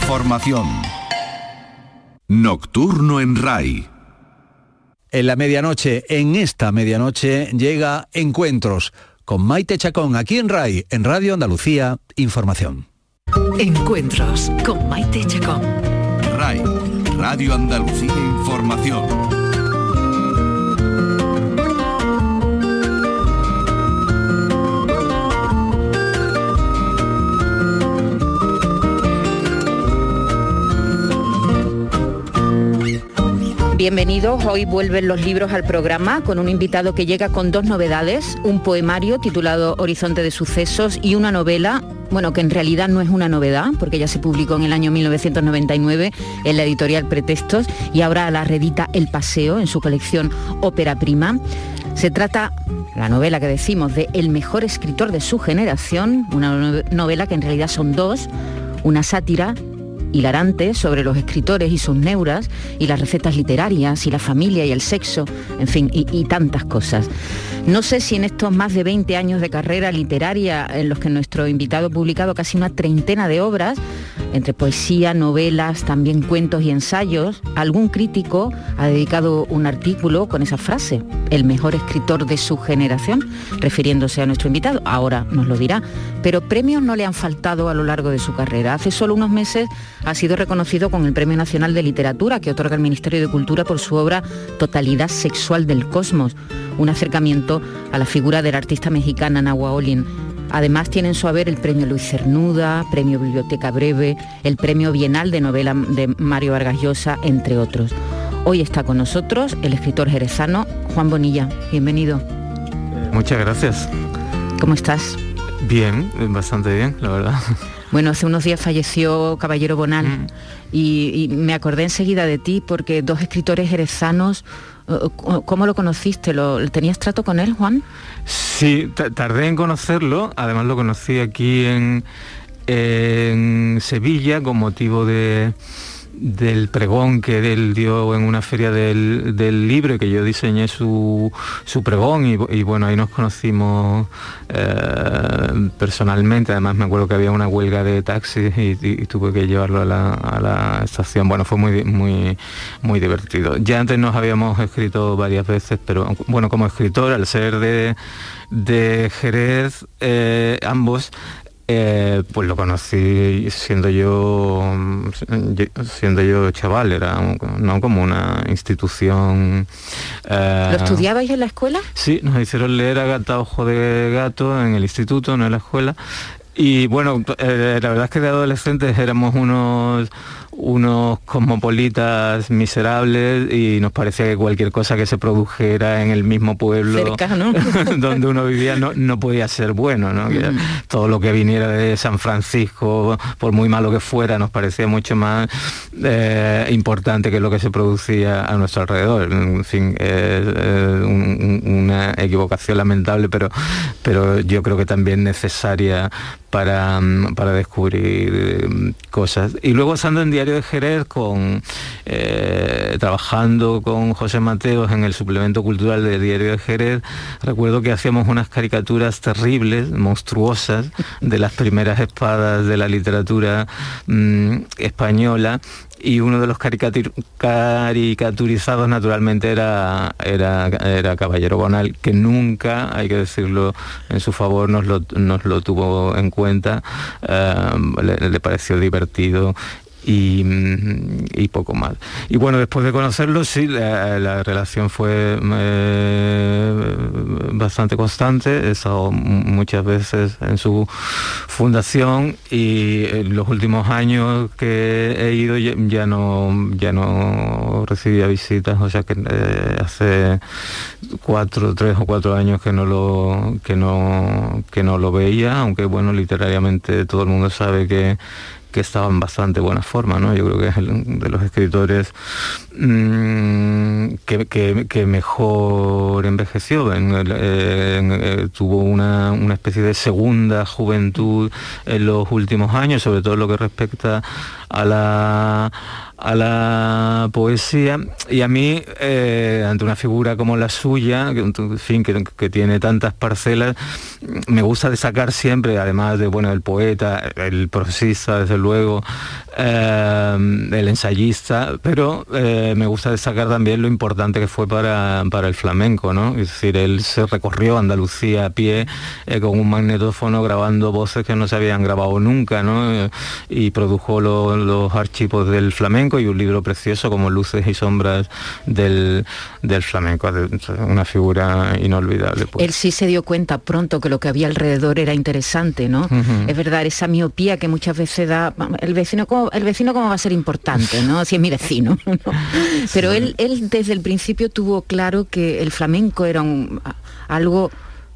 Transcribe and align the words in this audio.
información. 0.00 0.66
Nocturno 2.28 3.20
en 3.20 3.36
RAI. 3.36 3.88
En 5.10 5.26
la 5.26 5.36
medianoche, 5.36 6.04
en 6.08 6.36
esta 6.36 6.72
medianoche, 6.72 7.50
llega 7.52 8.08
Encuentros 8.12 8.92
con 9.24 9.42
Maite 9.42 9.76
Chacón 9.78 10.16
aquí 10.16 10.38
en 10.38 10.48
RAI, 10.48 10.86
en 10.90 11.04
Radio 11.04 11.34
Andalucía 11.34 11.98
Información. 12.16 12.86
Encuentros 13.58 14.50
con 14.64 14.88
Maite 14.88 15.24
Chacón. 15.26 15.62
RAI, 16.36 16.62
Radio 17.16 17.54
Andalucía 17.54 18.14
Información. 18.16 19.39
Bienvenidos, 33.80 34.44
hoy 34.44 34.66
vuelven 34.66 35.08
los 35.08 35.24
libros 35.24 35.54
al 35.54 35.64
programa 35.64 36.20
con 36.22 36.38
un 36.38 36.50
invitado 36.50 36.94
que 36.94 37.06
llega 37.06 37.30
con 37.30 37.50
dos 37.50 37.64
novedades, 37.64 38.36
un 38.44 38.60
poemario 38.60 39.18
titulado 39.18 39.74
Horizonte 39.78 40.22
de 40.22 40.30
Sucesos 40.30 40.98
y 41.00 41.14
una 41.14 41.32
novela, 41.32 41.82
bueno, 42.10 42.34
que 42.34 42.42
en 42.42 42.50
realidad 42.50 42.88
no 42.88 43.00
es 43.00 43.08
una 43.08 43.30
novedad, 43.30 43.70
porque 43.78 43.98
ya 43.98 44.06
se 44.06 44.18
publicó 44.18 44.56
en 44.56 44.64
el 44.64 44.74
año 44.74 44.90
1999 44.90 46.12
en 46.44 46.56
la 46.58 46.62
editorial 46.62 47.06
Pretextos 47.06 47.68
y 47.94 48.02
ahora 48.02 48.30
la 48.30 48.44
redita 48.44 48.86
El 48.92 49.08
Paseo 49.08 49.58
en 49.58 49.66
su 49.66 49.80
colección 49.80 50.30
Ópera 50.60 50.96
Prima. 50.96 51.38
Se 51.94 52.10
trata, 52.10 52.52
la 52.96 53.08
novela 53.08 53.40
que 53.40 53.46
decimos, 53.46 53.94
de 53.94 54.10
El 54.12 54.28
mejor 54.28 54.62
escritor 54.62 55.10
de 55.10 55.22
su 55.22 55.38
generación, 55.38 56.26
una 56.32 56.82
novela 56.90 57.26
que 57.26 57.32
en 57.32 57.40
realidad 57.40 57.68
son 57.68 57.92
dos, 57.92 58.28
una 58.84 59.02
sátira 59.02 59.54
hilarante 60.12 60.74
sobre 60.74 61.04
los 61.04 61.16
escritores 61.16 61.72
y 61.72 61.78
sus 61.78 61.96
neuras 61.96 62.50
y 62.78 62.86
las 62.86 63.00
recetas 63.00 63.36
literarias 63.36 64.06
y 64.06 64.10
la 64.10 64.18
familia 64.18 64.64
y 64.64 64.72
el 64.72 64.80
sexo, 64.80 65.24
en 65.58 65.66
fin, 65.66 65.90
y, 65.92 66.06
y, 66.12 66.24
tantas 66.24 66.64
cosas. 66.64 67.08
No 67.66 67.82
sé 67.82 68.00
si 68.00 68.16
en 68.16 68.24
estos 68.24 68.52
más 68.52 68.74
de 68.74 68.84
20 68.84 69.16
años 69.16 69.40
de 69.40 69.50
carrera 69.50 69.92
literaria 69.92 70.66
en 70.72 70.88
los 70.88 70.98
que 70.98 71.10
nuestro 71.10 71.46
invitado 71.46 71.88
ha 71.88 71.90
publicado 71.90 72.34
casi 72.34 72.56
una 72.56 72.70
treintena 72.70 73.28
de 73.28 73.40
obras, 73.40 73.78
entre 74.32 74.54
poesía, 74.54 75.14
novelas, 75.14 75.84
también 75.84 76.22
cuentos 76.22 76.62
y 76.62 76.70
ensayos, 76.70 77.42
algún 77.56 77.88
crítico 77.88 78.52
ha 78.78 78.86
dedicado 78.86 79.44
un 79.46 79.66
artículo 79.66 80.28
con 80.28 80.42
esa 80.42 80.56
frase, 80.56 81.02
el 81.30 81.44
mejor 81.44 81.74
escritor 81.74 82.26
de 82.26 82.36
su 82.36 82.56
generación, 82.56 83.28
refiriéndose 83.58 84.22
a 84.22 84.26
nuestro 84.26 84.48
invitado, 84.48 84.80
ahora 84.84 85.26
nos 85.30 85.46
lo 85.46 85.56
dirá, 85.56 85.82
pero 86.22 86.40
premios 86.40 86.82
no 86.82 86.96
le 86.96 87.04
han 87.04 87.14
faltado 87.14 87.68
a 87.68 87.74
lo 87.74 87.84
largo 87.84 88.10
de 88.10 88.18
su 88.18 88.34
carrera. 88.34 88.74
Hace 88.74 88.90
solo 88.90 89.14
unos 89.14 89.30
meses 89.30 89.68
ha 90.04 90.14
sido 90.14 90.36
reconocido 90.36 90.90
con 90.90 91.06
el 91.06 91.12
Premio 91.12 91.36
Nacional 91.36 91.74
de 91.74 91.82
Literatura 91.82 92.40
que 92.40 92.50
otorga 92.50 92.74
el 92.76 92.82
Ministerio 92.82 93.20
de 93.20 93.28
Cultura 93.28 93.64
por 93.64 93.78
su 93.78 93.94
obra 93.96 94.22
Totalidad 94.58 95.08
Sexual 95.08 95.66
del 95.66 95.88
Cosmos, 95.88 96.36
un 96.78 96.88
acercamiento 96.88 97.60
a 97.92 97.98
la 97.98 98.06
figura 98.06 98.42
de 98.42 98.52
la 98.52 98.58
artista 98.58 98.90
mexicana 98.90 99.42
Nahua 99.42 99.72
Olin. 99.72 100.04
Además 100.50 100.90
tiene 100.90 101.08
en 101.08 101.14
su 101.14 101.28
haber 101.28 101.48
el 101.48 101.56
Premio 101.56 101.86
Luis 101.86 102.02
Cernuda, 102.02 102.84
Premio 102.90 103.20
Biblioteca 103.20 103.70
Breve, 103.70 104.16
el 104.42 104.56
Premio 104.56 104.90
Bienal 104.90 105.30
de 105.30 105.40
Novela 105.40 105.74
de 105.74 106.08
Mario 106.18 106.52
Vargas 106.52 106.80
Llosa, 106.80 107.18
entre 107.22 107.56
otros. 107.56 107.92
Hoy 108.44 108.60
está 108.60 108.82
con 108.82 108.96
nosotros 108.96 109.56
el 109.62 109.74
escritor 109.74 110.08
jerezano 110.08 110.66
Juan 110.94 111.10
Bonilla. 111.10 111.48
Bienvenido. 111.70 112.20
Muchas 113.12 113.38
gracias. 113.38 113.88
¿Cómo 114.60 114.74
estás? 114.74 115.16
Bien, 115.68 116.10
bastante 116.32 116.74
bien, 116.74 116.96
la 117.00 117.08
verdad. 117.10 117.34
Bueno, 117.92 118.10
hace 118.10 118.26
unos 118.26 118.44
días 118.44 118.60
falleció 118.60 119.36
Caballero 119.38 119.76
Bonal 119.76 120.06
mm. 120.06 120.26
y, 120.72 121.12
y, 121.24 121.28
me 121.34 121.54
acordé 121.54 121.84
enseguida 121.84 122.24
de 122.26 122.38
ti 122.38 122.62
porque 122.64 123.02
dos 123.02 123.20
escritores 123.20 123.68
jerezanos, 123.68 124.44
¿cómo 125.44 125.66
lo 125.66 125.74
conociste? 125.74 126.32
¿Lo, 126.32 126.68
¿Tenías 126.70 126.98
trato 126.98 127.22
con 127.24 127.40
él, 127.40 127.52
Juan? 127.52 127.82
Sí, 128.24 128.92
tardé 129.14 129.48
en 129.48 129.56
conocerlo, 129.56 130.32
además 130.36 130.66
lo 130.66 130.76
conocí 130.76 131.18
aquí 131.18 131.64
en, 131.64 132.04
en 132.66 133.78
Sevilla 133.80 134.40
con 134.40 134.56
motivo 134.56 135.04
de 135.04 135.52
del 136.12 136.68
pregón 136.68 137.20
que 137.20 137.52
él 137.52 137.74
dio 137.74 138.14
en 138.14 138.22
una 138.22 138.42
feria 138.42 138.70
del, 138.70 139.36
del 139.36 139.68
libro, 139.68 139.98
que 139.98 140.10
yo 140.10 140.24
diseñé 140.24 140.68
su, 140.68 141.32
su 141.64 141.82
pregón 141.82 142.26
y, 142.26 142.36
y, 142.50 142.62
bueno, 142.62 142.86
ahí 142.86 142.96
nos 142.96 143.10
conocimos 143.10 144.06
eh, 144.48 145.70
personalmente, 145.78 146.52
además 146.52 146.74
me 146.76 146.84
acuerdo 146.84 147.08
que 147.08 147.14
había 147.14 147.30
una 147.30 147.48
huelga 147.48 147.84
de 147.84 148.02
taxis 148.02 148.56
y, 148.56 148.78
y, 148.80 149.02
y 149.02 149.06
tuve 149.06 149.32
que 149.32 149.46
llevarlo 149.46 149.80
a 149.80 149.84
la, 149.84 150.14
a 150.14 150.40
la, 150.40 150.82
estación, 150.84 151.28
bueno, 151.28 151.44
fue 151.44 151.58
muy, 151.58 151.84
muy, 151.84 152.36
muy 152.82 153.00
divertido. 153.00 153.56
Ya 153.56 153.80
antes 153.80 153.98
nos 153.98 154.14
habíamos 154.14 154.58
escrito 154.58 155.16
varias 155.16 155.46
veces, 155.46 155.78
pero 155.84 156.14
bueno, 156.26 156.48
como 156.48 156.66
escritor, 156.66 157.12
al 157.12 157.26
ser 157.26 157.58
de, 157.58 157.96
de 158.50 159.10
Jerez, 159.20 159.86
eh, 160.00 160.58
ambos, 160.66 161.10
eh, 161.72 162.22
pues 162.32 162.48
lo 162.48 162.56
conocí 162.56 163.48
siendo 163.50 163.88
yo 163.88 164.74
siendo 165.84 166.20
yo 166.22 166.50
chaval, 166.50 166.90
era 166.90 167.20
no 167.58 167.80
como 167.80 168.02
una 168.02 168.44
institución. 168.48 169.68
Eh, 170.28 170.68
¿Lo 170.72 170.76
estudiabais 170.76 171.30
en 171.30 171.40
la 171.40 171.46
escuela? 171.46 171.78
Sí, 171.94 172.20
nos 172.24 172.40
hicieron 172.40 172.76
leer 172.76 172.98
a 172.98 173.04
Gata 173.04 173.38
Ojo 173.38 173.64
de 173.64 174.10
Gato 174.12 174.60
en 174.60 174.74
el 174.74 174.82
instituto, 174.82 175.36
no 175.36 175.46
en 175.46 175.52
la 175.52 175.58
escuela. 175.58 175.94
Y 176.56 176.88
bueno, 176.88 177.22
eh, 177.38 177.78
la 177.80 177.88
verdad 177.88 178.04
es 178.04 178.10
que 178.10 178.20
de 178.20 178.28
adolescentes 178.28 178.98
éramos 178.98 179.34
unos 179.34 180.10
unos 180.60 181.18
cosmopolitas 181.20 182.50
miserables 182.50 183.52
y 183.52 183.80
nos 183.80 183.92
parecía 183.92 184.26
que 184.26 184.36
cualquier 184.36 184.72
cosa 184.72 184.96
que 184.96 185.06
se 185.06 185.18
produjera 185.18 186.02
en 186.02 186.10
el 186.10 186.24
mismo 186.24 186.56
pueblo 186.56 187.16
donde 187.96 188.26
uno 188.26 188.44
vivía 188.44 188.76
no, 188.76 188.92
no, 188.94 189.18
podía 189.18 189.48
ser 189.48 189.72
bueno, 189.72 190.12
¿no? 190.12 190.30
Mm. 190.30 190.58
todo 190.88 191.08
lo 191.08 191.20
que 191.20 191.32
viniera 191.32 191.68
de 191.68 191.96
San 191.96 192.18
Francisco, 192.18 193.18
por 193.38 193.52
muy 193.52 193.68
malo 193.68 193.90
que 193.90 194.00
fuera, 194.00 194.38
nos 194.38 194.50
parecía 194.50 194.86
mucho 194.86 195.16
más 195.16 195.48
eh, 196.02 196.66
importante 196.70 197.30
que 197.30 197.40
lo 197.40 197.50
que 197.50 197.58
se 197.58 197.70
producía 197.70 198.44
a 198.44 198.56
nuestro 198.56 198.82
alrededor. 198.82 199.32
En 199.32 199.64
fin, 199.64 199.96
un, 200.00 201.62
una 201.64 202.14
equivocación 202.16 202.78
lamentable, 202.78 203.28
pero, 203.28 203.48
pero 204.02 204.40
yo 204.40 204.62
creo 204.62 204.76
que 204.76 204.86
también 204.86 205.24
necesaria 205.24 206.10
para, 206.50 207.00
para 207.34 207.52
descubrir 207.52 208.94
cosas. 209.10 209.56
Y 209.62 209.72
luego 209.72 209.94
estando 209.94 210.20
en 210.20 210.30
Diario 210.30 210.49
de 210.54 210.62
Jerez, 210.62 211.04
con, 211.04 211.62
eh, 212.06 212.96
trabajando 212.98 213.82
con 213.82 214.12
José 214.14 214.40
Mateos 214.40 214.90
en 214.92 215.04
el 215.04 215.14
suplemento 215.14 215.62
cultural 215.62 216.04
de 216.04 216.18
Diario 216.18 216.52
de 216.52 216.58
Jerez, 216.58 217.02
recuerdo 217.42 217.82
que 217.82 217.92
hacíamos 217.92 218.28
unas 218.28 218.48
caricaturas 218.48 219.20
terribles, 219.20 219.90
monstruosas, 219.90 220.90
de 221.20 221.38
las 221.38 221.52
primeras 221.52 222.00
espadas 222.00 222.66
de 222.66 222.76
la 222.76 222.88
literatura 222.88 223.66
mmm, 224.06 224.58
española 224.78 225.60
y 226.02 226.20
uno 226.20 226.40
de 226.40 226.46
los 226.46 226.58
caricatur 226.58 227.12
caricaturizados 227.36 228.88
naturalmente 228.88 229.50
era, 229.52 230.14
era, 230.24 230.68
era 230.68 231.16
Caballero 231.16 231.58
Bonal, 231.58 231.96
que 232.00 232.12
nunca, 232.12 232.96
hay 232.96 233.08
que 233.08 233.16
decirlo 233.16 233.74
en 234.08 234.20
su 234.20 234.32
favor, 234.32 234.68
nos 234.70 234.86
lo, 234.86 235.02
nos 235.16 235.44
lo 235.44 235.60
tuvo 235.60 236.16
en 236.16 236.30
cuenta, 236.30 236.82
le, 238.02 238.30
le 238.30 238.40
pareció 238.40 238.78
divertido 238.78 239.54
y, 240.04 241.48
poco 241.48 241.74
más. 241.74 241.94
Y 242.28 242.36
bueno, 242.36 242.58
después 242.58 242.84
de 242.84 242.92
conocerlo, 242.92 243.44
sí, 243.44 243.66
la, 243.66 244.18
la 244.20 244.42
relación 244.42 244.88
fue 244.88 245.38
eh, 245.42 246.96
bastante 247.52 247.96
constante, 247.96 248.68
he 248.68 248.70
estado 248.70 249.10
muchas 249.10 249.84
veces 249.84 250.38
en 250.40 250.58
su 250.58 250.86
fundación 251.48 252.36
y 252.50 253.06
en 253.06 253.34
los 253.34 253.48
últimos 253.48 253.88
años 253.88 254.50
que 254.56 255.16
he 255.18 255.34
ido 255.34 255.58
ya, 255.58 255.74
ya 255.76 256.06
no, 256.06 256.70
ya 256.76 256.92
no 256.92 257.84
recibía 257.86 258.26
visitas, 258.26 258.80
o 258.80 258.88
sea 258.88 259.02
que 259.02 259.14
eh, 259.14 259.76
hace 259.80 260.40
cuatro, 261.22 261.74
tres 261.74 261.96
o 261.98 262.06
cuatro 262.06 262.34
años 262.34 262.62
que 262.62 262.72
no 262.72 262.86
lo, 262.86 263.58
que 263.64 263.76
no, 263.76 264.62
que 264.70 264.82
no 264.82 264.98
lo 264.98 265.10
veía, 265.10 265.60
aunque 265.60 265.84
bueno, 265.84 266.12
literariamente 266.12 267.04
todo 267.06 267.22
el 267.22 267.28
mundo 267.28 267.50
sabe 267.50 267.88
que 267.88 268.18
que 268.70 268.80
estaba 268.80 269.08
en 269.08 269.20
bastante 269.20 269.60
buena 269.60 269.82
forma, 269.82 270.18
¿no? 270.18 270.34
Yo 270.34 270.44
creo 270.46 270.58
que 270.58 270.68
es 270.68 270.76
de 270.76 271.28
los 271.28 271.42
escritores 271.42 272.12
mmm, 272.76 274.14
que, 274.24 275.06
mejor 275.06 276.26
envejeció, 276.26 276.92
en, 276.92 277.14
en, 277.14 278.12
en, 278.12 278.48
tuvo 278.50 278.78
una, 278.78 279.32
una, 279.32 279.54
especie 279.54 279.82
de 279.82 279.94
segunda 279.94 280.64
juventud 280.66 281.50
en 281.86 282.06
los 282.06 282.30
últimos 282.30 282.74
años, 282.74 283.02
sobre 283.02 283.22
todo 283.22 283.36
lo 283.36 283.48
que 283.48 283.56
respecta 283.56 284.22
a 284.68 284.84
la 284.84 285.72
a 286.20 286.34
la 286.34 287.30
poesía 287.32 287.98
y 288.28 288.42
a 288.42 288.48
mí 288.48 288.82
eh, 289.00 289.66
ante 289.66 289.84
una 289.84 289.96
figura 289.96 290.36
como 290.36 290.56
la 290.56 290.68
suya 290.68 291.32
que, 291.32 291.78
fin 291.78 292.02
que, 292.02 292.50
tiene 292.50 292.78
tantas 292.78 293.14
parcelas 293.14 293.74
me 294.46 294.60
gusta 294.60 294.90
destacar 294.90 295.32
siempre 295.32 295.78
además 295.78 296.18
de 296.18 296.26
bueno 296.26 296.52
el 296.52 296.60
poeta 296.60 297.30
el 297.36 297.68
prosista 297.68 298.40
desde 298.40 298.58
luego 298.58 299.02
eh, 299.56 300.36
el 300.72 300.88
ensayista 300.88 301.78
pero 301.80 302.26
eh, 302.34 302.74
me 302.76 302.86
gusta 302.86 303.10
destacar 303.10 303.48
también 303.48 303.80
lo 303.80 303.88
importante 303.88 304.40
que 304.40 304.48
fue 304.48 304.68
para, 304.68 305.22
para 305.30 305.48
el 305.48 305.54
flamenco 305.54 306.12
no 306.12 306.32
es 306.32 306.48
decir 306.48 306.76
él 306.76 307.02
se 307.02 307.24
recorrió 307.26 307.78
Andalucía 307.78 308.46
a 308.46 308.50
pie 308.50 308.86
con 309.40 309.58
un 309.58 309.70
magnetófono 309.70 310.42
grabando 310.42 310.92
voces 310.92 311.24
que 311.24 311.34
no 311.34 311.48
se 311.48 311.56
habían 311.56 311.82
grabado 311.82 312.20
nunca 312.20 312.62
no 312.62 313.10
y 313.48 313.70
produjo 313.70 314.20
los 314.20 314.94
archivos 314.94 315.48
del 315.48 315.72
flamenco 315.72 316.09
y 316.18 316.26
un 316.26 316.38
libro 316.38 316.62
precioso 316.62 317.10
como 317.10 317.30
Luces 317.30 317.66
y 317.66 317.74
Sombras 317.74 318.28
del, 318.66 319.24
del 319.62 319.82
flamenco, 319.82 320.30
una 320.86 321.04
figura 321.04 321.76
inolvidable. 321.80 322.46
Pues. 322.46 322.64
Él 322.64 322.72
sí 322.72 322.90
se 322.90 323.06
dio 323.06 323.22
cuenta 323.22 323.58
pronto 323.58 324.00
que 324.00 324.08
lo 324.08 324.20
que 324.20 324.28
había 324.28 324.46
alrededor 324.46 324.98
era 324.98 325.14
interesante, 325.14 325.88
¿no? 325.88 326.08
Es 326.46 326.56
verdad, 326.56 326.84
esa 326.86 327.06
miopía 327.06 327.56
que 327.58 327.68
muchas 327.68 327.96
veces 327.96 328.28
da, 328.28 328.54
el 328.80 328.94
vecino, 328.94 329.26
el 329.52 329.64
vecino 329.64 329.94
cómo 329.94 330.08
va 330.08 330.14
a 330.14 330.18
ser 330.18 330.32
importante, 330.32 331.02
¿no? 331.02 331.24
Si 331.24 331.36
es 331.36 331.40
mi 331.40 331.50
vecino. 331.50 331.98
Pero 332.94 333.12
él, 333.12 333.34
él 333.38 333.68
desde 333.68 333.92
el 333.92 334.00
principio 334.00 334.48
tuvo 334.48 334.82
claro 334.82 335.26
que 335.28 335.62
el 335.62 335.70
flamenco 335.70 336.24
era 336.24 336.42
un, 336.42 336.80
algo 337.28 337.70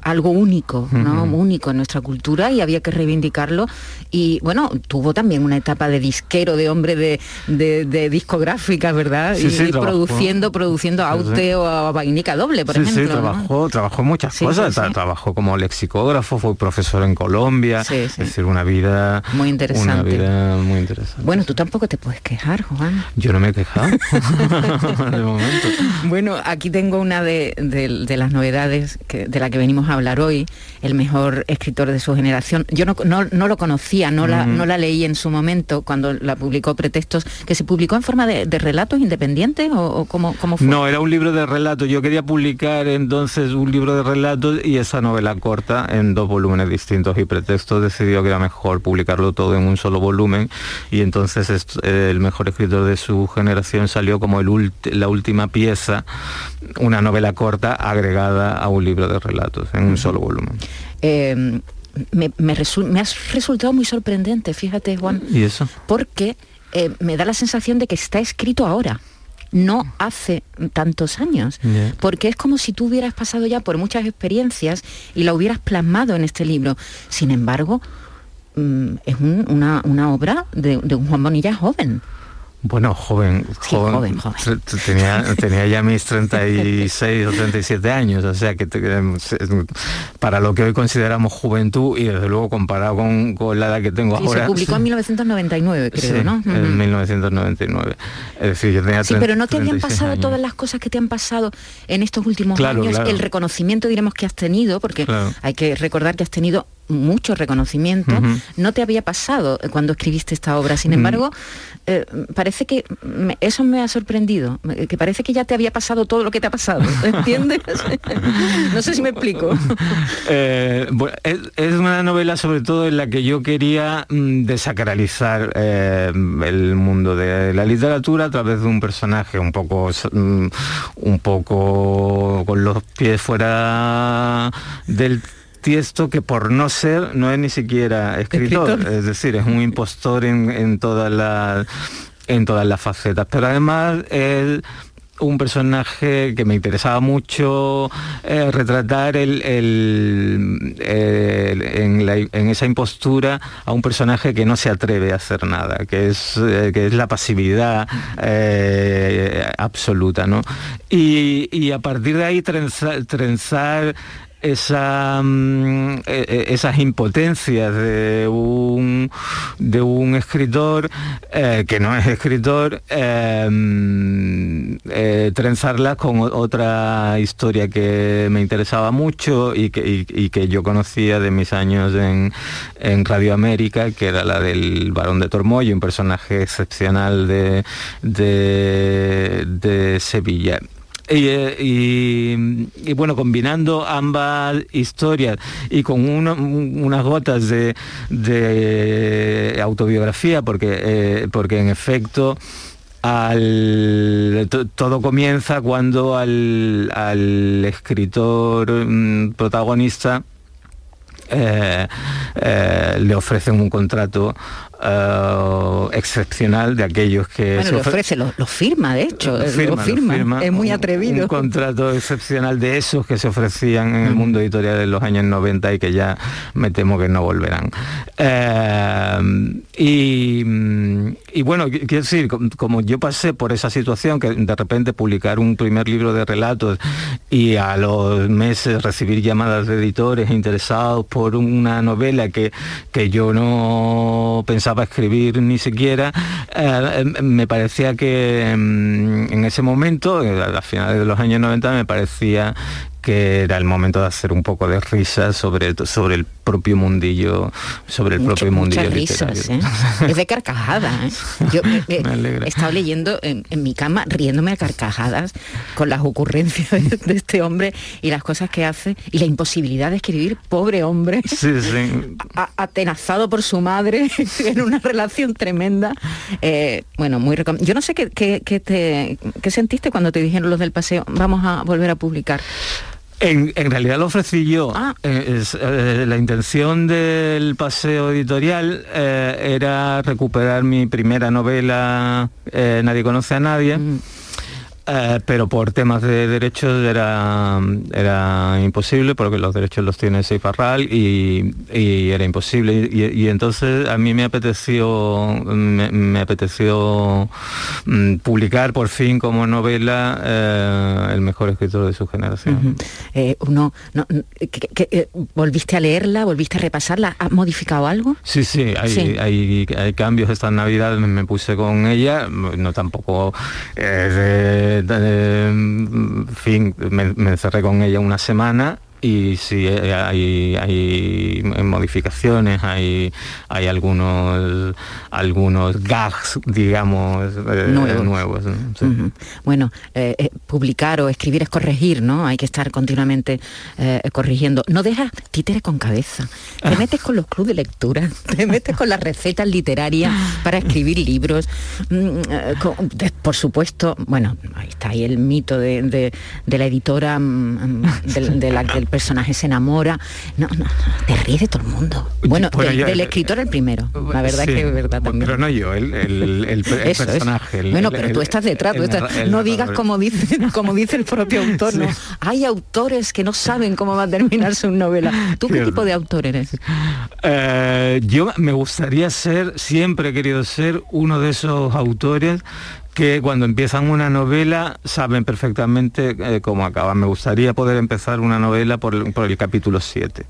algo 0.05 0.29
único, 0.29 0.87
¿no? 0.91 1.23
Único 1.23 1.71
en 1.71 1.77
nuestra 1.77 1.99
cultura 1.99 2.51
y 2.51 2.61
había 2.61 2.79
que 2.79 2.91
reivindicarlo. 2.91 3.65
Y 4.11 4.39
bueno, 4.43 4.69
tuvo 4.87 5.15
también 5.15 5.43
una 5.43 5.57
etapa 5.57 5.87
de 5.89 5.99
disquero, 5.99 6.55
de 6.55 6.69
hombre 6.69 6.95
de, 6.95 7.19
de, 7.47 8.09
discográfica, 8.09 8.91
¿verdad? 8.91 9.35
y, 9.35 9.71
produciendo, 9.71 10.51
produciendo 10.51 11.03
Aute 11.03 11.55
o 11.55 11.65
a 11.65 11.91
Vainica 11.91 12.35
Doble, 12.35 12.65
por 12.65 12.77
ejemplo. 12.77 13.03
Sí, 13.03 13.09
trabajó, 13.09 13.67
trabajó 13.69 14.03
muchas 14.03 14.37
cosas. 14.37 14.75
Trabajó 14.93 15.33
como 15.33 15.57
lexicógrafo, 15.57 16.37
fue 16.37 16.55
profesor 16.55 17.03
en 17.03 17.15
Colombia. 17.15 17.81
Es 17.81 18.17
decir, 18.17 18.45
una 18.45 18.63
vida 18.63 19.23
muy 19.33 19.49
interesante. 19.49 19.91
Una 19.91 20.03
vida 20.03 20.57
muy 20.57 20.79
interesante. 20.81 21.23
Bueno, 21.23 21.43
tú 21.45 21.55
tampoco 21.55 21.87
te 21.87 21.97
puedes 21.97 22.21
quejar, 22.21 22.61
Juan. 22.61 23.03
Yo 23.15 23.33
no 23.33 23.39
me 23.39 23.49
he 23.49 23.53
quejado. 23.53 23.87
de 25.11 25.17
momento. 25.17 25.67
Bueno, 26.05 26.35
aquí 26.45 26.69
tengo 26.69 26.99
una 26.99 27.23
de, 27.23 27.55
las 28.07 28.31
novedades 28.31 28.99
que, 29.07 29.27
de 29.27 29.39
la 29.39 29.49
que 29.49 29.57
venimos 29.57 29.89
a 29.89 29.94
hablar 29.95 30.19
hoy, 30.19 30.45
el 30.81 30.95
mejor 30.95 31.45
escritor 31.47 31.89
de 31.89 31.99
su 31.99 32.15
generación. 32.15 32.65
Yo 32.69 32.85
no, 32.85 32.95
no, 33.03 33.47
lo 33.47 33.57
conocía, 33.57 34.11
no, 34.11 34.27
la, 34.27 34.45
no 34.45 34.65
la 34.65 34.77
leí 34.77 35.05
en 35.05 35.15
su 35.15 35.29
momento 35.29 35.81
cuando 35.81 36.13
la 36.13 36.35
publicó 36.35 36.75
Pretextos, 36.75 37.25
que 37.45 37.55
se 37.55 37.63
publicó 37.63 37.95
en 37.95 38.01
forma 38.01 38.27
de, 38.27 38.45
relatos 38.55 38.99
independientes 38.99 39.69
o, 39.73 40.05
cómo, 40.05 40.33
fue? 40.33 40.65
No, 40.65 40.87
era 40.87 40.99
un 40.99 41.09
libro 41.09 41.31
de 41.31 41.45
relatos. 41.45 41.87
Yo 41.89 42.01
quería 42.01 42.23
publicar 42.23 42.87
entonces 42.87 43.51
un 43.51 43.71
libro 43.71 43.95
de 43.95 44.03
relatos 44.03 44.59
y 44.63 44.77
esa 44.77 45.01
novela 45.01 45.35
corta 45.35 45.85
en 45.89 46.13
dos 46.15 46.27
volúmenes 46.27 46.69
distintos 46.69 47.17
y 47.17 47.25
Pretextos 47.25 47.81
decidió 47.81 48.23
que 48.23 48.29
era 48.29 48.39
mejor 48.39 48.81
publicarlo 48.81 49.33
todo 49.33 49.55
en 49.55 49.63
un 49.63 49.77
solo 49.77 49.99
volumen 49.99 50.49
y 50.91 51.01
entonces 51.01 51.67
el 51.83 52.19
mejor 52.19 52.49
escritor 52.49 52.85
de 52.85 52.97
su 52.97 53.27
generación 53.27 53.87
salió 53.87 54.19
como 54.19 54.39
el 54.39 54.45
la 54.83 55.07
última 55.07 55.47
pieza, 55.47 56.05
una 56.79 57.01
novela 57.01 57.33
corta 57.33 57.73
agregada 57.73 58.57
a 58.57 58.67
un 58.67 58.85
libro 58.85 59.07
de 59.07 59.19
relatos 59.19 59.69
un 59.87 59.97
solo 59.97 60.19
volumen. 60.19 60.57
Eh, 61.01 61.61
me, 62.11 62.31
me, 62.37 62.53
has 62.53 63.33
resultado 63.33 63.73
muy 63.73 63.85
sorprendente, 63.85 64.53
fíjate 64.53 64.97
Juan. 64.97 65.21
¿Y 65.31 65.43
eso? 65.43 65.67
Porque 65.87 66.35
eh, 66.73 66.91
me 66.99 67.17
da 67.17 67.25
la 67.25 67.33
sensación 67.33 67.79
de 67.79 67.87
que 67.87 67.95
está 67.95 68.19
escrito 68.19 68.65
ahora 68.65 68.99
no 69.51 69.85
hace 69.99 70.43
tantos 70.73 71.19
años, 71.19 71.61
porque 72.01 72.27
es 72.27 72.35
como 72.35 72.57
si 72.57 72.73
tú 72.73 72.87
hubieras 72.87 73.13
pasado 73.13 73.45
ya 73.45 73.61
por 73.61 73.77
muchas 73.77 74.05
experiencias 74.05 74.83
y 75.13 75.23
la 75.23 75.33
hubieras 75.33 75.59
plasmado 75.59 76.13
en 76.13 76.25
este 76.25 76.43
libro. 76.43 76.75
Sin 77.07 77.31
embargo, 77.31 77.81
mm, 78.55 78.95
es 79.05 79.15
una, 79.17 79.81
obra 80.13 80.45
de, 80.51 80.77
de, 80.83 80.95
un 80.95 81.07
Juan 81.07 81.23
Bonilla 81.23 81.53
joven. 81.53 82.01
Bueno, 82.67 82.95
joven, 82.95 83.45
joven, 83.59 84.19
Tenía, 85.37 85.67
ya 85.67 85.83
mis 85.83 86.03
36 86.03 87.27
o 87.27 87.31
37 87.31 87.91
años, 87.91 88.23
o 88.23 88.33
sea 88.33 88.55
que 88.55 88.67
para 90.17 90.39
lo 90.39 90.55
que 90.55 90.63
hoy 90.63 90.73
consideramos 90.73 91.31
juventud 91.31 91.95
y 91.95 92.05
desde 92.05 92.27
luego 92.27 92.49
comparado 92.49 92.95
con, 92.95 93.35
la 93.59 93.67
edad 93.67 93.81
que 93.83 93.91
tengo 93.91 94.17
ahora... 94.17 94.41
Se 94.41 94.47
publicó 94.47 94.77
en 94.77 94.83
1999, 94.83 95.91
creo, 95.91 96.23
¿no? 96.23 96.41
En 96.43 96.75
1999. 96.75 97.97
Es 98.39 98.47
decir, 98.47 98.73
yo 98.73 98.81
tenía 98.81 99.03
Sí, 99.03 99.15
pero 99.19 99.35
no 99.35 99.45
te 99.45 99.57
habían 99.57 99.79
pasado 99.79 100.17
todas 100.17 100.39
las 100.39 100.55
cosas 100.55 100.79
que 100.79 100.89
te 100.89 100.97
han 100.97 101.07
pasado 101.07 101.51
en 101.87 102.01
estos 102.01 102.25
últimos 102.25 102.59
años, 102.59 102.97
el 103.05 103.19
reconocimiento, 103.19 103.87
diremos, 103.87 104.15
que 104.15 104.25
has 104.25 104.33
tenido, 104.33 104.79
porque 104.79 105.05
hay 105.43 105.53
que 105.53 105.75
recordar 105.75 106.15
que 106.15 106.23
has 106.23 106.31
tenido 106.31 106.65
mucho 106.87 107.35
reconocimiento, 107.35 108.13
no 108.57 108.71
te 108.71 108.81
había 108.81 109.01
pasado 109.01 109.59
cuando 109.71 109.93
escribiste 109.93 110.33
esta 110.33 110.57
obra. 110.57 110.77
Sin 110.77 110.93
embargo, 110.93 111.31
eh, 111.87 112.05
parece 112.33 112.65
que 112.65 112.83
eso 113.41 113.63
me 113.63 113.81
ha 113.81 113.87
sorprendido, 113.87 114.59
que 114.89 114.97
parece 114.97 115.23
que 115.23 115.33
ya 115.33 115.45
te 115.45 115.53
había 115.53 115.71
pasado 115.71 116.05
todo 116.05 116.23
lo 116.23 116.31
que 116.31 116.41
te 116.41 116.47
ha 116.47 116.51
pasado, 116.51 116.81
¿entiendes? 117.03 117.59
no 118.73 118.81
sé 118.81 118.93
si 118.93 119.01
me 119.01 119.09
explico. 119.09 119.57
Eh, 120.27 120.87
es, 121.23 121.73
una 121.73 122.03
novela 122.03 122.37
sobre 122.37 122.61
todo 122.61 122.87
en 122.87 122.97
la 122.97 123.07
que 123.07 123.23
yo 123.23 123.43
quería 123.43 124.05
mm, 124.09 124.45
desacralizar 124.45 125.51
eh, 125.55 126.11
el 126.13 126.75
mundo 126.75 127.15
de 127.15 127.53
la 127.53 127.65
literatura 127.65 128.25
a 128.25 128.29
través 128.29 128.61
de 128.61 128.67
un 128.67 128.79
personaje 128.79 129.39
un 129.39 129.51
poco, 129.51 129.91
mm, 130.11 130.47
un 130.95 131.19
poco 131.19 132.43
con 132.45 132.63
los 132.63 132.81
pies 132.97 133.21
fuera 133.21 134.51
del 134.87 135.21
esto 135.73 136.09
que 136.11 136.21
por 136.21 136.51
no 136.51 136.69
ser 136.69 137.15
no 137.15 137.31
es 137.31 137.39
ni 137.39 137.49
siquiera 137.49 138.19
escritor, 138.21 138.79
es 138.87 139.05
decir, 139.05 139.35
es 139.35 139.45
un 139.45 139.61
impostor 139.61 140.23
en, 140.23 140.77
todas 140.79 141.11
las 141.11 141.65
en 142.27 142.45
todas 142.45 142.65
las 142.65 142.79
facetas, 142.79 143.27
pero 143.29 143.47
además 143.47 144.03
él 144.11 144.63
un 145.19 145.37
personaje 145.37 146.33
que 146.35 146.43
me 146.43 146.55
interesaba 146.55 146.99
mucho 146.99 147.89
eh, 148.23 148.51
retratar 148.51 149.15
el, 149.15 149.41
en, 150.81 152.49
esa 152.49 152.65
impostura 152.65 153.39
a 153.63 153.71
un 153.71 153.81
personaje 153.81 154.33
que 154.33 154.45
no 154.45 154.57
se 154.57 154.69
atreve 154.69 155.13
a 155.13 155.15
hacer 155.15 155.45
nada, 155.45 155.85
que 155.85 156.09
es, 156.09 156.37
eh, 156.37 156.71
que 156.73 156.87
es 156.87 156.93
la 156.93 157.07
pasividad 157.07 157.87
eh, 158.21 159.45
absoluta. 159.57 160.27
¿no? 160.27 160.41
Y, 160.89 161.71
a 161.71 161.79
partir 161.79 162.17
de 162.17 162.25
ahí 162.25 162.41
trenzar 162.41 163.95
mm, 165.23 165.95
e, 166.05 166.25
e, 166.27 166.53
esas 166.53 166.77
impotencias 166.79 167.73
de 167.73 168.27
un, 168.27 169.11
de 169.59 169.81
un 169.81 170.15
escritor 170.15 170.89
eh, 171.31 171.65
que 171.67 171.79
no 171.79 171.95
es 171.95 172.05
escritor, 172.07 172.81
eh, 172.89 173.47
mm, 173.49 174.75
eh, 174.89 175.31
trenzarlas 175.33 175.95
con 175.95 176.19
otra 176.21 177.19
historia 177.19 177.67
que 177.67 178.27
me 178.29 178.41
interesaba 178.41 178.91
mucho 178.91 179.55
y 179.55 179.69
que, 179.69 180.05
que 180.31 180.47
yo 180.47 180.63
conocía 180.63 181.19
de 181.19 181.31
mis 181.31 181.53
años 181.53 181.93
en, 181.95 182.33
en, 182.79 183.05
Radio 183.05 183.33
América, 183.33 183.91
que 183.91 184.07
era 184.07 184.23
la 184.23 184.39
del 184.39 184.91
Barón 184.91 185.19
de 185.19 185.29
Tormoyo, 185.29 185.73
un 185.73 185.79
personaje 185.79 186.41
excepcional 186.41 187.27
de, 187.27 187.63
de 188.01 189.97
Sevilla. 189.99 190.59
Eh, 191.07 191.55
y, 191.59 192.93
bueno, 192.93 193.15
combinando 193.15 193.85
ambas 193.85 194.57
historias 194.71 195.37
y 195.69 195.83
con 195.83 196.09
unas 196.09 197.03
gotas 197.03 197.47
de, 197.49 197.75
autobiografía, 199.61 200.41
porque, 200.41 200.79
eh, 200.79 201.27
porque 201.31 201.59
en 201.59 201.69
efecto 201.69 202.37
todo 204.73 204.99
comienza 204.99 205.61
cuando 205.61 206.17
al, 206.17 207.63
escritor 207.65 208.71
mm, 208.71 209.33
protagonista 209.33 210.23
eh, 211.29 211.87
le 212.99 213.15
ofrecen 213.15 213.61
un 213.61 213.69
contrato 213.69 214.35
eh, 214.81 215.87
excepcional 215.93 216.75
de 216.75 216.83
aquellos 216.83 217.27
que... 217.27 217.55
Bueno, 217.57 217.79
ofrece, 217.79 218.15
lo, 218.15 218.31
firma, 218.45 218.93
de 218.93 219.03
hecho, 219.03 219.37
lo 219.37 219.77
firma, 219.77 220.43
es 220.43 220.51
muy 220.51 220.71
atrevido. 220.71 221.23
Un, 221.23 221.27
contrato 221.27 221.91
excepcional 221.93 222.59
de 222.59 222.77
esos 222.77 223.05
que 223.05 223.17
se 223.17 223.27
ofrecían 223.27 223.95
en 223.95 224.07
el 224.07 224.15
mundo 224.15 224.39
editorial 224.39 224.79
en 224.81 224.91
los 224.91 225.01
años 225.01 225.23
90 225.23 225.73
y 225.73 225.79
que 225.79 225.93
ya 225.93 226.17
me 226.53 226.71
temo 226.71 226.97
que 226.97 227.07
no 227.07 227.21
volverán. 227.21 227.71
Eh, 228.17 229.61
y, 229.77 231.41
bueno, 231.43 231.69
quiero 231.69 232.03
decir, 232.03 232.27
como 232.57 232.81
yo 232.81 232.99
pasé 232.99 233.33
por 233.33 233.53
esa 233.53 233.69
situación, 233.69 234.19
que 234.19 234.31
de 234.31 234.55
repente 234.55 234.93
publicar 234.93 235.39
un 235.39 235.55
primer 235.55 235.87
libro 235.87 236.13
de 236.13 236.25
relatos 236.25 236.79
y 237.29 237.55
a 237.55 237.77
los 237.77 238.29
meses 238.29 238.81
recibir 238.81 239.21
llamadas 239.21 239.67
de 239.67 239.75
editores 239.75 240.29
interesados 240.31 241.05
por 241.05 241.35
una 241.35 241.81
novela 241.81 242.29
que, 242.29 242.51
que 242.91 243.09
yo 243.09 243.33
no 243.33 244.43
pensaba 244.45 244.64
escribir 244.83 245.41
ni 245.41 245.57
siquiera, 245.57 246.11
eh, 246.53 247.03
me 247.21 247.47
parecía 247.47 247.95
que 247.95 248.53
mm, 248.57 249.33
en 249.33 249.45
ese 249.45 249.61
momento, 249.61 250.19
a 250.19 250.61
finales 250.61 250.99
de 250.99 251.05
los 251.05 251.19
años 251.19 251.39
90, 251.39 251.71
me 251.71 251.85
parecía 251.85 252.55
que 253.01 253.41
era 253.41 253.57
el 253.57 253.65
momento 253.65 254.01
de 254.01 254.07
hacer 254.07 254.33
un 254.33 254.41
poco 254.41 254.67
de 254.67 254.79
risa 254.79 255.31
sobre, 255.31 255.75
sobre 255.85 256.15
el 256.15 256.25
propio 256.45 256.77
mundillo, 256.77 257.51
sobre 257.87 258.15
el 258.15 258.21
propio 258.21 258.51
mundillo 258.51 258.89
risas, 258.89 259.49
¿eh? 259.49 259.59
Es 260.07 260.15
de 260.15 260.25
carcajada. 260.25 260.91
¿eh? 261.05 261.11
Yo 261.51 261.61
he 261.89 262.47
estado 262.47 262.71
leyendo 262.71 263.19
en, 263.21 263.43
mi 263.57 263.73
cama 263.73 264.05
riéndome 264.07 264.51
a 264.51 264.57
carcajadas 264.57 265.33
con 265.73 265.89
las 265.89 266.01
ocurrencias 266.01 266.69
de, 266.71 267.13
este 267.13 267.41
hombre 267.41 267.73
y 268.01 268.11
las 268.11 268.23
cosas 268.23 268.49
que 268.49 268.63
hace 268.63 268.95
y 269.11 269.19
la 269.19 269.25
imposibilidad 269.25 269.89
de 269.89 269.97
escribir, 269.97 270.37
pobre 270.47 270.83
hombre, 270.83 271.21
atenazado 272.57 273.27
por 273.29 273.41
su 273.41 273.59
madre 273.59 274.09
en 274.39 274.61
una 274.61 274.79
relación 274.79 275.33
tremenda. 275.33 275.93
Eh, 276.41 276.83
bueno, 276.97 277.19
muy 277.19 277.35
Yo 277.59 277.73
no 277.73 277.81
sé 277.81 277.95
qué, 277.95 278.11
qué, 278.11 278.59
te, 278.59 279.17
qué 279.41 279.51
sentiste 279.51 279.89
cuando 279.89 280.11
te 280.11 280.21
dijeron 280.21 280.49
los 280.49 280.59
del 280.59 280.71
paseo, 280.71 281.03
vamos 281.07 281.43
a 281.43 281.63
volver 281.63 281.89
a 281.89 281.95
publicar. 281.95 282.39
En, 283.19 283.53
realidad 283.71 283.97
lo 283.97 284.05
ofrecí 284.07 284.45
yo. 284.45 284.71
Ah. 284.75 284.93
Eh, 285.03 285.41
eh, 285.61 286.05
la 286.07 286.17
intención 286.17 286.87
del 286.87 287.55
paseo 287.55 288.11
editorial 288.11 288.85
eh, 288.93 289.53
era 289.55 290.01
recuperar 290.01 290.63
mi 290.63 290.85
primera 290.85 291.31
novela 291.31 292.29
Nadie 292.53 293.03
conoce 293.03 293.35
a 293.35 293.39
nadie. 293.39 293.77
Mm. 293.77 293.99
Eh, 294.87 295.19
pero 295.25 295.47
por 295.47 295.71
temas 295.71 296.03
de 296.03 296.27
derechos 296.27 296.85
era, 296.85 297.59
era 297.91 298.61
imposible 298.63 299.15
porque 299.15 299.39
los 299.39 299.51
derechos 299.53 299.83
los 299.83 299.97
tiene 299.97 300.21
Seifarral 300.21 300.83
y, 300.83 301.55
y 301.73 302.11
era 302.11 302.23
imposible. 302.23 302.87
Y, 302.91 303.27
entonces 303.27 303.89
a 303.89 303.97
mí 303.97 304.13
me 304.13 304.25
apeteció 304.25 305.41
me, 305.43 306.19
apeteció 306.19 307.29
mm, 307.85 308.17
publicar 308.17 308.73
por 308.73 308.89
fin 308.89 309.17
como 309.17 309.47
novela 309.47 310.21
eh, 310.23 311.07
el 311.13 311.21
mejor 311.21 311.49
escritor 311.49 311.87
de 311.87 311.93
su 311.93 312.05
generación. 312.05 312.75
Eh, 313.13 313.37
uno 313.39 313.73
volviste 315.33 315.77
a 315.77 315.79
leerla, 315.79 316.25
volviste 316.25 316.57
a 316.57 316.61
repasarla, 316.61 317.15
¿has 317.17 317.31
modificado 317.31 317.87
algo? 317.87 318.15
Sí, 318.21 318.43
sí, 318.43 318.73
hay, 318.79 319.17
Hay, 319.19 319.65
hay, 319.75 319.93
cambios. 319.93 320.29
Esta 320.29 320.51
Navidad, 320.51 320.97
me, 320.97 321.25
puse 321.25 321.55
con 321.55 321.87
ella, 321.87 322.27
no 322.27 322.73
tampoco 322.73 323.33
en 324.79 326.27
fin, 326.35 326.73
me, 326.77 327.13
me, 327.13 327.31
encerré 327.31 327.61
con 327.61 327.81
ella 327.81 327.99
una 327.99 328.17
semana 328.17 328.79
y 329.05 329.37
sí 329.37 329.67
eh, 329.67 329.93
hay, 329.93 330.55
hay 330.55 331.43
modificaciones, 331.63 332.63
hay, 332.63 333.13
hay 333.49 333.67
algunos 333.67 334.75
algunos 335.11 335.83
gags, 335.83 336.39
digamos, 336.45 337.33
eh, 337.35 337.99
nuevos. 338.03 338.43
Bueno, 339.43 339.71
eh, 339.93 340.29
publicar 340.47 341.01
o 341.01 341.09
escribir 341.09 341.43
es 341.43 341.49
corregir, 341.49 342.01
¿no? 342.01 342.25
Hay 342.25 342.37
que 342.37 342.45
estar 342.45 342.71
continuamente 342.71 343.39
corrigiendo. 344.11 344.63
No 344.67 344.81
dejas 344.81 345.11
títere 345.31 345.61
con 345.61 345.77
cabeza. 345.77 346.27
Te 346.61 346.75
metes 346.77 347.01
con 347.01 347.15
los 347.15 347.27
clubes 347.27 347.49
de 347.49 347.63
lectura, 347.63 348.09
te 348.35 348.47
metes 348.47 348.75
con 348.75 348.89
las 348.89 348.99
recetas 348.99 349.47
literarias 349.47 350.11
para 350.43 350.57
escribir 350.57 350.97
libros. 350.97 351.47
Mm, 351.89 352.21
por 353.21 353.35
supuesto, 353.35 353.95
bueno, 354.07 354.37
ahí 354.55 354.69
está 354.69 354.89
ahí 354.89 355.03
el 355.03 355.17
mito 355.17 355.59
de, 355.59 356.11
la 356.47 356.65
editora 356.65 357.19
mm, 357.19 357.81
mm, 357.81 358.39
de, 358.39 358.51
la, 358.51 358.63
del 358.63 358.87
personaje 358.95 359.33
se 359.33 359.47
enamora. 359.47 359.99
No, 360.37 360.47
no, 360.57 360.65
te 361.05 361.17
ríes 361.17 361.41
de 361.41 361.47
todo 361.49 361.63
el 361.63 361.67
mundo. 361.67 362.09
Bueno, 362.23 362.49
del, 362.49 363.01
escritor 363.01 363.39
el 363.39 363.47
primero. 363.47 363.89
La 364.13 364.21
verdad 364.21 364.45
que 364.45 364.61
es 364.61 364.73
verdad 364.73 365.01
también. 365.01 365.25
Pero 365.25 365.37
no 365.37 365.49
yo, 365.49 365.73
el, 365.73 366.63
personaje. 366.95 367.71
bueno, 367.71 367.91
pero 367.91 368.13
tú 368.13 368.21
estás 368.21 368.45
detrás. 368.45 368.77
no 369.27 369.43
digas 369.43 369.71
como 369.71 369.97
dice, 369.97 370.37
como 370.53 370.73
dice 370.73 370.95
el 370.95 371.03
propio 371.03 371.41
autor. 371.41 371.75
¿no? 371.75 371.89
Hay 372.21 372.45
autores 372.45 373.11
que 373.11 373.25
no 373.25 373.33
saben 373.33 373.75
cómo 373.75 373.97
va 373.97 374.03
a 374.03 374.07
terminar 374.07 374.55
su 374.55 374.71
novela. 374.71 375.11
¿Tú 375.39 375.49
qué 375.49 375.65
tipo 375.65 375.83
de 375.83 375.91
autor 375.91 376.25
eres? 376.25 376.55
Eh, 377.21 377.99
yo 378.05 378.31
me 378.37 378.53
gustaría 378.53 379.09
ser, 379.09 379.59
siempre 379.59 380.09
he 380.09 380.13
querido 380.13 380.45
ser 380.45 380.83
uno 380.91 381.19
de 381.19 381.31
esos 381.31 381.75
autores 381.75 382.45
que 382.95 383.21
cuando 383.21 383.45
empiezan 383.45 383.89
una 383.89 384.09
novela 384.09 384.79
saben 384.85 385.25
perfectamente 385.25 386.15
eh, 386.17 386.41
cómo 386.41 386.65
acaba. 386.65 386.95
Me 386.95 387.05
gustaría 387.05 387.53
poder 387.53 387.77
empezar 387.77 388.21
una 388.21 388.39
novela 388.39 388.77
por, 388.77 389.13
por 389.13 389.25
el 389.25 389.37
capítulo 389.37 389.81
7 389.81 390.25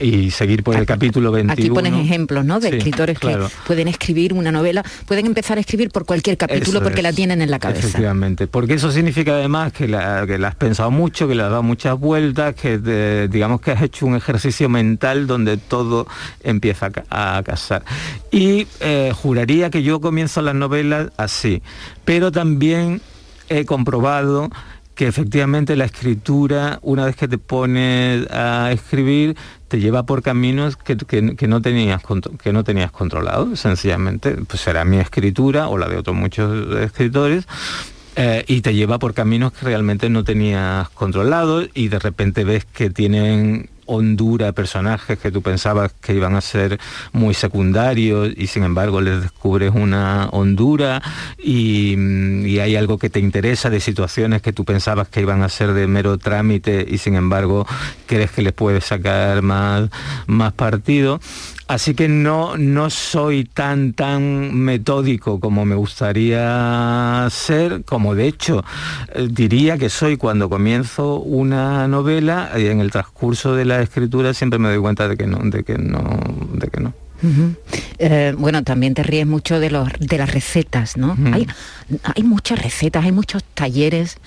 y 0.00 0.30
seguir 0.30 0.62
por 0.62 0.76
el 0.76 0.86
capítulo 0.86 1.32
21. 1.32 1.52
Aquí 1.52 1.70
pones 1.70 1.94
ejemplos, 1.94 2.44
¿no? 2.44 2.60
De 2.60 2.76
escritores 2.76 3.18
que 3.18 3.36
pueden 3.66 3.88
escribir 3.88 4.32
una 4.32 4.52
novela, 4.52 4.84
pueden 5.06 5.26
empezar 5.26 5.58
a 5.58 5.60
escribir 5.60 5.90
por 5.90 6.04
cualquier 6.04 6.36
capítulo 6.36 6.82
porque 6.82 7.02
la 7.02 7.12
tienen 7.12 7.42
en 7.42 7.50
la 7.50 7.58
cabeza. 7.58 7.86
Efectivamente, 7.86 8.46
porque 8.46 8.74
eso 8.74 8.90
significa 8.90 9.32
además 9.32 9.72
que 9.72 9.88
la, 9.88 10.22
has 10.22 10.54
pensado 10.54 10.90
mucho, 10.90 11.28
que 11.28 11.34
le 11.34 11.42
has 11.42 11.50
dado 11.50 11.62
muchas 11.62 11.98
vueltas, 11.98 12.54
que 12.54 13.28
digamos 13.30 13.60
que 13.60 13.72
has 13.72 13.82
hecho 13.82 14.06
un 14.06 14.16
ejercicio 14.16 14.68
mental 14.68 15.26
donde 15.26 15.56
todo 15.56 16.06
empieza 16.42 16.90
a, 17.10 17.42
casar. 17.44 17.84
Y 18.30 18.66
eh, 18.80 19.12
juraría 19.14 19.70
que 19.70 19.82
yo 19.82 20.00
comienzo 20.00 20.42
las 20.42 20.54
novelas 20.54 21.10
así, 21.16 21.62
pero 22.04 22.32
también 22.32 23.00
he 23.48 23.64
comprobado 23.64 24.50
que 24.96 25.06
efectivamente 25.06 25.76
la 25.76 25.84
escritura, 25.84 26.78
una 26.82 27.04
vez 27.04 27.14
que 27.16 27.28
te 27.28 27.36
pones 27.36 28.26
a 28.30 28.72
escribir, 28.72 29.36
te 29.68 29.78
lleva 29.78 30.06
por 30.06 30.22
caminos 30.22 30.76
que, 30.76 30.96
no 31.46 31.60
tenías 31.60 32.02
que 32.42 32.52
no 32.52 32.64
tenías 32.64 32.90
controlado, 32.90 33.54
sencillamente. 33.56 34.32
Pues 34.48 34.62
será 34.62 34.86
mi 34.86 34.98
escritura 34.98 35.68
o 35.68 35.76
la 35.76 35.88
de 35.88 35.98
otros 35.98 36.16
muchos 36.16 36.74
escritores, 36.78 37.46
eh, 38.16 38.44
y 38.48 38.62
te 38.62 38.74
lleva 38.74 38.98
por 38.98 39.12
caminos 39.12 39.52
que 39.52 39.66
realmente 39.66 40.08
no 40.08 40.24
tenías 40.24 40.88
controlados 40.88 41.68
y 41.74 41.88
de 41.88 41.98
repente 41.98 42.44
ves 42.44 42.64
que 42.64 42.88
tienen 42.88 43.68
hondura 43.86 44.52
personajes 44.52 45.18
que 45.18 45.30
tú 45.30 45.42
pensabas 45.42 45.92
que 46.00 46.14
iban 46.14 46.36
a 46.36 46.40
ser 46.40 46.78
muy 47.12 47.34
secundarios 47.34 48.30
y 48.36 48.46
sin 48.46 48.64
embargo 48.64 49.00
les 49.00 49.22
descubres 49.22 49.72
una 49.74 50.28
hondura 50.32 51.02
y, 51.38 51.94
mm, 51.96 52.46
y, 52.46 52.58
hay 52.58 52.76
algo 52.76 52.98
que 52.98 53.10
te 53.10 53.20
interesa 53.20 53.70
de 53.70 53.80
situaciones 53.80 54.42
que 54.42 54.52
tú 54.52 54.64
pensabas 54.64 55.08
que 55.08 55.20
iban 55.20 55.42
a 55.42 55.48
ser 55.48 55.72
de 55.72 55.86
mero 55.86 56.18
trámite 56.18 56.86
y 56.88 56.98
sin 56.98 57.14
embargo 57.14 57.66
crees 58.06 58.30
que 58.30 58.42
les 58.42 58.52
puedes 58.52 58.84
sacar 58.84 59.42
más, 59.42 59.90
más 60.26 60.52
partido. 60.52 61.20
Así 61.68 61.94
que 61.94 62.08
no, 62.08 62.56
no 62.56 62.90
soy 62.90 63.44
tan, 63.44 63.92
tan 63.92 64.54
metódico 64.54 65.40
como 65.40 65.64
me 65.64 65.74
gustaría 65.74 67.26
ser, 67.30 67.82
como 67.84 68.14
de 68.14 68.28
hecho 68.28 68.64
eh, 69.12 69.26
diría 69.28 69.76
que 69.76 69.90
soy 69.90 70.16
cuando 70.16 70.48
comienzo 70.48 71.18
una 71.18 71.88
novela 71.88 72.52
y 72.56 72.66
en 72.66 72.78
el 72.78 72.92
transcurso 72.92 73.56
de 73.56 73.64
la 73.64 73.82
escritura 73.82 74.32
siempre 74.32 74.60
me 74.60 74.68
doy 74.68 74.78
cuenta 74.78 75.08
de 75.08 75.16
que 75.16 75.26
no, 75.26 75.38
de 75.42 75.64
que 75.64 75.76
no, 75.76 76.02
de 76.52 76.68
que 76.68 76.80
no. 76.80 76.94
Eh, 77.98 78.34
bueno, 78.38 78.62
también 78.62 78.94
te 78.94 79.02
ríes 79.02 79.26
mucho 79.26 79.58
de, 79.58 79.70
los, 79.70 79.88
de 79.98 80.18
las 80.18 80.30
recetas, 80.32 80.96
¿no? 80.96 81.16
hay, 81.32 81.48
hay 82.02 82.22
muchas 82.22 82.62
recetas, 82.62 83.04
hay 83.04 83.12
muchos 83.12 83.42
talleres 83.42 84.18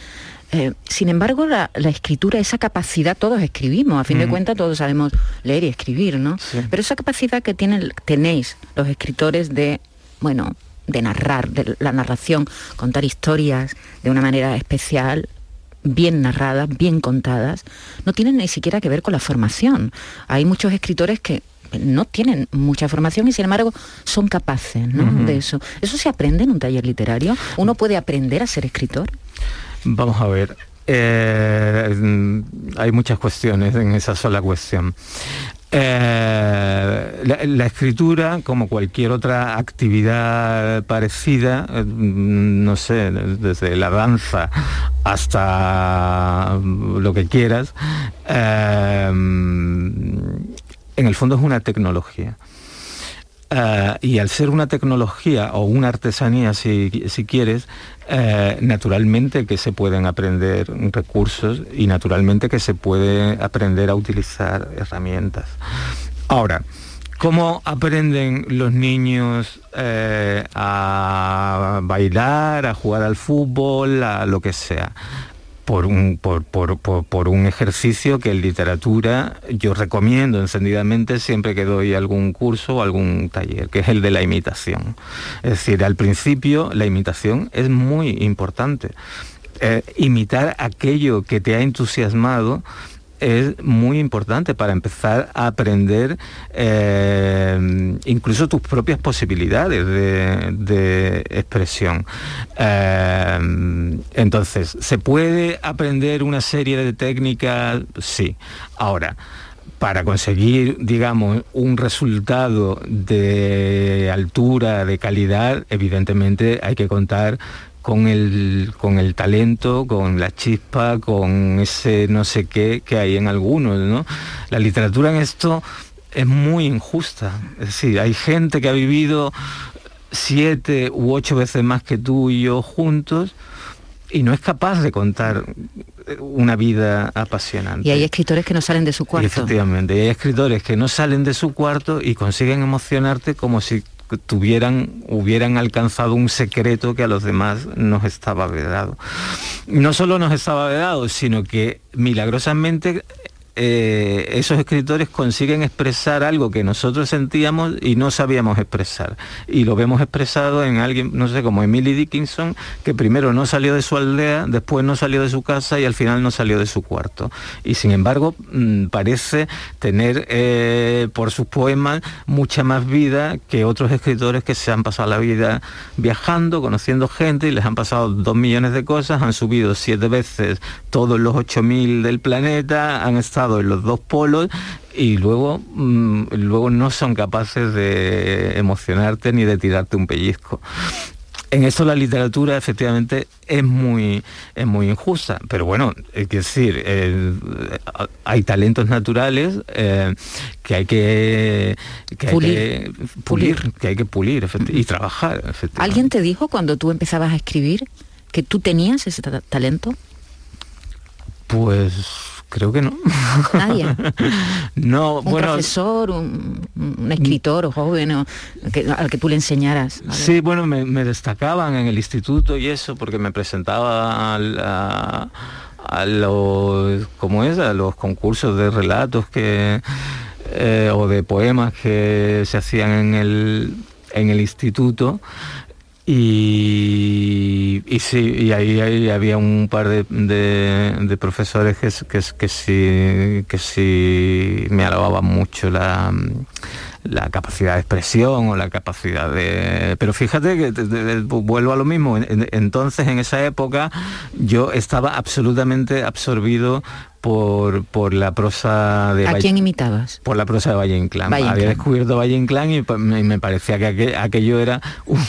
eh, 0.52 0.74
sin 0.88 1.10
embargo, 1.10 1.46
la, 1.46 1.70
escritura, 1.76 2.40
esa 2.40 2.58
capacidad, 2.58 3.16
todos 3.16 3.42
escribimos, 3.42 4.00
a 4.00 4.04
fin 4.04 4.18
de 4.18 4.28
mm. 4.28 4.30
cuentas 4.30 4.56
todos 4.56 4.78
sabemos 4.80 5.14
leer 5.44 5.64
y 5.64 5.68
escribir, 5.68 6.18
¿no? 6.18 6.38
Pero 6.70 6.82
esa 6.82 6.96
capacidad 6.96 7.44
que 7.44 7.54
tienen, 7.54 7.92
tenéis 8.06 8.58
los 8.76 8.88
escritores 8.88 9.54
de, 9.54 9.80
bueno, 10.20 10.56
de 10.88 11.02
narrar, 11.02 11.50
de 11.50 11.76
la 11.80 11.92
narración, 11.92 12.48
contar 12.76 13.06
historias 13.06 13.76
de 14.02 14.10
una 14.10 14.22
manera 14.22 14.56
especial, 14.56 15.30
bien 15.84 16.22
narradas, 16.22 16.68
bien 16.68 17.00
contadas, 17.00 17.64
no 18.06 18.14
tienen 18.14 18.38
ni 18.38 18.48
siquiera 18.48 18.82
que 18.82 18.90
ver 18.90 19.02
con 19.02 19.12
la 19.12 19.20
formación. 19.20 19.92
Hay 20.28 20.46
muchos 20.46 20.74
escritores 20.74 21.20
que 21.20 21.44
no 21.80 22.06
tienen 22.06 22.48
mucha 22.52 22.90
formación 22.90 23.28
y 23.28 23.32
sin 23.32 23.46
embargo 23.46 23.72
son 24.04 24.28
capaces 24.28 24.88
de 24.92 25.38
eso. 25.38 25.60
¿Eso 25.82 25.98
se 25.98 26.10
aprende 26.10 26.44
en 26.44 26.52
un 26.52 26.60
taller 26.60 26.86
literario? 26.86 27.38
¿Uno 27.58 27.76
puede 27.76 27.96
aprender 27.96 28.42
a 28.42 28.48
ser 28.48 28.66
escritor? 28.66 29.12
Vamos 29.84 30.22
a 30.22 30.28
ver. 30.28 30.56
Eh, 30.92 32.42
hay 32.78 32.92
muchas 32.92 33.20
cuestiones 33.20 33.76
en 33.76 33.94
esa 33.94 34.16
sola 34.16 34.42
cuestión. 34.42 34.96
Eh, 35.72 37.44
la, 37.46 37.66
escritura, 37.68 38.40
como 38.44 38.68
cualquier 38.68 39.12
otra 39.12 39.60
actividad 39.60 40.84
parecida, 40.86 41.68
eh, 41.70 41.84
no 41.86 42.76
sé, 42.76 43.12
desde 43.12 43.76
la 43.76 43.92
danza 43.92 44.50
hasta 45.04 46.58
lo 46.64 47.14
que 47.14 47.28
quieras, 47.28 47.76
en 48.28 49.14
el 50.96 51.14
fondo 51.14 51.36
es 51.36 51.42
una 51.42 51.60
tecnología. 51.60 52.36
Eh, 53.52 53.98
y 54.02 54.20
al 54.20 54.30
ser 54.30 54.50
una 54.50 54.68
tecnología 54.68 55.54
o 55.54 55.64
una 55.64 55.88
artesanía, 55.88 56.54
si, 56.54 56.92
quieres, 57.28 57.68
eh, 58.08 58.58
naturalmente 58.62 59.46
que 59.46 59.58
se 59.58 59.72
pueden 59.72 60.06
aprender 60.06 60.72
recursos 60.92 61.64
y 61.74 61.88
naturalmente 61.88 62.48
que 62.48 62.60
se 62.60 62.76
puede 62.76 63.42
aprender 63.44 63.90
a 63.90 63.96
utilizar 63.96 64.70
herramientas. 64.78 65.46
Ahora, 66.28 66.62
¿Cómo 67.20 67.62
aprenden 67.66 68.46
los 68.48 68.72
niños 68.72 69.60
eh, 69.76 70.46
a 70.56 71.82
bailar, 71.84 72.66
a 72.66 72.74
jugar 72.74 73.04
al 73.04 73.18
fútbol, 73.18 74.04
a 74.04 74.26
lo 74.26 74.40
que 74.40 74.54
sea? 74.54 74.94
Por 75.70 75.86
un, 75.86 76.18
por, 76.20 76.46
por, 76.46 77.28
un 77.28 77.46
ejercicio 77.46 78.18
que 78.18 78.32
en 78.32 78.42
literatura 78.42 79.40
yo 79.52 79.76
recomiendo 79.76 80.40
encendidamente 80.40 81.20
siempre 81.20 81.54
que 81.54 81.64
doy 81.64 81.94
algún 81.94 82.34
curso 82.34 82.78
o 82.78 82.82
algún 82.82 83.30
taller, 83.30 83.70
que 83.70 83.82
es 83.82 83.88
el 83.88 84.02
de 84.02 84.10
la 84.10 84.24
imitación. 84.24 84.96
Es 85.44 85.52
decir, 85.52 85.84
al 85.84 85.96
principio 85.96 86.72
la 86.74 86.88
imitación 86.88 87.52
es 87.54 87.70
muy 87.70 88.18
importante. 88.20 88.90
Eh, 89.62 89.84
imitar 89.96 90.56
aquello 90.58 91.22
que 91.22 91.40
te 91.40 91.54
ha 91.54 91.62
entusiasmado 91.62 92.64
es 93.20 93.62
muy 93.64 94.00
importante 94.00 94.56
para 94.56 94.74
empezar 94.74 95.30
a 95.34 95.48
aprender 95.48 96.18
eh, 96.54 97.98
incluso 98.06 98.48
tus 98.48 98.62
propias 98.62 99.00
posibilidades 99.00 99.86
de, 99.86 101.24
expresión. 101.30 102.06
Eh, 102.58 104.00
entonces, 104.14 104.78
¿se 104.80 104.98
puede 104.98 105.60
aprender 105.62 106.24
una 106.24 106.42
serie 106.42 106.78
de 106.78 106.94
técnicas? 106.94 107.82
Sí. 108.00 108.36
Ahora, 108.78 109.16
para 109.80 110.04
conseguir, 110.04 110.78
digamos, 110.80 111.44
un 111.54 111.78
resultado 111.78 112.82
de 112.86 114.12
altura, 114.14 114.84
de 114.84 114.98
calidad, 114.98 115.66
evidentemente 115.70 116.60
hay 116.62 116.76
que 116.76 116.90
contar 116.90 117.40
con 117.82 118.08
el, 118.08 118.74
con 118.78 119.00
el 119.00 119.16
talento, 119.16 119.86
con 119.88 120.20
la 120.20 120.32
chispa, 120.32 121.00
con 121.00 121.60
ese 121.60 122.08
no 122.10 122.24
sé 122.24 122.46
qué 122.46 122.82
que 122.86 122.98
hay 122.98 123.18
en 123.18 123.28
algunos, 123.28 123.80
¿no? 123.80 124.06
La 124.50 124.60
literatura 124.60 125.12
en 125.12 125.18
esto 125.18 125.64
es 126.12 126.26
muy 126.26 126.66
injusta. 126.66 127.40
Es 127.60 127.68
decir, 127.68 128.00
hay 128.00 128.14
gente 128.14 128.62
que 128.62 128.70
ha 128.70 128.74
vivido 128.74 129.32
siete 130.12 130.90
u 130.92 131.14
ocho 131.14 131.36
veces 131.36 131.64
más 131.64 131.84
que 131.84 131.98
tú 131.98 132.30
y 132.30 132.42
yo 132.42 132.62
juntos 132.62 133.36
y 134.12 134.24
no 134.24 134.34
es 134.34 134.40
capaz 134.40 134.82
de 134.82 134.92
contar 134.92 135.46
una 136.20 136.56
vida 136.56 137.12
apasionante. 137.14 137.88
Y 137.88 137.92
hay 137.92 138.04
escritores 138.04 138.46
que 138.46 138.54
no 138.54 138.62
salen 138.62 138.84
de 138.84 138.94
su 138.94 139.06
cuarto. 139.06 139.28
efectivamente, 139.28 139.96
y 139.96 140.00
hay 140.02 140.08
escritores 140.08 140.64
que 140.64 140.76
no 140.76 140.88
salen 140.88 141.24
de 141.24 141.34
su 141.34 141.54
cuarto 141.54 142.02
y 142.02 142.16
consiguen 142.16 142.64
emocionarte 142.64 143.36
como 143.36 143.62
si 143.62 143.84
tuvieran, 144.18 145.04
hubieran 145.08 145.58
alcanzado 145.58 146.14
un 146.14 146.30
secreto 146.30 146.96
que 146.96 147.04
a 147.04 147.08
los 147.08 147.24
demás 147.24 147.68
nos 147.76 148.04
estaba 148.04 148.48
vedado. 148.48 148.98
No 149.68 149.94
solo 149.94 150.20
nos 150.20 150.34
estaba 150.34 150.68
vedado, 150.68 151.10
sino 151.10 151.44
que 151.44 151.82
milagrosamente 151.94 153.04
eh, 153.62 154.38
esos 154.40 154.58
escritores 154.58 155.10
consiguen 155.10 155.64
expresar 155.64 156.24
algo 156.24 156.50
que 156.50 156.64
nosotros 156.64 157.10
sentíamos 157.10 157.74
y 157.82 157.98
no 157.98 158.10
sabíamos 158.10 158.58
expresar. 158.58 159.18
Y 159.50 159.66
lo 159.66 159.76
vemos 159.76 160.00
expresado 160.00 160.64
en 160.64 160.78
alguien, 160.78 161.12
no 161.14 161.28
sé, 161.28 161.44
como 161.44 161.62
Emily 161.62 161.94
Dickinson, 161.94 162.56
que 162.86 162.94
primero 162.94 163.34
no 163.34 163.46
salió 163.46 163.76
de 163.76 163.82
su 163.82 163.98
aldea, 163.98 164.46
después 164.48 164.86
no 164.86 164.96
salió 164.96 165.22
de 165.22 165.30
su 165.30 165.42
casa 165.42 165.78
y 165.78 165.84
al 165.84 165.94
final 165.94 166.24
no 166.24 166.32
salió 166.32 166.58
de 166.58 166.68
su 166.68 166.84
cuarto. 166.84 167.32
Y 167.66 167.74
sin 167.74 167.92
embargo, 167.92 168.34
mm, 168.50 168.86
parece 168.86 169.50
tener 169.80 170.26
eh, 170.30 171.10
por 171.12 171.32
sus 171.32 171.46
poemas 171.46 172.00
mucha 172.28 172.64
más 172.64 172.88
vida 172.88 173.40
que 173.50 173.66
otros 173.66 173.92
escritores 173.92 174.42
que 174.42 174.56
se 174.56 174.72
han 174.72 174.84
pasado 174.84 175.10
la 175.10 175.18
vida 175.18 175.62
viajando, 175.98 176.62
conociendo 176.62 177.10
gente 177.10 177.50
y 177.50 177.52
les 177.52 177.66
han 177.66 177.76
pasado 177.76 178.08
dos 178.08 178.38
millones 178.38 178.72
de 178.72 178.86
cosas, 178.86 179.22
han 179.22 179.34
subido 179.34 179.76
siete 179.76 180.08
veces 180.08 180.62
todos 180.90 181.20
los 181.20 181.36
ocho 181.36 181.62
mil 181.62 182.04
del 182.04 182.22
planeta, 182.22 183.04
han 183.04 183.18
estado 183.18 183.49
en 183.58 183.70
los 183.70 183.84
dos 183.84 184.00
polos 184.00 184.50
y 184.94 185.18
luego, 185.18 185.60
mm, 185.74 186.26
luego 186.34 186.70
no 186.70 186.92
son 186.92 187.16
capaces 187.16 187.74
de 187.74 188.58
emocionarte 188.58 189.34
ni 189.34 189.44
de 189.44 189.58
tirarte 189.58 189.98
un 189.98 190.08
pellizco 190.08 190.62
en 191.52 191.64
eso 191.64 191.86
la 191.86 191.96
literatura 191.96 192.58
efectivamente 192.58 193.28
es 193.48 193.64
muy, 193.64 194.24
es 194.56 194.68
muy 194.68 194.90
injusta, 194.90 195.40
pero 195.48 195.66
bueno, 195.66 195.94
es 196.14 196.30
decir, 196.30 196.82
eh, 196.86 197.34
hay 198.24 198.44
talentos 198.44 198.88
naturales 198.88 199.56
eh, 199.70 200.14
que 200.62 200.76
hay 200.76 200.86
que, 200.86 201.76
pulir. 202.32 202.94
que 203.80 203.88
hay 203.88 203.96
que 203.96 204.06
pulir 204.06 204.48
y 204.70 204.84
trabajar. 204.84 205.54
¿Alguien 205.78 206.10
te 206.10 206.22
dijo 206.22 206.48
cuando 206.48 206.78
tú 206.78 206.92
empezabas 206.92 207.34
a 207.34 207.36
escribir 207.36 207.86
que 208.32 208.44
tú 208.44 208.60
tenías 208.60 209.08
ese 209.08 209.22
talento? 209.22 209.94
Pues 211.48 211.94
Creo 212.50 212.72
que 212.72 212.82
no. 212.82 212.98
Nadie. 213.54 213.96
no, 214.76 215.20
un 215.20 215.36
profesor, 215.36 216.10
un, 216.10 216.68
escritor 217.12 217.72
joven 217.72 218.12
al 218.12 219.10
que 219.10 219.18
tú 219.20 219.30
le 219.30 219.36
enseñaras. 219.36 220.02
Sí, 220.10 220.40
bueno, 220.40 220.66
me, 220.66 221.04
destacaban 221.04 221.76
en 221.76 221.88
el 221.88 221.98
instituto 221.98 222.58
y 222.58 222.68
eso, 222.68 222.96
porque 222.96 223.20
me 223.20 223.32
presentaba 223.32 224.36
a, 224.36 225.30
a 225.78 226.06
los, 226.06 227.08
¿cómo 227.18 227.44
es? 227.44 227.60
A 227.60 227.74
los 227.74 227.96
concursos 227.96 228.58
de 228.58 228.70
relatos 228.72 229.30
que 229.30 229.82
eh, 230.52 230.92
o 230.94 231.08
de 231.08 231.22
poemas 231.22 231.74
que 231.74 232.44
se 232.46 232.58
hacían 232.58 232.92
en 232.92 233.14
el, 233.14 233.74
en 234.14 234.32
el 234.32 234.42
instituto 234.42 235.22
y, 236.12 238.00
sí, 238.00 238.20
y 238.20 238.52
ahí, 238.52 239.10
había 239.12 239.38
un 239.38 239.68
par 239.70 239.88
de, 239.90 241.18
profesores 241.20 241.78
que, 241.78 241.90
que, 242.08 242.22
que, 242.36 242.48
sí, 242.48 243.46
que 243.48 243.58
sí 243.60 244.66
me 244.72 244.86
alababan 244.86 245.26
mucho 245.26 245.70
la, 245.70 246.12
la 247.04 247.30
capacidad 247.30 247.76
de 247.76 247.82
expresión 247.82 248.50
o 248.50 248.56
la 248.56 248.70
capacidad 248.70 249.30
de... 249.30 249.96
Pero 250.00 250.14
fíjate 250.14 250.58
que 250.58 250.72
vuelvo 251.26 251.74
a 251.74 251.76
lo 251.76 251.86
mismo. 251.86 252.18
Entonces, 252.18 253.08
en 253.08 253.20
esa 253.20 253.46
época, 253.46 253.92
yo 254.38 254.72
estaba 254.72 255.16
absolutamente 255.16 256.04
absorbido 256.04 256.84
por, 257.22 257.84
por 257.86 258.14
la 258.14 258.34
prosa 258.34 259.14
de... 259.14 259.28
¿A 259.28 259.34
quién 259.36 259.58
imitabas? 259.58 260.22
Por 260.24 260.38
la 260.38 260.46
prosa 260.46 260.72
de 260.72 260.76
Valle 260.78 260.98
Inclán. 260.98 261.34
Había 261.34 261.68
descubierto 261.68 262.18
Valle 262.18 262.36
Inclán 262.36 262.72
y 262.72 262.82
me, 262.82 263.40
parecía 263.40 263.78
que 263.78 264.16
aquello 264.16 264.60
era 264.60 264.82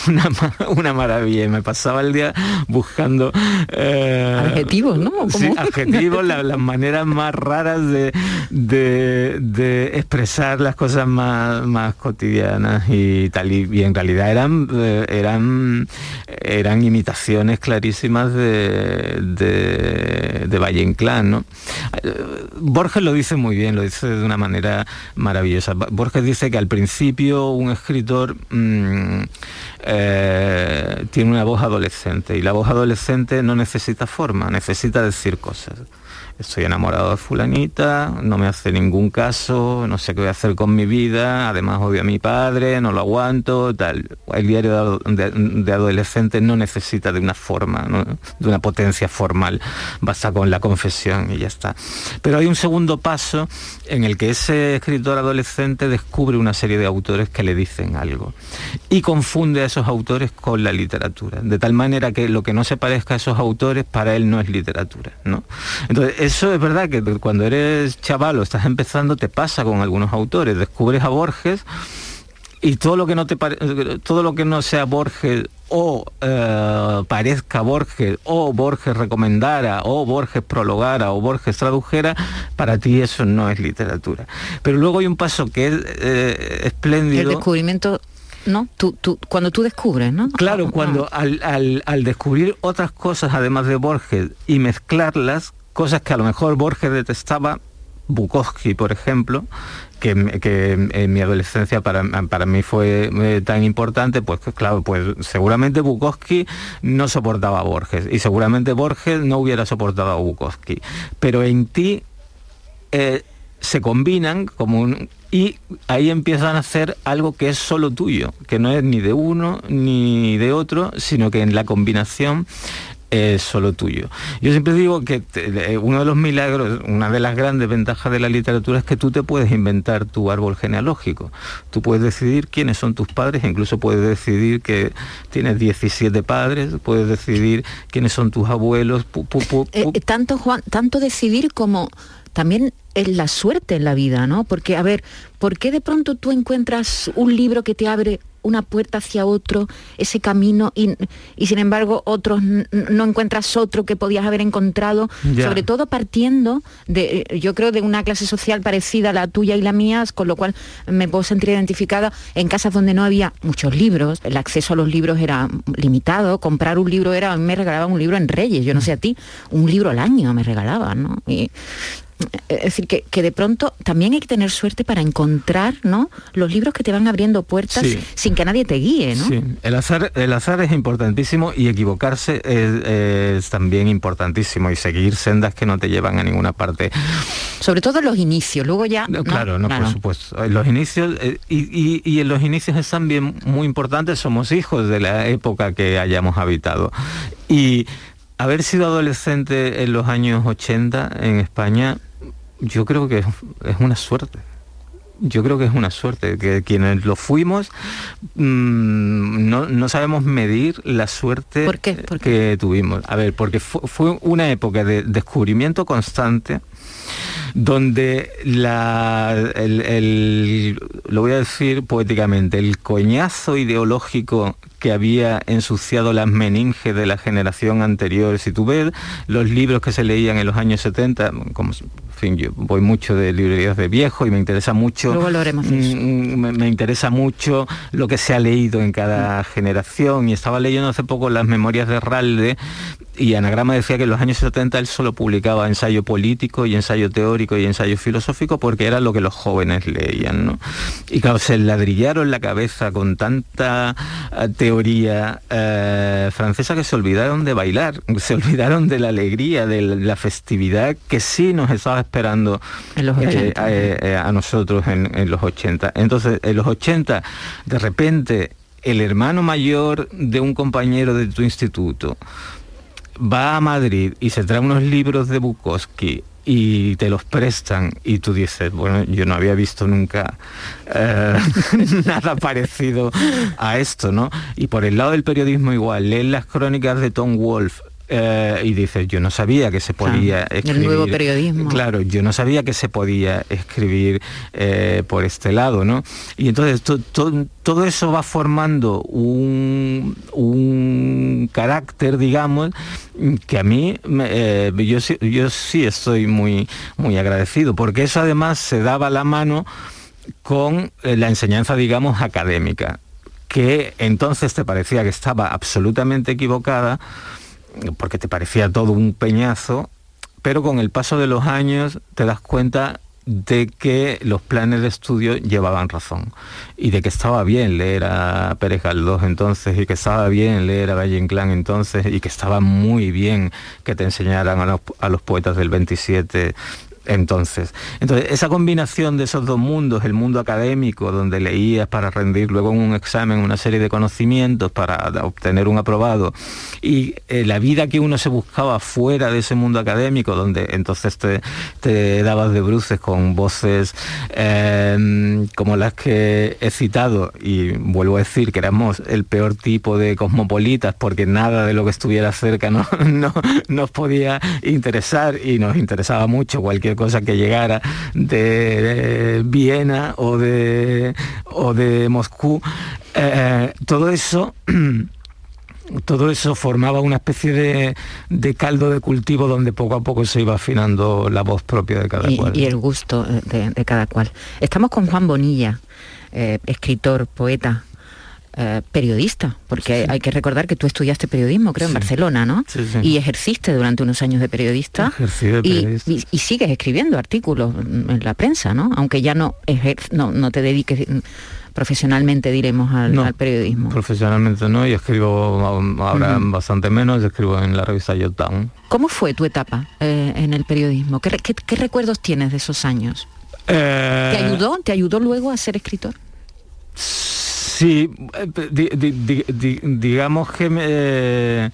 una, 0.06 0.28
una 0.68 0.92
maravilla. 0.92 1.44
Y 1.44 1.48
me 1.48 1.62
pasaba 1.62 2.00
el 2.00 2.12
día 2.12 2.32
buscando... 2.68 3.32
Eh, 3.68 4.36
adjetivos, 4.46 4.98
¿no? 4.98 5.12
Sí, 5.30 5.52
adjetivos, 5.56 6.24
las 6.24 6.58
maneras 6.58 7.06
más 7.06 7.34
raras 7.34 7.80
de, 7.86 8.12
de, 8.50 9.90
expresar 9.94 10.60
las 10.60 10.76
cosas 10.76 11.06
más, 11.06 11.66
más 11.66 11.94
cotidianas 11.94 12.84
y 12.88 13.30
tal. 13.30 13.50
Y, 13.50 13.82
en 13.82 13.94
realidad 13.94 14.30
eran, 14.30 14.68
eh, 14.72 15.06
eran, 15.08 15.88
eran 16.26 16.84
imitaciones 16.84 17.58
clarísimas 17.58 18.32
de, 18.32 19.18
de, 19.20 20.46
de 20.46 20.58
Valle 20.58 20.82
Inclán, 20.82 21.30
¿no? 21.30 21.44
Borges 22.56 23.02
lo 23.02 23.12
dice 23.12 23.36
muy 23.36 23.56
bien, 23.56 23.76
lo 23.76 23.82
dice 23.82 24.06
de 24.06 24.24
una 24.24 24.36
manera 24.36 24.86
maravillosa. 25.14 25.74
Borges 25.74 26.24
dice 26.24 26.50
que 26.50 26.58
al 26.58 26.66
principio 26.66 27.50
un 27.50 27.70
escritor 27.70 28.36
mm, 28.50 29.22
eh, 29.84 31.06
tiene 31.10 31.30
una 31.30 31.44
voz 31.44 31.62
adolescente 31.62 32.36
y 32.36 32.42
la 32.42 32.52
voz 32.52 32.68
adolescente 32.68 33.42
no 33.42 33.56
necesita 33.56 34.06
forma, 34.06 34.50
necesita 34.50 35.02
decir 35.02 35.38
cosas 35.38 35.80
estoy 36.40 36.64
enamorado 36.64 37.10
de 37.10 37.16
fulanita, 37.18 38.14
no 38.22 38.38
me 38.38 38.46
hace 38.46 38.72
ningún 38.72 39.10
caso, 39.10 39.86
no 39.86 39.98
sé 39.98 40.14
qué 40.14 40.22
voy 40.22 40.28
a 40.28 40.32
hacer 40.32 40.54
con 40.54 40.74
mi 40.74 40.86
vida, 40.86 41.50
además 41.50 41.80
odio 41.82 42.00
a 42.00 42.04
mi 42.04 42.18
padre, 42.18 42.80
no 42.80 42.92
lo 42.92 43.00
aguanto, 43.00 43.74
tal. 43.74 44.08
El 44.32 44.46
diario 44.46 44.98
de, 44.98 45.72
adolescente 45.72 46.40
no 46.40 46.56
necesita 46.56 47.12
de 47.12 47.20
una 47.20 47.34
forma, 47.34 47.86
de 48.38 48.48
una 48.48 48.58
potencia 48.58 49.08
formal, 49.08 49.60
basta 50.00 50.32
con 50.32 50.50
la 50.50 50.60
confesión 50.60 51.30
y 51.30 51.38
ya 51.38 51.46
está. 51.46 51.76
Pero 52.22 52.38
hay 52.38 52.46
un 52.46 52.56
segundo 52.56 52.96
paso 52.96 53.48
en 53.86 54.04
el 54.04 54.16
que 54.16 54.30
ese 54.30 54.76
escritor 54.76 55.18
adolescente 55.18 55.88
descubre 55.88 56.38
una 56.38 56.54
serie 56.54 56.78
de 56.78 56.86
autores 56.86 57.28
que 57.28 57.42
le 57.42 57.54
dicen 57.54 57.96
algo 57.96 58.32
y 58.88 59.02
confunde 59.02 59.62
a 59.62 59.66
esos 59.66 59.86
autores 59.86 60.32
con 60.32 60.64
la 60.64 60.72
literatura, 60.72 61.40
de 61.42 61.58
tal 61.58 61.74
manera 61.74 62.12
que 62.12 62.28
lo 62.28 62.42
que 62.42 62.54
no 62.54 62.64
se 62.64 62.78
parezca 62.78 63.14
a 63.14 63.16
esos 63.18 63.38
autores 63.38 63.84
para 63.84 64.16
él 64.16 64.30
no 64.30 64.40
es 64.40 64.48
literatura. 64.48 65.12
¿no? 65.24 65.44
Entonces, 65.88 66.29
eso 66.30 66.54
es 66.54 66.60
verdad 66.60 66.88
que 66.88 67.02
cuando 67.18 67.44
eres 67.44 68.00
chaval 68.00 68.38
o 68.38 68.42
estás 68.42 68.64
empezando 68.64 69.16
te 69.16 69.28
pasa 69.28 69.64
con 69.64 69.80
algunos 69.80 70.12
autores, 70.12 70.56
descubres 70.56 71.02
a 71.02 71.08
Borges 71.08 71.64
y 72.62 72.76
todo 72.76 72.96
lo 72.96 73.06
que 73.08 73.16
no 73.16 73.26
te 73.26 73.36
todo 74.04 74.22
lo 74.22 74.36
que 74.36 74.44
no 74.44 74.62
sea 74.62 74.84
Borges 74.84 75.48
o 75.70 76.04
eh, 76.20 77.02
parezca 77.08 77.62
Borges 77.62 78.18
o 78.22 78.52
Borges 78.52 78.96
recomendara 78.96 79.82
o 79.84 80.06
Borges 80.06 80.42
prologara 80.44 81.10
o 81.10 81.20
Borges 81.20 81.56
tradujera 81.56 82.14
para 82.54 82.78
ti 82.78 83.02
eso 83.02 83.24
no 83.24 83.50
es 83.50 83.58
literatura 83.58 84.26
pero 84.62 84.78
luego 84.78 85.00
hay 85.00 85.08
un 85.08 85.16
paso 85.16 85.50
que 85.50 85.66
es 85.66 85.74
eh, 85.84 86.60
espléndido 86.62 87.22
el 87.22 87.28
descubrimiento 87.28 88.00
¿no? 88.46 88.68
Tú, 88.78 88.96
cuando 89.28 89.50
tú 89.50 89.62
descubres, 89.62 90.14
¿no? 90.14 90.30
Claro, 90.30 90.66
ah. 90.68 90.70
cuando 90.72 91.08
al, 91.12 91.40
al, 91.42 91.82
al, 91.84 92.04
descubrir 92.04 92.56
otras 92.62 92.90
cosas 92.90 93.34
además 93.34 93.66
de 93.66 93.76
Borges 93.76 94.30
y 94.46 94.58
mezclarlas, 94.60 95.52
cosas 95.72 96.02
que 96.02 96.12
a 96.12 96.16
lo 96.16 96.24
mejor 96.24 96.56
Borges 96.56 96.90
detestaba, 96.90 97.60
Bukowski, 98.08 98.74
por 98.74 98.92
ejemplo, 98.92 99.44
que, 100.00 100.10
en 100.10 101.12
mi 101.12 101.20
adolescencia 101.20 101.80
para, 101.80 102.02
para 102.28 102.46
mí 102.46 102.62
fue 102.62 103.10
eh, 103.12 103.40
tan 103.40 103.62
importante, 103.62 104.22
pues 104.22 104.40
claro, 104.54 104.82
pues 104.82 105.14
seguramente 105.20 105.80
Bukowski 105.80 106.46
no 106.82 107.06
soportaba 107.08 107.60
a 107.60 107.62
Borges 107.62 108.08
y 108.10 108.18
seguramente 108.18 108.72
Borges 108.72 109.20
no 109.20 109.38
hubiera 109.38 109.66
soportado 109.66 110.10
a 110.10 110.16
Bukowski. 110.16 110.80
Pero 111.20 111.42
en 111.42 111.66
ti 111.66 112.02
eh, 112.92 113.22
se 113.60 113.80
combinan 113.80 114.46
como 114.46 114.88
y 115.32 115.58
ahí 115.86 116.10
empiezan 116.10 116.56
a 116.56 116.60
hacer 116.60 116.96
algo 117.04 117.32
que 117.32 117.50
es 117.50 117.58
solo 117.58 117.92
tuyo, 117.92 118.34
que 118.48 118.58
no 118.58 118.72
es 118.72 118.82
ni 118.82 119.00
de 119.00 119.12
uno 119.12 119.60
ni 119.68 120.38
de 120.38 120.52
otro, 120.52 120.90
sino 120.96 121.30
que 121.30 121.42
en 121.42 121.54
la 121.54 121.64
combinación 121.64 122.46
es 123.10 123.42
solo 123.42 123.72
tuyo. 123.72 124.08
Yo 124.40 124.52
siempre 124.52 124.72
digo 124.74 125.02
que 125.02 125.22
uno 125.82 126.00
de 126.00 126.04
los 126.04 126.16
milagros, 126.16 126.80
una 126.86 127.10
de 127.10 127.20
las 127.20 127.36
grandes 127.36 127.68
ventajas 127.68 128.12
de 128.12 128.20
la 128.20 128.28
literatura 128.28 128.78
es 128.78 128.84
que 128.84 128.96
tú 128.96 129.10
te 129.10 129.22
puedes 129.22 129.50
inventar 129.50 130.04
tu 130.04 130.30
árbol 130.30 130.56
genealógico. 130.56 131.32
Tú 131.70 131.82
puedes 131.82 132.02
decidir 132.02 132.48
quiénes 132.48 132.78
son 132.78 132.94
tus 132.94 133.08
padres, 133.08 133.44
incluso 133.44 133.78
puedes 133.78 134.06
decidir 134.06 134.62
que 134.62 134.92
tienes 135.30 135.58
17 135.58 136.22
padres, 136.22 136.74
puedes 136.82 137.08
decidir 137.08 137.64
quiénes 137.90 138.12
son 138.12 138.30
tus 138.30 138.48
abuelos. 138.48 139.04
Eh, 139.72 139.92
tanto, 140.04 140.38
Juan, 140.38 140.62
tanto 140.70 141.00
decidir 141.00 141.52
como 141.52 141.88
también 142.32 142.72
es 142.94 143.08
la 143.08 143.28
suerte 143.28 143.76
en 143.76 143.84
la 143.84 143.94
vida, 143.94 144.26
¿no? 144.26 144.44
Porque, 144.44 144.76
a 144.76 144.82
ver, 144.82 145.02
¿por 145.38 145.58
qué 145.58 145.70
de 145.70 145.80
pronto 145.80 146.14
tú 146.14 146.30
encuentras 146.30 147.10
un 147.14 147.34
libro 147.34 147.62
que 147.62 147.74
te 147.74 147.88
abre 147.88 148.20
una 148.42 148.62
puerta 148.62 148.98
hacia 148.98 149.26
otro, 149.26 149.68
ese 149.98 150.20
camino, 150.20 150.72
y, 150.74 150.96
sin 151.44 151.58
embargo 151.58 152.02
otros 152.06 152.42
no 152.42 153.04
encuentras 153.04 153.56
otro 153.56 153.84
que 153.84 153.96
podías 153.96 154.26
haber 154.26 154.40
encontrado, 154.40 155.08
sobre 155.36 155.62
todo 155.62 155.86
partiendo 155.86 156.62
de, 156.86 157.24
yo 157.40 157.54
creo, 157.54 157.72
de 157.72 157.80
una 157.80 158.02
clase 158.04 158.26
social 158.26 158.60
parecida 158.60 159.10
a 159.10 159.12
la 159.12 159.26
tuya 159.26 159.56
y 159.56 159.62
la 159.62 159.72
mía, 159.72 160.04
con 160.14 160.28
lo 160.28 160.36
cual 160.36 160.54
me 160.86 161.08
puedo 161.08 161.22
sentir 161.22 161.50
identificada 161.50 162.12
en 162.34 162.48
casas 162.48 162.72
donde 162.72 162.94
no 162.94 163.04
había 163.04 163.32
muchos 163.42 163.74
libros, 163.76 164.20
el 164.24 164.36
acceso 164.36 164.74
a 164.74 164.76
los 164.76 164.88
libros 164.88 165.18
era 165.20 165.48
limitado, 165.76 166.38
comprar 166.38 166.78
un 166.78 166.90
libro 166.90 167.12
era, 167.12 167.32
a 167.32 167.36
mí 167.36 167.44
me 167.44 167.56
regalaban 167.56 167.92
un 167.92 167.98
libro 167.98 168.16
en 168.16 168.28
Reyes, 168.28 168.64
yo 168.64 168.74
no 168.74 168.80
sé 168.80 168.92
a 168.92 168.96
ti, 168.96 169.16
un 169.50 169.70
libro 169.70 169.90
al 169.90 169.98
año 169.98 170.32
me 170.34 170.42
regalaban, 170.42 171.02
¿no? 171.02 171.16
Es 172.48 172.62
decir, 172.62 172.86
que, 172.86 173.22
de 173.22 173.32
pronto 173.32 173.74
también 173.84 174.12
hay 174.12 174.20
que 174.20 174.26
tener 174.26 174.50
suerte 174.50 174.84
para 174.84 175.00
encontrar 175.00 175.74
¿no? 175.82 176.10
los 176.32 176.52
libros 176.52 176.74
que 176.74 176.82
te 176.82 176.92
van 176.92 177.08
abriendo 177.08 177.42
puertas 177.42 177.86
sin 178.14 178.34
que 178.34 178.44
nadie 178.44 178.64
te 178.64 178.74
guíe. 178.74 179.14
¿no? 179.14 179.28
Sí. 179.28 179.42
El, 179.62 179.74
azar, 179.74 180.12
el 180.14 180.32
azar 180.32 180.60
es 180.60 180.72
importantísimo 180.72 181.52
y 181.56 181.68
equivocarse 181.68 182.42
es, 182.44 183.48
también 183.50 183.88
importantísimo 183.88 184.70
y 184.70 184.76
seguir 184.76 185.16
sendas 185.16 185.54
que 185.54 185.66
no 185.66 185.78
te 185.78 185.88
llevan 185.88 186.18
a 186.18 186.24
ninguna 186.24 186.52
parte. 186.52 186.90
Sobre 187.60 187.80
todo 187.80 188.00
los 188.00 188.16
inicios, 188.16 188.66
luego 188.66 188.86
ya... 188.86 189.06
claro, 189.24 189.58
no, 189.58 189.68
por 189.68 189.88
supuesto. 189.88 190.48
Los 190.48 190.66
inicios, 190.66 191.16
eh, 191.20 191.38
y, 191.48 192.02
y 192.04 192.20
en 192.20 192.28
los 192.28 192.42
inicios 192.42 192.76
es 192.76 192.88
también 192.88 193.34
muy 193.44 193.66
importante, 193.66 194.16
somos 194.16 194.52
hijos 194.52 194.88
de 194.88 195.00
la 195.00 195.28
época 195.28 195.72
que 195.72 195.98
hayamos 195.98 196.38
habitado. 196.38 196.92
Y 197.48 197.86
haber 198.40 198.62
sido 198.62 198.86
adolescente 198.86 199.82
en 199.82 199.92
los 199.92 200.08
años 200.08 200.46
80 200.46 201.10
en 201.20 201.40
España 201.40 201.98
yo 202.60 202.84
creo 202.84 203.08
que 203.08 203.18
es, 203.18 203.26
una 203.80 203.96
suerte. 203.96 204.38
Yo 205.22 205.42
creo 205.42 205.58
que 205.58 205.66
es 205.66 205.74
una 205.74 205.90
suerte, 205.90 206.38
que 206.38 206.62
quienes 206.62 207.04
lo 207.04 207.14
fuimos 207.14 207.70
mm, 208.36 209.50
no, 209.50 209.88
sabemos 209.90 210.24
medir 210.24 210.80
la 210.84 211.06
suerte 211.06 211.68
que 212.22 212.56
tuvimos. 212.58 213.04
A 213.06 213.16
ver, 213.16 213.34
porque 213.34 213.60
fue, 213.60 214.18
una 214.22 214.50
época 214.50 214.82
de 214.84 215.02
descubrimiento 215.02 215.84
constante 215.84 216.60
donde 217.54 218.30
la, 218.44 219.34
lo 221.08 221.20
voy 221.20 221.32
a 221.32 221.36
decir 221.36 221.84
poéticamente, 221.84 222.58
el 222.58 222.78
coñazo 222.78 223.56
ideológico 223.56 224.56
que 224.80 224.92
había 224.92 225.40
ensuciado 225.46 226.12
las 226.12 226.26
meninges 226.26 226.94
de 226.94 227.06
la 227.06 227.18
generación 227.18 227.82
anterior. 227.82 228.38
Si 228.38 228.50
tú 228.50 228.64
ves 228.64 228.92
los 229.26 229.48
libros 229.48 229.82
que 229.82 229.92
se 229.92 230.02
leían 230.02 230.38
en 230.38 230.46
los 230.46 230.56
años 230.56 230.80
70, 230.80 231.30
como 231.52 231.72
fin, 232.20 232.36
yo 232.36 232.50
voy 232.56 232.80
mucho 232.80 233.14
de 233.14 233.32
librerías 233.32 233.76
de 233.76 233.88
viejo 233.88 234.26
y 234.26 234.30
me 234.30 234.38
interesa 234.38 234.72
mucho. 234.72 235.12
Mm, 235.12 236.56
me, 236.56 236.68
interesa 236.68 237.10
mucho 237.10 237.68
lo 237.92 238.08
que 238.08 238.18
se 238.18 238.34
ha 238.34 238.38
leído 238.38 238.80
en 238.80 238.92
cada 238.92 239.44
generación. 239.44 240.28
Y 240.28 240.32
estaba 240.32 240.60
leyendo 240.60 240.88
hace 240.88 241.04
poco 241.04 241.30
las 241.30 241.44
memorias 241.46 241.86
de 241.86 242.00
Ralde 242.00 242.56
y 243.20 243.34
Anagrama 243.34 243.74
decía 243.74 243.98
que 243.98 244.04
en 244.04 244.10
los 244.10 244.20
años 244.20 244.38
70 244.38 244.78
él 244.78 244.86
solo 244.86 245.12
publicaba 245.12 245.68
ensayo 245.68 246.02
político 246.02 246.64
y 246.64 246.74
ensayo 246.74 247.10
teórico 247.10 247.39
y 247.40 247.64
ensayo 247.64 247.96
filosófico 247.96 248.58
porque 248.58 248.86
era 248.86 249.00
lo 249.00 249.12
que 249.12 249.20
los 249.20 249.34
jóvenes 249.34 249.86
leían, 249.86 250.46
¿no? 250.46 250.58
Y 251.10 251.20
claro, 251.20 251.38
se 251.38 251.58
ladrillaron 251.58 252.30
la 252.30 252.40
cabeza 252.40 252.92
con 252.92 253.16
tanta 253.16 253.96
eh, 254.32 254.48
teoría 254.56 255.40
eh, 255.50 256.30
francesa 256.32 256.74
que 256.74 256.84
se 256.84 256.96
olvidaron 256.96 257.44
de 257.44 257.54
bailar, 257.54 258.02
se 258.18 258.34
olvidaron 258.34 258.88
de 258.88 258.98
la 258.98 259.08
alegría, 259.08 259.66
de 259.66 259.82
la 259.82 260.16
festividad 260.16 260.96
que 261.08 261.20
sí 261.20 261.52
nos 261.52 261.70
estaba 261.70 262.00
esperando 262.00 262.60
eh, 262.96 264.20
a 264.22 264.32
nosotros 264.32 264.86
en, 264.86 265.10
en 265.16 265.30
los 265.30 265.42
80. 265.42 265.92
Entonces, 265.94 266.40
en 266.42 266.56
los 266.56 266.66
80, 266.66 267.22
de 267.66 267.78
repente, 267.78 268.50
el 268.82 269.00
hermano 269.00 269.42
mayor 269.42 270.08
de 270.10 270.40
un 270.40 270.54
compañero 270.54 271.14
de 271.14 271.26
tu 271.26 271.42
instituto, 271.42 272.16
va 273.20 273.56
a 273.56 273.60
Madrid 273.60 274.14
y 274.20 274.30
se 274.30 274.44
trae 274.44 274.60
unos 274.60 274.82
libros 274.82 275.28
de 275.28 275.38
Bukowski 275.38 276.24
y 276.52 276.96
te 276.96 277.08
los 277.10 277.22
prestan 277.22 277.92
y 278.02 278.18
tú 278.18 278.34
dices, 278.34 278.72
bueno, 278.72 279.04
yo 279.04 279.24
no 279.24 279.36
había 279.36 279.54
visto 279.54 279.86
nunca 279.86 280.36
eh, 280.92 281.38
nada 282.04 282.34
parecido 282.34 283.12
a 283.56 283.78
esto, 283.78 284.10
¿no? 284.10 284.30
Y 284.56 284.66
por 284.66 284.84
el 284.84 284.96
lado 284.96 285.12
del 285.12 285.22
periodismo 285.22 285.72
igual, 285.72 286.10
leen 286.10 286.32
las 286.32 286.46
crónicas 286.46 286.98
de 286.98 287.12
Tom 287.12 287.36
Wolfe, 287.36 287.84
eh, 288.12 288.62
y 288.64 288.74
dices, 288.74 289.06
yo 289.06 289.20
no 289.20 289.30
sabía 289.30 289.70
que 289.70 289.78
se 289.78 289.94
podía 289.94 290.42
escribir. 290.42 290.82
El 290.82 290.84
nuevo 290.84 291.06
periodismo. 291.06 291.70
Claro, 291.70 292.00
yo 292.00 292.22
no 292.22 292.32
sabía 292.32 292.64
que 292.64 292.72
se 292.72 292.88
podía 292.88 293.46
escribir 293.48 294.20
eh, 294.52 295.04
por 295.06 295.24
este 295.24 295.52
lado, 295.52 295.84
¿no? 295.84 296.02
Y 296.36 296.48
entonces 296.48 296.82
todo 296.82 297.84
eso 297.84 298.10
va 298.10 298.24
formando 298.24 299.00
un, 299.02 300.16
un 300.32 301.48
carácter, 301.52 302.18
digamos, 302.18 302.72
que 303.46 303.60
a 303.60 303.62
mí 303.62 303.96
eh, 304.04 304.72
yo, 304.76 304.98
yo 305.20 305.48
sí 305.48 305.86
estoy 305.86 306.26
muy, 306.26 306.68
muy 306.96 307.16
agradecido, 307.16 307.76
porque 307.76 308.02
eso 308.02 308.18
además 308.18 308.58
se 308.58 308.82
daba 308.82 309.08
la 309.08 309.22
mano 309.22 309.64
con 310.42 310.90
la 311.04 311.28
enseñanza, 311.28 311.76
digamos, 311.76 312.20
académica 312.22 312.98
que 313.50 313.94
entonces 313.98 314.54
te 314.54 314.64
parecía 314.64 315.02
que 315.02 315.08
estaba 315.08 315.48
absolutamente 315.48 316.30
equivocada, 316.30 317.00
porque 317.96 318.18
te 318.18 318.28
parecía 318.28 318.70
todo 318.70 318.92
un 318.92 319.14
peñazo, 319.14 319.90
pero 320.42 320.62
con 320.62 320.78
el 320.78 320.90
paso 320.90 321.18
de 321.18 321.26
los 321.26 321.46
años 321.46 322.00
te 322.14 322.24
das 322.24 322.40
cuenta 322.40 323.00
de 323.26 323.66
que 323.66 324.18
los 324.22 324.40
planes 324.40 324.80
de 324.80 324.88
estudio 324.88 325.36
llevaban 325.36 325.88
razón 325.88 326.32
y 326.76 326.90
de 326.90 327.02
que 327.02 327.10
estaba 327.10 327.44
bien 327.44 327.78
leer 327.78 328.04
a 328.04 328.56
Pérez 328.58 328.82
Galdós 328.82 329.22
entonces 329.22 329.78
y 329.78 329.86
que 329.86 329.92
estaba 329.92 330.28
bien 330.28 330.66
leer 330.66 330.90
a 330.90 330.94
Valle 330.94 331.18
Inclán 331.18 331.50
entonces 331.50 332.06
y 332.06 332.20
que 332.20 332.28
estaba 332.28 332.60
muy 332.60 333.10
bien 333.12 333.52
que 333.84 333.94
te 333.94 334.04
enseñaran 334.04 334.58
a 334.60 334.66
los, 334.66 334.80
a 334.98 335.08
los 335.10 335.22
poetas 335.22 335.56
del 335.56 335.68
27 335.68 336.54
entonces, 337.10 337.74
entonces, 337.98 338.30
esa 338.30 338.48
combinación 338.48 339.16
de 339.16 339.24
esos 339.24 339.44
dos 339.44 339.58
mundos, 339.58 340.04
el 340.04 340.12
mundo 340.12 340.38
académico, 340.38 341.10
donde 341.10 341.40
leías 341.40 341.88
para 341.88 342.08
rendir 342.10 342.52
luego 342.52 342.70
en 342.70 342.78
un 342.78 342.94
examen 342.94 343.40
una 343.40 343.56
serie 343.56 343.80
de 343.80 343.88
conocimientos 343.88 344.70
para 344.70 345.10
obtener 345.24 345.66
un 345.66 345.76
aprobado, 345.76 346.32
y 346.80 347.16
eh, 347.26 347.44
la 347.44 347.58
vida 347.58 347.88
que 347.88 347.98
uno 347.98 348.16
se 348.16 348.28
buscaba 348.28 348.78
fuera 348.78 349.32
de 349.32 349.40
ese 349.40 349.56
mundo 349.56 349.80
académico, 349.80 350.36
donde 350.36 350.68
entonces 350.70 351.18
te, 351.18 352.22
dabas 352.22 352.52
de 352.52 352.60
bruces 352.60 353.00
con 353.00 353.34
voces 353.34 353.92
em, 354.28 355.48
como 355.56 355.76
las 355.76 355.94
que 355.94 356.58
he 356.60 356.70
citado, 356.70 357.32
y 357.40 357.72
vuelvo 357.72 358.16
a 358.16 358.20
decir 358.20 358.52
que 358.52 358.60
éramos 358.60 359.02
el 359.08 359.24
peor 359.24 359.56
tipo 359.56 359.98
de 359.98 360.14
cosmopolitas, 360.14 360.94
porque 360.94 361.26
nada 361.26 361.66
de 361.66 361.74
lo 361.74 361.82
que 361.84 361.90
estuviera 361.90 362.30
cerca 362.30 362.70
no, 362.70 362.86
no 363.04 363.34
nos 363.66 363.90
podía 363.90 364.40
interesar 364.62 365.34
y 365.44 365.58
nos 365.58 365.76
interesaba 365.76 366.28
mucho 366.28 366.60
cualquier 366.62 366.99
cosa 367.00 367.22
que 367.22 367.36
llegara 367.36 367.82
de, 368.14 369.42
Viena 369.44 370.14
o 370.16 370.38
de, 370.38 371.14
o 371.46 371.74
de 371.74 372.08
Moscú, 372.08 372.60
eh, 373.14 373.72
todo 373.86 374.10
eso... 374.10 374.54
todo 376.04 376.30
eso 376.30 376.54
formaba 376.54 377.00
una 377.00 377.16
especie 377.16 377.96
de, 378.28 378.54
caldo 378.54 378.90
de 378.90 379.00
cultivo 379.00 379.48
donde 379.48 379.72
poco 379.72 379.96
a 379.96 380.00
poco 380.00 380.24
se 380.24 380.40
iba 380.40 380.54
afinando 380.54 381.28
la 381.28 381.42
voz 381.42 381.64
propia 381.64 381.98
de 381.98 382.08
cada 382.08 382.28
cual. 382.36 382.56
Y 382.56 382.64
el 382.66 382.76
gusto 382.76 383.24
de, 383.24 383.84
cada 383.84 384.06
cual. 384.06 384.30
Estamos 384.60 384.90
con 384.90 385.08
Juan 385.08 385.26
Bonilla, 385.26 385.80
eh, 386.30 386.60
escritor, 386.66 387.26
poeta, 387.26 387.82
eh, 388.56 388.82
periodista, 388.90 389.56
porque 389.68 390.06
hay 390.08 390.18
que 390.18 390.32
recordar 390.32 390.66
que 390.66 390.74
tú 390.74 390.86
estudiaste 390.86 391.28
periodismo, 391.28 391.72
creo, 391.72 391.86
en 391.86 391.94
Barcelona, 391.94 392.44
¿no? 392.44 392.64
Y 393.00 393.16
ejerciste 393.16 393.72
durante 393.72 394.02
unos 394.02 394.22
años 394.22 394.40
de 394.40 394.48
periodista. 394.48 395.12
Y, 395.62 396.38
sigues 396.38 396.70
escribiendo 396.70 397.16
artículos 397.16 397.72
en 397.78 398.20
la 398.22 398.34
prensa, 398.34 398.74
¿no? 398.74 398.90
Aunque 398.96 399.22
ya 399.22 399.34
no, 399.34 399.54
no, 400.10 400.32
no 400.32 400.50
te 400.50 400.62
dediques 400.62 401.06
profesionalmente, 401.72 402.50
diremos, 402.50 402.92
al, 402.92 403.34
periodismo. 403.34 403.88
Profesionalmente 403.90 404.68
no, 404.68 404.86
y 404.86 404.92
escribo 404.92 405.60
ahora 406.00 406.38
bastante 406.40 406.90
menos, 406.90 407.22
escribo 407.22 407.58
en 407.60 407.76
la 407.76 407.84
revista 407.84 408.14
Yotown. 408.14 408.70
¿Cómo 408.88 409.08
fue 409.08 409.32
tu 409.32 409.44
etapa 409.44 409.86
eh, 410.00 410.32
en 410.36 410.54
el 410.54 410.64
periodismo? 410.64 411.20
¿Qué, 411.20 411.76
recuerdos 411.76 412.20
tienes 412.20 412.50
de 412.50 412.56
esos 412.56 412.84
años? 412.84 413.28
¿Te 413.66 413.74
ayudó? 413.74 414.78
¿Te 414.84 414.90
ayudó 414.90 415.20
luego 415.20 415.52
a 415.52 415.56
ser 415.56 415.76
escritor? 415.76 416.16
Sí, 416.94 417.39
digamos 419.82 420.52
que 420.52 420.70
me, 420.70 421.72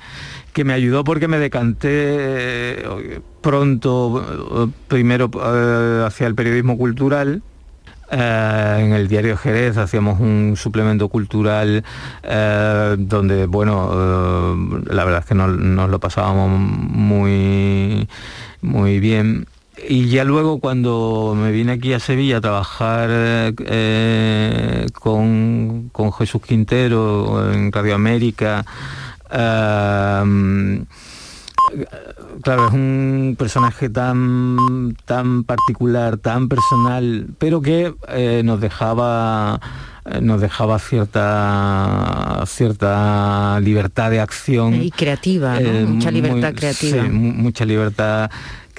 que 0.52 0.64
me 0.64 0.72
ayudó 0.72 1.04
porque 1.04 1.28
me 1.28 1.38
decanté 1.38 1.88
eh, 1.90 3.20
pronto, 3.40 4.70
primero 4.88 5.30
eh, 5.34 6.04
hacia 6.06 6.26
el 6.26 6.34
periodismo 6.34 6.78
cultural, 6.78 7.42
eh, 8.10 8.76
en 8.78 8.92
el 8.92 9.08
diario 9.08 9.36
Jerez 9.36 9.76
hacíamos 9.76 10.20
un 10.20 10.54
suplemento 10.56 11.08
cultural 11.08 11.84
donde, 12.22 13.46
bueno, 13.46 14.54
la 14.86 15.04
verdad 15.04 15.20
es 15.20 15.26
que 15.26 15.34
nos, 15.34 15.58
nos, 15.58 15.90
lo 15.90 15.98
pasábamos 15.98 16.48
muy, 16.50 18.08
muy 18.62 19.00
bien 19.00 19.46
y 19.88 20.08
ya 20.08 20.24
luego 20.24 20.58
cuando 20.58 21.34
me 21.36 21.52
vine 21.52 21.72
aquí 21.72 21.92
a 21.92 22.00
Sevilla 22.00 22.38
a 22.38 22.40
trabajar 22.40 23.10
eh, 23.10 24.86
con, 24.92 25.90
Jesús 26.18 26.40
Quintero 26.42 27.52
en 27.52 27.70
Radio 27.72 27.94
América, 27.94 28.64
eh, 29.30 30.84
claro, 32.42 32.68
es 32.68 32.72
un 32.72 33.36
personaje 33.38 33.90
tan, 33.90 34.96
tan 35.04 35.44
particular, 35.44 36.16
tan 36.16 36.48
personal, 36.48 37.26
pero 37.38 37.60
que 37.60 37.94
eh, 38.08 38.42
nos 38.44 38.60
dejaba 38.60 39.60
nos 40.22 40.40
dejaba 40.40 40.78
cierta 40.78 42.44
cierta 42.46 43.58
libertad 43.58 44.08
de 44.08 44.20
acción 44.20 44.74
y 44.74 44.92
creativa 44.92 45.58
mucha 45.84 46.12
libertad 46.12 46.54
creativa. 46.54 47.02
sí, 47.02 47.10
mucha 47.10 47.64
libertad 47.64 48.30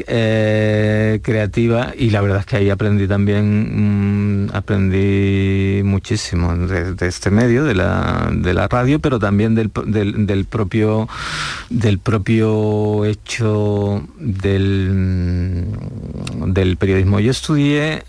eh, 0.06 1.20
creativa 1.24 1.94
y 1.98 2.10
la 2.10 2.22
verdad 2.22 2.40
es 2.40 2.46
que 2.46 2.58
ahí 2.58 2.70
aprendí 2.70 3.08
también, 3.08 4.46
mm, 4.46 4.50
aprendí 4.54 5.82
muchísimo 5.84 6.56
de, 6.56 6.96
este 7.08 7.32
medio, 7.32 7.64
de 7.64 7.76
la, 7.76 8.30
de 8.32 8.54
la 8.54 8.68
radio, 8.68 9.00
pero 9.00 9.20
también 9.20 9.56
del, 9.56 9.72
del, 9.86 10.46
propio, 10.46 11.08
del 11.70 12.00
propio 12.00 13.06
hecho 13.06 14.04
del, 14.20 15.66
del 16.48 16.78
periodismo. 16.78 17.20
Yo 17.20 17.32
estudié 17.32 18.04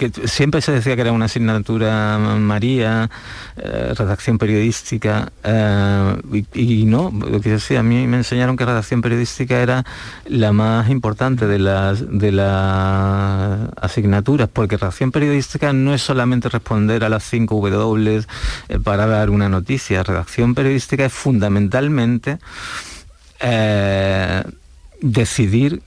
que 0.00 0.26
siempre 0.26 0.62
se 0.62 0.72
decía 0.72 0.96
que 0.96 1.02
era 1.02 1.12
una 1.12 1.26
asignatura 1.26 2.16
María, 2.18 3.10
eh, 3.58 3.92
redacción 3.94 4.38
periodística, 4.38 5.30
eh, 5.44 6.42
y, 6.54 6.86
no, 6.86 7.12
lo 7.12 7.42
que 7.42 7.50
decía, 7.50 7.80
a 7.80 7.82
mí 7.82 8.06
me 8.06 8.16
enseñaron 8.16 8.56
que 8.56 8.64
redacción 8.64 9.02
periodística 9.02 9.60
era 9.60 9.84
la 10.24 10.52
más 10.52 10.88
importante 10.88 11.46
de 11.46 11.58
las, 11.58 12.02
de 12.18 12.32
las 12.32 13.68
asignaturas, 13.78 14.48
porque 14.50 14.78
redacción 14.78 15.12
periodística 15.12 15.74
no 15.74 15.92
es 15.92 16.00
solamente 16.00 16.48
responder 16.48 17.04
a 17.04 17.10
las 17.10 17.22
5 17.24 17.68
W 17.68 18.24
eh, 18.68 18.78
para 18.82 19.06
dar 19.06 19.28
una 19.28 19.50
noticia, 19.50 20.02
redacción 20.02 20.54
periodística 20.54 21.04
es 21.04 21.12
fundamentalmente 21.12 22.38
decidir 25.00 25.82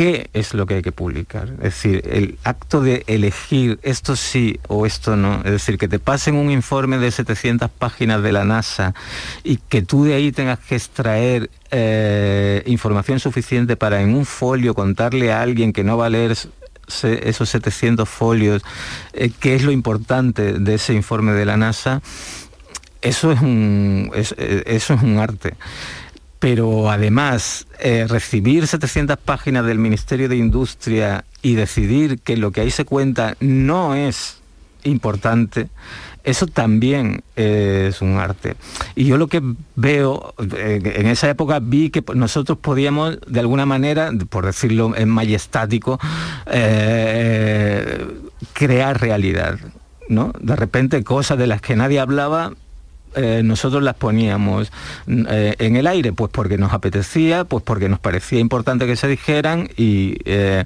qué 0.00 0.30
es 0.32 0.54
lo 0.54 0.64
que 0.64 0.76
hay 0.76 0.82
que 0.82 0.92
publicar. 0.92 1.50
Es 1.58 1.74
decir, 1.74 2.02
el 2.10 2.38
acto 2.42 2.80
de 2.80 3.04
elegir 3.06 3.78
esto 3.82 4.16
sí 4.16 4.58
o 4.66 4.86
esto 4.86 5.14
no, 5.14 5.42
es 5.44 5.52
decir, 5.52 5.76
que 5.76 5.88
te 5.88 5.98
pasen 5.98 6.36
un 6.36 6.50
informe 6.50 6.96
de 6.96 7.10
700 7.10 7.70
páginas 7.70 8.22
de 8.22 8.32
la 8.32 8.46
NASA 8.46 8.94
y 9.44 9.58
que 9.58 9.82
tú 9.82 10.04
de 10.04 10.14
ahí 10.14 10.32
tengas 10.32 10.58
que 10.58 10.76
extraer 10.76 11.50
eh, 11.70 12.62
información 12.64 13.20
suficiente 13.20 13.76
para 13.76 14.00
en 14.00 14.14
un 14.14 14.24
folio 14.24 14.72
contarle 14.72 15.34
a 15.34 15.42
alguien 15.42 15.74
que 15.74 15.84
no 15.84 15.98
va 15.98 16.06
a 16.06 16.08
leer 16.08 16.30
esos 16.30 17.48
700 17.50 18.08
folios, 18.08 18.62
eh, 19.12 19.30
qué 19.38 19.54
es 19.54 19.64
lo 19.64 19.70
importante 19.70 20.54
de 20.54 20.74
ese 20.76 20.94
informe 20.94 21.32
de 21.32 21.44
la 21.44 21.58
NASA, 21.58 22.00
eso 23.02 23.32
es 23.32 23.42
un, 23.42 24.10
eh, 24.14 24.62
eso 24.64 24.94
es 24.94 25.02
un 25.02 25.18
arte 25.18 25.56
pero 26.40 26.90
además 26.90 27.66
eh, 27.78 28.06
recibir 28.08 28.66
700 28.66 29.18
páginas 29.18 29.66
del 29.66 29.78
Ministerio 29.78 30.28
de 30.28 30.36
Industria 30.36 31.24
y 31.42 31.54
decidir 31.54 32.18
que 32.18 32.36
lo 32.36 32.50
que 32.50 32.62
ahí 32.62 32.70
se 32.70 32.86
cuenta 32.86 33.36
no 33.40 33.94
es 33.94 34.40
importante, 34.82 35.68
eso 36.24 36.46
también 36.46 37.22
es 37.36 38.00
un 38.00 38.16
arte. 38.16 38.56
Y 38.94 39.04
yo 39.04 39.18
lo 39.18 39.28
que 39.28 39.42
veo, 39.76 40.34
eh, 40.56 40.80
en 40.96 41.06
esa 41.06 41.28
época 41.28 41.60
vi 41.60 41.90
que 41.90 42.02
nosotros 42.14 42.58
podíamos, 42.58 43.18
de 43.26 43.40
alguna 43.40 43.66
manera, 43.66 44.10
por 44.30 44.46
decirlo 44.46 44.96
en 44.96 45.10
majestático, 45.10 46.00
eh, 46.46 48.06
crear 48.54 48.98
realidad. 48.98 49.58
¿no? 50.08 50.32
De 50.40 50.56
repente 50.56 51.04
cosas 51.04 51.38
de 51.38 51.46
las 51.46 51.60
que 51.60 51.76
nadie 51.76 52.00
hablaba 52.00 52.52
eh, 53.14 53.42
nosotros 53.44 53.82
las 53.82 53.94
poníamos 53.94 54.72
eh, 55.06 55.54
en 55.58 55.76
el 55.76 55.86
aire, 55.86 56.12
pues 56.12 56.30
porque 56.32 56.58
nos 56.58 56.72
apetecía, 56.72 57.44
pues 57.44 57.62
porque 57.64 57.88
nos 57.88 57.98
parecía 57.98 58.40
importante 58.40 58.86
que 58.86 58.96
se 58.96 59.08
dijeran 59.08 59.68
y... 59.76 60.16
Eh, 60.24 60.64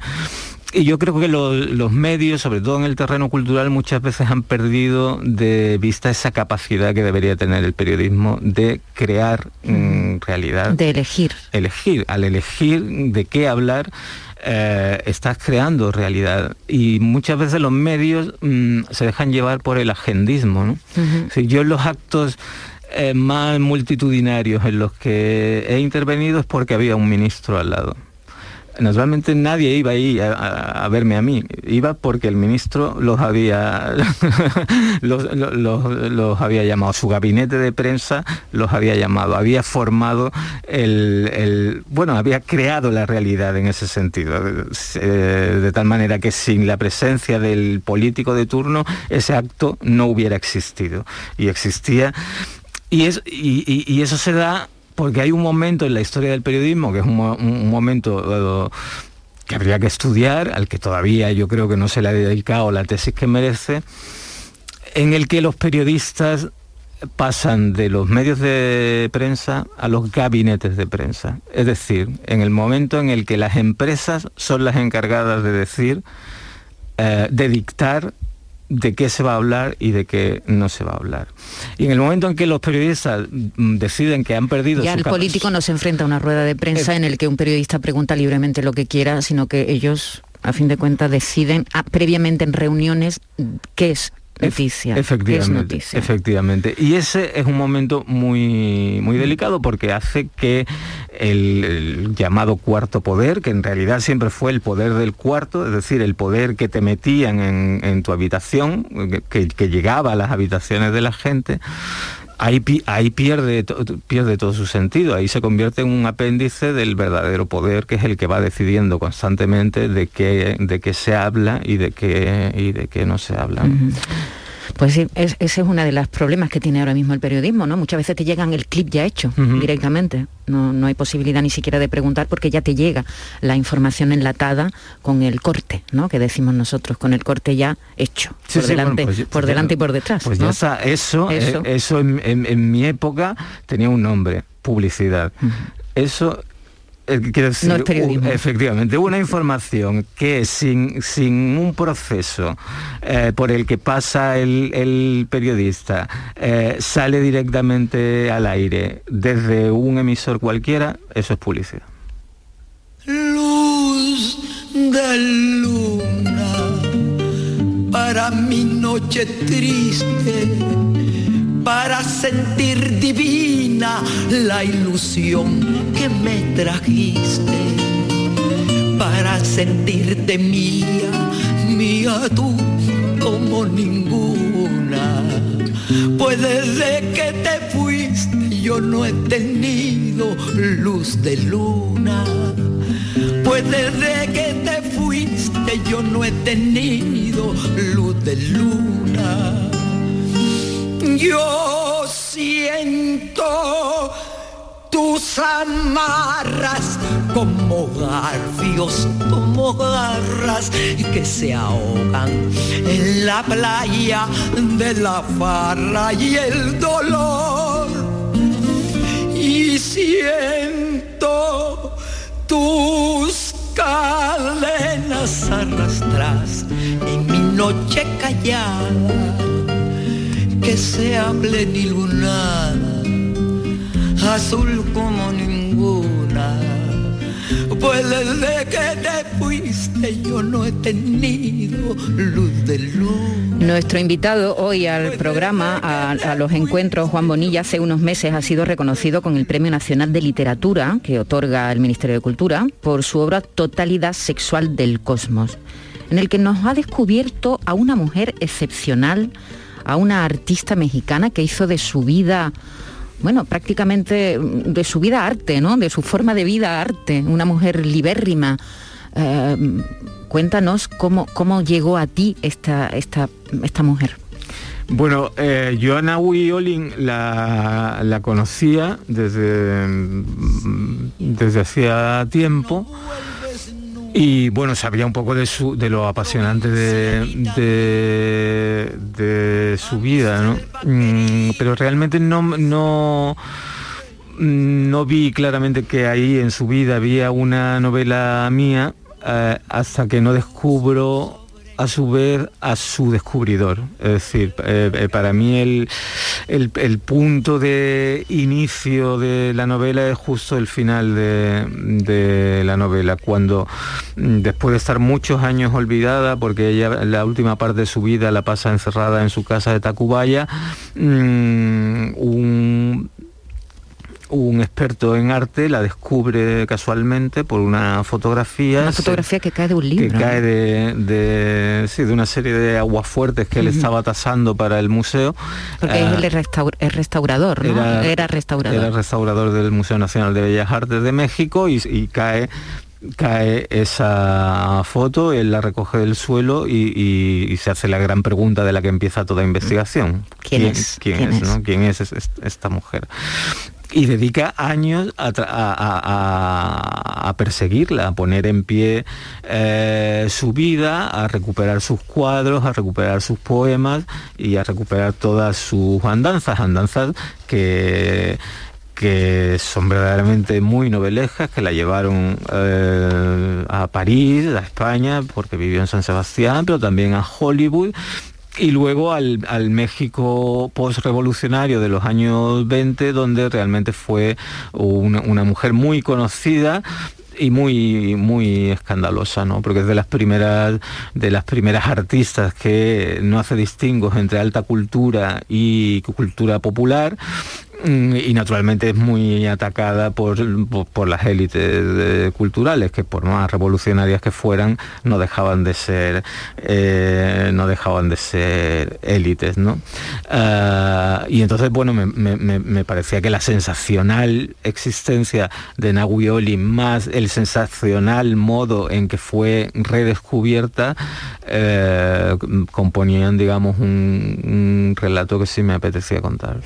y 0.76 0.83
yo 0.83 0.98
creo 0.98 1.20
que 1.20 1.28
los 1.28 1.92
medios, 1.92 2.42
sobre 2.42 2.61
todo 2.61 2.78
en 2.78 2.85
el 2.85 2.96
terreno 2.96 3.28
cultural, 3.28 3.70
muchas 3.70 4.02
veces 4.02 4.28
han 4.28 4.42
perdido 4.42 5.20
de 5.22 5.78
vista 5.80 6.11
esa 6.11 6.33
capacidad 6.33 6.92
que 6.92 7.04
debería 7.04 7.37
tener 7.37 7.62
el 7.62 7.74
periodismo 7.74 8.40
de 8.42 8.80
crear 8.94 9.50
mm, 9.62 10.16
realidad. 10.26 10.70
De 10.72 10.90
elegir. 10.90 11.30
Elegir, 11.52 12.04
al 12.09 12.24
elegir 12.24 12.83
de 12.83 13.24
qué 13.24 13.46
hablar, 13.46 13.92
eh, 14.44 15.02
estás 15.07 15.38
creando 15.38 15.90
realidad. 15.90 16.57
Y 16.68 17.00
muchas 17.00 17.38
veces 17.38 17.61
los 17.61 17.72
medios 17.72 18.35
mm, 18.40 18.83
se 18.90 19.07
dejan 19.07 19.33
llevar 19.33 19.61
por 19.61 19.78
el 19.78 19.90
agendismo. 19.90 20.76
si 21.33 21.46
yo 21.46 21.62
en 21.62 21.68
los 21.68 21.87
actos 21.87 22.38
eh, 22.92 23.14
más 23.14 23.59
multitudinarios 23.59 24.64
en 24.64 24.78
los 24.78 24.92
que 24.92 25.66
he 25.68 25.80
intervenido 25.80 26.38
es 26.40 26.46
porque 26.46 26.74
había 26.74 26.94
un 26.94 27.09
ministro 27.09 27.59
al 27.59 27.70
lado 27.70 27.96
naturalmente 28.78 29.34
nadie 29.34 29.76
iba 29.76 29.92
ahí 29.92 30.20
a, 30.20 30.87
verme 30.90 31.16
a 31.16 31.22
mí, 31.22 31.44
iba 31.66 31.94
porque 31.94 32.28
el 32.28 32.37
ministro 32.37 32.96
los 33.00 33.20
había, 33.20 33.94
los, 35.00 36.40
había 36.40 36.64
llamado, 36.64 36.92
su 36.92 37.08
gabinete 37.08 37.58
de 37.58 37.72
prensa 37.72 38.24
los 38.52 38.72
había 38.72 38.94
llamado, 38.94 39.37
había 39.37 39.62
formado 39.62 40.32
el, 40.66 41.82
bueno, 41.87 42.16
había 42.16 42.40
creado 42.40 42.90
la 42.90 43.06
realidad 43.06 43.56
en 43.56 43.66
ese 43.66 43.87
sentido, 43.87 44.34
eh, 44.94 45.58
de 45.62 45.72
tal 45.72 45.87
manera 45.87 46.18
que 46.18 46.30
sin 46.30 46.66
la 46.66 46.76
presencia 46.76 47.38
del 47.38 47.80
político 47.84 48.34
de 48.34 48.46
turno 48.46 48.84
ese 49.08 49.34
acto 49.34 49.78
no 49.82 50.06
hubiera 50.06 50.37
existido. 50.37 51.04
Y 51.37 51.48
existía. 51.48 52.12
Y, 52.90 53.06
es, 53.06 53.22
y, 53.26 54.02
eso 54.02 54.16
se 54.18 54.32
da 54.32 54.68
porque 54.94 55.20
hay 55.20 55.33
un 55.33 55.42
momento 55.42 55.87
en 55.87 55.94
la 55.94 56.00
historia 56.00 56.30
del 56.30 56.42
periodismo, 56.42 56.92
que 56.92 57.00
es 57.00 57.04
un, 57.04 57.68
momento... 57.68 58.70
Que 59.46 59.57
habría 59.57 59.78
que 59.78 59.87
estudiar, 59.87 60.52
al 60.54 60.68
que 60.68 60.78
todavía 60.78 61.30
yo 61.33 61.48
creo 61.48 61.68
que 61.68 61.76
no 61.76 61.88
se 61.88 62.00
le 62.00 62.09
ha 62.09 62.12
dedicado 62.14 62.70
la 62.70 62.83
tesis 62.85 63.12
que 63.12 63.26
merece, 63.26 63.83
en 64.94 65.12
el 65.12 65.28
que 65.28 65.42
los 65.42 65.54
periodistas 65.54 66.48
pasan 67.16 67.72
de 67.72 67.90
los 67.90 68.09
medios 68.09 68.38
de 68.38 69.09
prensa 69.12 69.66
a 69.76 69.88
los 69.88 70.11
gabinetes 70.11 70.76
de 70.76 70.87
prensa. 70.87 71.40
Es 71.52 71.66
decir, 71.66 72.09
en 72.26 72.40
el 72.40 72.50
momento 72.50 73.00
en 73.00 73.11
el 73.11 73.26
que 73.26 73.37
las 73.37 73.57
empresas 73.57 74.28
son 74.37 74.64
las 74.64 74.76
encargadas 74.76 75.42
de 75.42 75.52
decir, 75.52 76.02
eh, 76.96 77.28
de 77.30 77.48
dictar 77.48 78.14
de 78.74 78.94
qué 78.94 79.08
se 79.08 79.22
va 79.22 79.32
a 79.32 79.37
hablar 79.37 79.76
y 79.78 79.92
de 79.92 80.04
qué 80.04 80.42
no 80.46 80.68
se 80.68 80.84
va 80.84 80.92
a 80.92 80.96
hablar. 80.96 81.28
Y 81.78 81.87
en 81.87 81.92
el 81.92 81.98
momento 81.98 82.28
en 82.28 82.37
que 82.37 82.46
los 82.46 82.60
periodistas 82.60 83.26
mm, 83.30 83.76
deciden 83.76 84.24
que 84.24 84.34
han 84.34 84.48
perdido... 84.48 84.82
Ya 84.82 84.94
el 84.94 85.04
político 85.04 85.50
no 85.50 85.60
se 85.60 85.72
enfrenta 85.72 86.04
a 86.04 86.06
una 86.06 86.18
rueda 86.18 86.44
de 86.44 86.56
prensa 86.56 86.96
en 86.96 87.04
el 87.04 87.18
que 87.18 87.28
un 87.28 87.37
periodista 87.37 87.78
pregunta 87.78 88.16
libremente 88.16 88.62
lo 88.62 88.72
que 88.72 88.87
quiera, 88.87 89.22
sino 89.22 89.46
que 89.46 89.70
ellos, 89.70 90.22
a 90.42 90.52
fin 90.52 90.68
de 90.68 90.76
cuentas, 90.76 91.10
deciden 91.10 91.66
ah, 91.72 91.84
previamente 91.84 92.44
en 92.44 92.52
reuniones 92.52 93.20
qué 93.74 93.92
es 93.92 94.12
noticia. 94.40 94.97
Efectivamente, 94.97 95.77
efectivamente. 95.77 96.75
Y 96.77 96.94
ese 96.94 97.38
es 97.38 97.47
un 97.47 97.57
momento 97.57 98.05
muy, 98.07 99.01
muy 99.03 99.16
delicado 99.16 99.62
porque 99.62 99.92
hace 99.92 100.29
que 100.37 100.66
el, 101.18 102.14
llamado 102.16 102.57
cuarto 102.57 103.01
poder, 103.01 103.40
que 103.40 103.51
en 103.51 103.62
realidad 103.62 104.01
siempre 104.01 104.31
fue 104.31 104.53
el 104.53 104.61
poder 104.61 104.94
del 104.94 105.12
cuarto, 105.12 105.66
es 105.66 105.73
decir, 105.73 106.03
el 106.03 106.14
poder 106.14 106.57
que 106.57 106.68
te 106.68 106.81
metían 106.81 107.40
en, 107.40 108.03
tu 108.03 108.12
habitación, 108.12 108.87
que, 109.29 109.49
que 109.49 109.68
llegaba 109.68 110.12
a 110.12 110.16
las 110.16 110.31
habitaciones 110.31 110.92
de 110.92 111.01
la 111.01 111.12
gente, 111.12 111.61
ahí, 112.44 113.11
pierde, 113.11 113.64
pierde 114.07 114.37
todo 114.37 114.52
su 114.52 114.66
sentido, 114.66 115.14
ahí 115.14 115.28
se 115.28 115.40
convierte 115.40 115.83
en 115.83 115.88
un 115.88 116.04
apéndice 116.07 116.72
del 116.72 116.94
verdadero 116.94 117.46
poder 117.46 117.87
que 117.87 117.94
es 117.94 118.04
el 118.04 118.16
que 118.16 118.26
va 118.26 118.40
decidiendo 118.40 118.98
constantemente 118.98 119.88
de 119.88 120.07
qué, 120.07 120.57
de 120.59 120.80
qué 120.80 120.92
se 120.92 121.14
habla 121.14 121.61
y 121.64 121.78
de 121.78 121.92
qué, 121.92 122.52
y 122.54 122.72
de 122.72 122.88
qué 122.88 123.07
no 123.07 123.18
se 123.18 123.37
habla. 123.37 123.66
Pues 124.76 124.94
sí, 124.94 125.06
ese 125.14 125.37
es 125.38 125.58
uno 125.58 125.84
de 125.84 125.92
los 125.92 126.08
problemas 126.08 126.50
que 126.50 126.60
tiene 126.60 126.80
ahora 126.80 126.94
mismo 126.94 127.14
el 127.14 127.20
periodismo, 127.20 127.66
¿no? 127.66 127.76
Muchas 127.76 127.98
veces 127.98 128.16
te 128.16 128.24
llegan 128.24 128.52
el 128.52 128.66
clip 128.66 128.90
ya 128.90 129.04
hecho 129.04 129.32
directamente. 129.37 130.26
No, 130.46 130.72
no 130.72 130.87
hay 130.87 130.94
posibilidad 130.94 131.40
ni 131.40 131.50
siquiera 131.50 131.78
de 131.78 131.88
preguntar 131.88 132.26
porque 132.26 132.50
ya 132.50 132.60
te 132.60 132.74
llega 132.74 133.04
la 133.40 133.56
información 133.56 134.12
enlatada 134.12 134.70
con 135.00 135.22
el 135.22 135.40
corte, 135.40 135.84
¿no? 135.92 136.08
Que 136.08 136.18
decimos 136.18 136.54
nosotros, 136.54 136.98
con 136.98 137.14
el 137.14 137.24
corte 137.24 137.56
ya 137.56 137.78
hecho, 137.96 138.34
por, 138.52 138.66
delante, 138.66 139.04
pues 139.04 139.24
por 139.24 139.46
delante 139.46 139.74
y 139.74 139.76
por 139.76 139.92
detrás. 139.92 140.22
Pues 140.24 140.38
ya 140.38 140.50
está, 140.50 140.76
eso, 140.82 141.30
eso, 141.30 141.62
eh, 141.64 141.74
eso 141.76 142.00
en, 142.00 142.70
mi 142.70 142.84
época 142.84 143.37
tenía 143.66 143.88
un 143.88 144.02
nombre, 144.02 144.44
publicidad. 144.60 145.32
Eso 145.94 146.42
eh, 147.06 147.20
no 147.64 147.76
es 147.76 147.82
periodismo. 147.82 148.28
efectivamente, 148.30 148.96
una 148.96 149.18
información 149.18 150.06
que 150.16 150.44
sin, 150.44 151.02
sin 151.02 151.58
un 151.58 151.74
proceso 151.74 152.56
eh, 153.02 153.32
por 153.34 153.50
el 153.50 153.66
que 153.66 153.76
pasa 153.78 154.38
el, 154.38 155.26
periodista 155.28 156.08
eh, 156.36 156.76
sale 156.78 157.20
directamente 157.20 158.30
al 158.30 158.46
aire 158.46 159.02
desde 159.06 159.70
un 159.70 159.98
emisor 159.98 160.40
cualquiera, 160.40 160.98
eso 161.14 161.34
es 161.34 161.38
publicidad. 161.38 161.82
Luz 163.06 164.38
de 164.74 165.18
luna 165.60 166.54
para 167.90 168.30
mi 168.30 168.64
noche 168.64 169.26
triste 169.26 170.93
para 171.64 172.05
sentir 172.05 173.00
divina 173.00 174.03
la 174.31 174.62
ilusión 174.62 175.92
que 175.96 176.11
me 176.11 176.42
trajiste, 176.55 177.59
para 178.98 179.42
sentirte 179.42 180.37
mía, 180.37 181.11
mía 181.66 182.29
tú 182.35 182.55
como 183.18 183.64
ninguna. 183.64 185.22
Pues 186.18 186.40
desde 186.40 187.12
que 187.12 187.33
te 187.42 187.77
fuiste 187.77 188.61
yo 188.61 188.81
no 188.81 189.07
he 189.07 189.12
tenido 189.29 190.37
luz 190.55 191.22
de 191.22 191.37
luna. 191.38 192.24
Pues 193.42 193.64
desde 193.70 194.33
que 194.33 194.48
te 194.64 194.83
fuiste 194.90 195.81
yo 195.88 196.03
no 196.03 196.24
he 196.24 196.31
tenido 196.44 197.55
luz 197.94 198.22
de 198.24 198.37
luna 198.37 199.73
yo 201.18 202.04
siento 202.08 203.44
tus 204.90 205.38
amarras 205.38 206.98
como 207.32 207.88
garfios, 207.88 209.06
como 209.28 209.74
garras 209.74 210.70
que 211.12 211.24
se 211.24 211.52
ahogan 211.52 212.50
en 212.86 213.26
la 213.26 213.42
playa 213.42 214.26
de 214.78 214.94
la 214.94 215.22
farra 215.38 216.12
y 216.12 216.36
el 216.36 216.78
dolor. 216.80 217.88
Y 219.34 219.78
siento 219.78 221.34
tus 222.46 223.54
cadenas 223.74 225.50
arrastras 225.50 226.64
en 227.06 227.26
mi 227.26 227.38
noche 227.56 228.06
callada 228.20 229.23
que 230.74 230.80
sea 230.80 231.32
plenilunada, 231.40 233.02
azul 234.34 234.84
como 234.92 235.30
ninguna. 235.30 236.58
Pues 237.78 238.10
desde 238.10 238.64
que 238.64 239.00
te 239.00 239.38
fuiste 239.38 240.20
yo 240.22 240.42
no 240.42 240.64
he 240.64 240.72
tenido 240.72 241.94
luz 242.16 242.50
de 242.64 242.80
luz. 242.80 243.14
Nuestro 243.60 244.00
invitado 244.00 244.56
hoy 244.56 244.88
al 244.88 245.12
programa, 245.12 245.78
a, 245.80 246.10
a, 246.10 246.34
los 246.34 246.50
encuentros, 246.50 247.08
Juan 247.08 247.28
Bonilla, 247.28 247.60
hace 247.60 247.78
unos 247.78 248.00
meses 248.00 248.34
ha 248.34 248.42
sido 248.42 248.64
reconocido 248.64 249.22
con 249.22 249.37
el 249.37 249.46
Premio 249.46 249.70
Nacional 249.70 250.12
de 250.12 250.22
Literatura 250.22 250.98
que 251.04 251.20
otorga 251.20 251.70
el 251.70 251.78
Ministerio 251.78 252.16
de 252.16 252.20
Cultura 252.20 252.66
por 252.80 253.04
su 253.04 253.20
obra 253.20 253.42
Totalidad 253.42 254.12
Sexual 254.12 254.74
del 254.74 254.98
Cosmos, 254.98 255.56
en 256.10 256.18
el 256.18 256.28
que 256.28 256.38
nos 256.38 256.64
ha 256.64 256.74
descubierto 256.74 257.60
a 257.64 257.74
una 257.74 257.94
mujer 257.94 258.34
excepcional, 258.40 259.30
a 259.85 259.97
una 259.97 260.25
artista 260.25 260.77
mexicana 260.77 261.31
que 261.31 261.42
hizo 261.42 261.66
de 261.66 261.79
su 261.79 262.03
vida 262.03 262.53
bueno, 263.20 263.44
prácticamente 263.44 264.38
de 264.38 264.85
su 264.85 265.01
vida 265.01 265.27
arte, 265.27 265.61
¿no? 265.61 265.79
De 265.79 265.88
su 265.88 266.03
forma 266.03 266.35
de 266.35 266.44
vida 266.44 266.81
arte, 266.83 267.25
una 267.27 267.47
mujer 267.47 267.87
libérrima. 267.87 268.59
Eh, 269.14 269.83
cuéntanos 270.29 270.88
cómo, 270.88 271.27
cómo 271.33 271.62
llegó 271.62 271.97
a 271.97 272.07
ti 272.07 272.37
esta, 272.42 272.88
esta, 272.88 273.29
esta 273.62 273.83
mujer. 273.83 274.16
Bueno, 274.88 275.31
eh, 275.37 275.79
Joana 275.81 276.18
Olin 276.18 276.92
la, 276.99 278.01
la, 278.03 278.20
conocía 278.20 278.99
desde, 279.09 279.87
desde 281.18 281.61
hacía 281.61 282.27
tiempo. 282.31 282.87
Y 284.16 284.48
bueno, 284.50 284.77
sabía 284.77 285.05
un 285.07 285.12
poco 285.12 285.35
de, 285.35 285.44
su, 285.44 285.77
de 285.77 285.90
lo 285.90 286.07
apasionante 286.07 286.70
de, 286.70 287.27
de, 288.96 289.77
su 289.77 290.00
vida, 290.00 290.40
¿no? 290.40 290.57
Mm, 290.85 291.50
pero 291.59 291.74
realmente 291.74 292.20
no, 292.20 292.40
no, 292.40 293.37
no 294.38 295.05
vi 295.05 295.33
claramente 295.33 295.83
que 295.83 296.07
ahí 296.07 296.38
en 296.38 296.53
su 296.53 296.68
vida 296.68 296.94
había 296.94 297.33
una 297.33 297.81
novela 297.81 298.48
mía 298.53 298.94
eh, 299.27 299.59
hasta 299.68 300.07
que 300.07 300.20
no 300.20 300.33
descubro 300.33 301.43
a 301.76 301.88
su 301.88 302.10
vez 302.10 302.48
a 302.60 302.76
su 302.76 303.10
descubridor. 303.10 303.80
Es 303.98 304.10
decir, 304.10 304.54
eh, 304.64 304.90
eh, 304.94 305.08
para 305.08 305.32
mí 305.32 305.58
el, 305.58 305.88
el, 306.48 306.98
punto 306.98 307.58
de 307.58 308.24
inicio 308.28 309.18
de 309.18 309.52
la 309.54 309.66
novela 309.66 310.08
es 310.08 310.16
justo 310.16 310.56
el 310.56 310.66
final 310.66 311.14
de, 311.14 312.62
la 312.64 312.76
novela, 312.76 313.16
cuando 313.16 313.66
mm, 314.16 314.38
después 314.38 314.72
de 314.72 314.78
estar 314.78 314.98
muchos 314.98 315.42
años 315.42 315.74
olvidada, 315.74 316.37
porque 316.37 316.70
ella 316.70 317.04
la 317.04 317.24
última 317.24 317.56
parte 317.56 317.80
de 317.80 317.87
su 317.87 318.02
vida 318.02 318.30
la 318.30 318.42
pasa 318.42 318.70
encerrada 318.70 319.22
en 319.22 319.30
su 319.30 319.44
casa 319.44 319.72
de 319.72 319.80
Tacubaya, 319.80 320.48
mm, 320.94 322.14
un 322.16 323.10
un 324.35 324.61
experto 324.61 325.16
en 325.16 325.31
arte 325.31 325.68
la 325.68 325.81
descubre 325.81 326.66
casualmente 326.66 327.44
por 327.44 327.61
una 327.61 328.03
fotografía. 328.05 328.83
Una 328.83 328.92
fotografía 328.92 329.38
que 329.38 329.53
cae 329.53 329.68
de 329.68 329.75
un 329.75 329.88
libro. 329.88 330.18
Que 330.18 330.25
cae 330.25 330.40
de, 330.40 331.87
sí, 331.88 332.05
de 332.05 332.12
una 332.12 332.27
serie 332.27 332.53
de 332.53 332.79
aguafuertes 332.79 333.49
que 333.49 333.61
él 333.61 333.68
estaba 333.68 334.03
tasando 334.03 334.55
para 334.55 334.81
el 334.81 334.88
museo. 334.88 335.35
Porque 335.81 336.01
es 336.01 336.12
el 336.12 336.25
ah, 336.25 336.88
restaurador, 336.88 337.64
¿no? 337.64 338.03
Era, 338.03 338.27
restaurador. 338.27 338.79
Era 338.79 338.90
restaurador 338.90 339.53
del 339.53 339.70
Museo 339.70 339.99
Nacional 339.99 340.35
de 340.35 340.42
Bellas 340.42 340.70
Artes 340.70 341.03
de 341.03 341.12
México 341.12 341.68
y, 341.68 342.09
cae 342.09 342.49
cae 343.16 343.66
esa 343.68 344.81
foto, 344.85 345.35
él 345.35 345.51
la 345.51 345.61
recoge 345.61 345.99
del 345.99 346.16
suelo 346.16 346.66
y, 346.66 347.55
se 347.61 347.70
hace 347.70 347.87
la 347.87 347.99
gran 347.99 348.23
pregunta 348.23 348.64
de 348.64 348.73
la 348.73 348.81
que 348.83 348.88
empieza 348.88 349.27
toda 349.27 349.44
investigación. 349.44 350.25
¿Quién, 350.40 350.62
es? 350.62 350.97
¿Quién, 351.01 351.33
es? 351.33 351.42
¿Quién 351.62 351.83
es 351.83 352.01
esta 352.42 352.68
mujer? 352.70 353.07
Y 353.94 354.07
dedica 354.07 354.52
años 354.57 355.14
a, 355.16 355.33
perseguirla, 357.38 358.09
a 358.09 358.12
poner 358.12 358.46
en 358.46 358.64
pie 358.64 359.04
eh, 359.44 360.26
su 360.28 360.52
vida, 360.52 361.07
a 361.07 361.28
recuperar 361.28 361.80
sus 361.80 362.00
cuadros, 362.02 362.64
a 362.64 362.72
recuperar 362.72 363.22
sus 363.22 363.38
poemas 363.38 364.04
y 364.37 364.57
a 364.57 364.64
recuperar 364.64 365.12
todas 365.12 365.57
sus 365.57 366.04
andanzas, 366.04 366.59
andanzas 366.61 367.14
que 367.46 368.38
que 368.94 369.57
son 369.59 369.88
verdaderamente 369.88 370.61
muy 370.61 370.88
novelescas, 370.88 371.50
que 371.50 371.61
la 371.61 371.72
llevaron 371.72 372.38
eh, 372.52 373.64
a 373.68 373.88
París, 373.88 374.46
a 374.54 374.61
España, 374.61 375.22
porque 375.35 375.57
vivió 375.57 375.80
en 375.80 375.88
San 375.88 376.04
Sebastián, 376.04 376.64
pero 376.64 376.78
también 376.78 377.14
a 377.14 377.26
Hollywood 377.26 377.92
y 378.58 378.70
luego 378.70 379.12
al, 379.12 379.70
México 379.70 380.70
postrevolucionario 380.74 381.80
de 381.80 381.88
los 381.88 382.04
años 382.04 382.66
20, 382.68 383.12
donde 383.12 383.48
realmente 383.48 383.92
fue 383.92 384.36
una, 384.72 385.44
mujer 385.44 385.72
muy 385.72 386.02
conocida 386.02 386.82
y 387.36 387.50
muy 387.50 388.14
muy 388.14 388.70
escandalosa 388.70 389.44
no 389.44 389.60
porque 389.60 389.80
es 389.80 389.86
de 389.88 389.96
las 389.96 390.06
primeras 390.06 390.78
de 391.14 391.32
las 391.32 391.42
primeras 391.42 391.88
artistas 391.88 392.55
que 392.55 393.18
no 393.22 393.40
hace 393.40 393.57
distingos 393.57 394.14
entre 394.14 394.38
alta 394.38 394.62
cultura 394.62 395.42
y 395.48 396.02
cultura 396.02 396.61
popular 396.61 397.16
y 397.85 398.32
naturalmente 398.32 398.91
es 398.91 398.97
muy 398.97 399.47
atacada 399.47 400.11
por, 400.11 400.39
por, 400.87 401.09
las 401.09 401.26
élites 401.26 402.32
culturales 402.32 402.91
que 402.91 403.05
por 403.05 403.24
más 403.24 403.51
revolucionarias 403.51 404.22
que 404.22 404.30
fueran 404.30 404.78
no 405.03 405.18
dejaban 405.18 405.64
de 405.64 405.74
ser 405.74 406.24
eh, 406.57 407.51
no 407.53 407.66
dejaban 407.66 408.09
de 408.09 408.16
ser 408.16 408.99
élites 409.03 409.59
¿no? 409.59 409.78
Ah, 410.30 411.26
y 411.28 411.43
entonces 411.43 411.68
bueno 411.70 411.93
me, 411.93 412.85
parecía 412.85 413.20
que 413.20 413.28
la 413.28 413.41
sensacional 413.41 414.57
existencia 414.62 415.51
de 415.76 415.93
Nahui 415.93 416.57
más 416.57 417.07
el 417.07 417.28
sensacional 417.28 418.37
modo 418.37 418.91
en 418.91 419.09
que 419.09 419.18
fue 419.18 419.70
redescubierta 419.74 420.97
eh, 421.47 422.37
componían 422.70 423.37
digamos 423.37 423.78
un, 423.78 424.95
relato 424.97 425.39
que 425.39 425.47
sí 425.47 425.62
me 425.62 425.74
apetecía 425.74 426.22
contar 426.22 426.61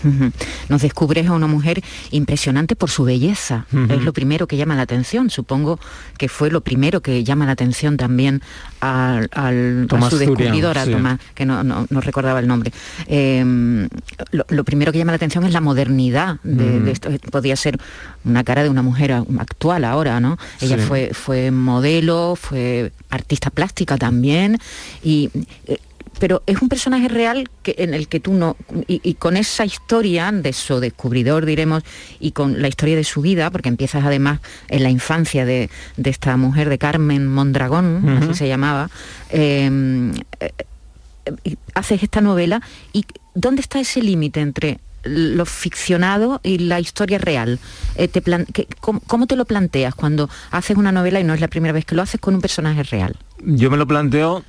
nos 0.68 0.84
descubres 1.08 1.26
a 1.28 1.32
una 1.32 1.46
mujer 1.46 1.82
impresionante 2.10 2.76
por 2.76 2.90
su 2.90 3.04
belleza. 3.04 3.66
Es 3.88 4.02
lo 4.04 4.12
primero 4.12 4.46
que 4.46 4.56
llama 4.56 4.76
la 4.76 4.82
atención. 4.82 5.30
Supongo 5.30 5.80
que 6.18 6.28
fue 6.28 6.50
lo 6.50 6.60
primero 6.60 7.00
que 7.00 7.24
llama 7.24 7.46
la 7.46 7.52
atención 7.52 7.96
también 7.96 8.42
al, 8.80 9.30
a 9.32 10.10
su 10.10 10.18
descubridora, 10.18 10.84
Tomás, 10.84 11.18
que 11.34 11.46
no, 11.46 11.64
no, 11.64 11.86
recordaba 12.00 12.40
el 12.40 12.46
nombre. 12.46 12.72
Em, 13.06 13.88
lo, 14.32 14.64
primero 14.64 14.92
que 14.92 14.98
llama 14.98 15.12
la 15.12 15.16
atención 15.16 15.44
es 15.44 15.52
la 15.52 15.60
modernidad 15.60 16.38
de, 16.42 16.90
esto. 16.90 17.08
Podía 17.30 17.56
ser 17.56 17.78
una 18.24 18.44
cara 18.44 18.62
de 18.62 18.68
una 18.68 18.82
mujer 18.82 19.12
actual 19.12 19.84
ahora, 19.84 20.20
¿no? 20.20 20.36
Ella 20.60 20.76
fue, 20.78 21.10
fue 21.14 21.50
modelo, 21.50 22.36
fue 22.36 22.92
artista 23.08 23.50
plástica 23.50 23.96
también 23.96 24.58
y 25.02 25.30
eh, 25.66 25.78
pero 26.18 26.42
es 26.46 26.60
un 26.60 26.68
personaje 26.68 27.08
real 27.08 27.48
que, 27.62 27.76
en 27.78 27.94
el 27.94 28.08
que 28.08 28.20
tú 28.20 28.32
no, 28.34 28.56
y, 28.86 29.14
con 29.14 29.36
esa 29.36 29.64
historia 29.64 30.32
de 30.32 30.52
su 30.52 30.80
descubridor, 30.80 31.46
diremos, 31.46 31.82
y 32.20 32.32
con 32.32 32.60
la 32.60 32.68
historia 32.68 32.96
de 32.96 33.04
su 33.04 33.20
vida, 33.20 33.50
porque 33.50 33.68
empiezas 33.68 34.04
además 34.04 34.40
en 34.68 34.82
la 34.82 34.90
infancia 34.90 35.44
de, 35.44 35.70
esta 36.02 36.36
mujer, 36.36 36.68
de 36.68 36.78
Carmen 36.78 37.26
Mondragón, 37.26 38.08
así 38.08 38.34
se 38.34 38.48
llamaba, 38.48 38.90
em, 39.30 40.12
eh, 40.40 40.52
haces 41.74 42.02
esta 42.02 42.20
novela, 42.20 42.62
y 42.92 43.04
¿dónde 43.34 43.60
está 43.60 43.78
ese 43.80 44.02
límite 44.02 44.40
entre 44.40 44.78
lo 45.04 45.46
ficcionado 45.46 46.40
y 46.42 46.58
la 46.58 46.80
historia 46.80 47.18
real. 47.18 47.58
Eh, 47.94 48.08
te 48.08 48.22
¿cómo, 48.80 49.26
te 49.26 49.36
lo 49.36 49.44
planteas 49.44 49.94
cuando 49.94 50.28
haces 50.50 50.76
una 50.76 50.92
novela 50.92 51.20
y 51.20 51.24
no 51.24 51.34
es 51.34 51.40
la 51.40 51.48
primera 51.48 51.72
vez 51.72 51.84
que 51.84 51.94
lo 51.94 52.02
haces 52.02 52.20
con 52.20 52.34
un 52.34 52.40
personaje 52.40 52.82
real? 52.82 53.16
Yo 53.38 53.70
me 53.70 53.76
lo 53.76 53.86
planteo 53.86 54.44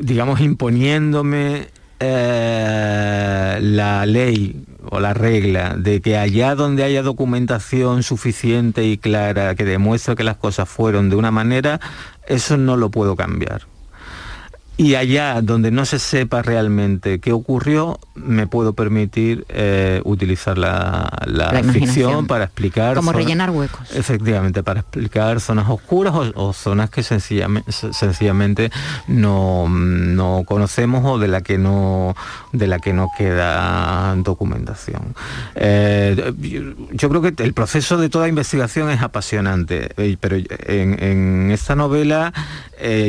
digamos, 0.00 0.40
imponiéndome 0.40 1.68
eh, 1.98 3.58
la 3.60 4.06
ley 4.06 4.64
o 4.90 5.00
la 5.00 5.14
regla 5.14 5.74
de 5.76 6.00
que 6.00 6.16
allá 6.16 6.54
donde 6.54 6.84
haya 6.84 7.02
documentación 7.02 8.02
suficiente 8.02 8.84
y 8.84 8.98
clara 8.98 9.54
que 9.54 9.64
demuestre 9.64 10.14
que 10.14 10.24
las 10.24 10.36
cosas 10.36 10.68
fueron 10.68 11.10
de 11.10 11.16
una 11.16 11.30
manera, 11.30 11.80
eso 12.26 12.56
no 12.56 12.76
lo 12.76 12.90
puedo 12.90 13.16
cambiar. 13.16 13.62
Y 14.78 14.94
allá 14.94 15.40
donde 15.40 15.70
no 15.70 15.86
se 15.86 15.98
sepa 15.98 16.42
realmente 16.42 17.18
qué 17.18 17.32
ocurrió, 17.32 17.98
me 18.14 18.46
puedo 18.46 18.74
permitir 18.74 19.46
eh, 19.48 20.02
utilizar 20.04 20.58
la, 20.58 21.08
ficción 21.72 22.26
para 22.26 22.44
explicar... 22.44 22.96
Como 22.96 23.12
rellenar 23.12 23.50
huecos. 23.50 23.90
Efectivamente, 23.94 24.62
para 24.62 24.80
explicar 24.80 25.40
zonas 25.40 25.70
oscuras 25.70 26.12
o, 26.34 26.52
zonas 26.52 26.90
que 26.90 27.02
sencillamente, 27.02 28.70
no, 29.08 29.66
no, 29.68 30.44
conocemos 30.46 31.02
o 31.06 31.18
de 31.18 31.28
la 31.28 31.40
que 31.40 31.56
no, 31.56 32.14
de 32.52 32.66
la 32.66 32.78
que 32.78 32.92
no 32.92 33.08
queda 33.16 34.14
documentación. 34.16 35.14
Eh, 35.54 36.34
yo 36.92 37.08
creo 37.08 37.22
que 37.22 37.42
el 37.42 37.54
proceso 37.54 37.96
de 37.96 38.10
toda 38.10 38.28
investigación 38.28 38.90
es 38.90 39.00
apasionante, 39.00 39.88
eh, 39.96 40.18
pero 40.20 40.36
en, 40.36 41.02
en 41.02 41.50
esta 41.50 41.74
novela 41.74 42.34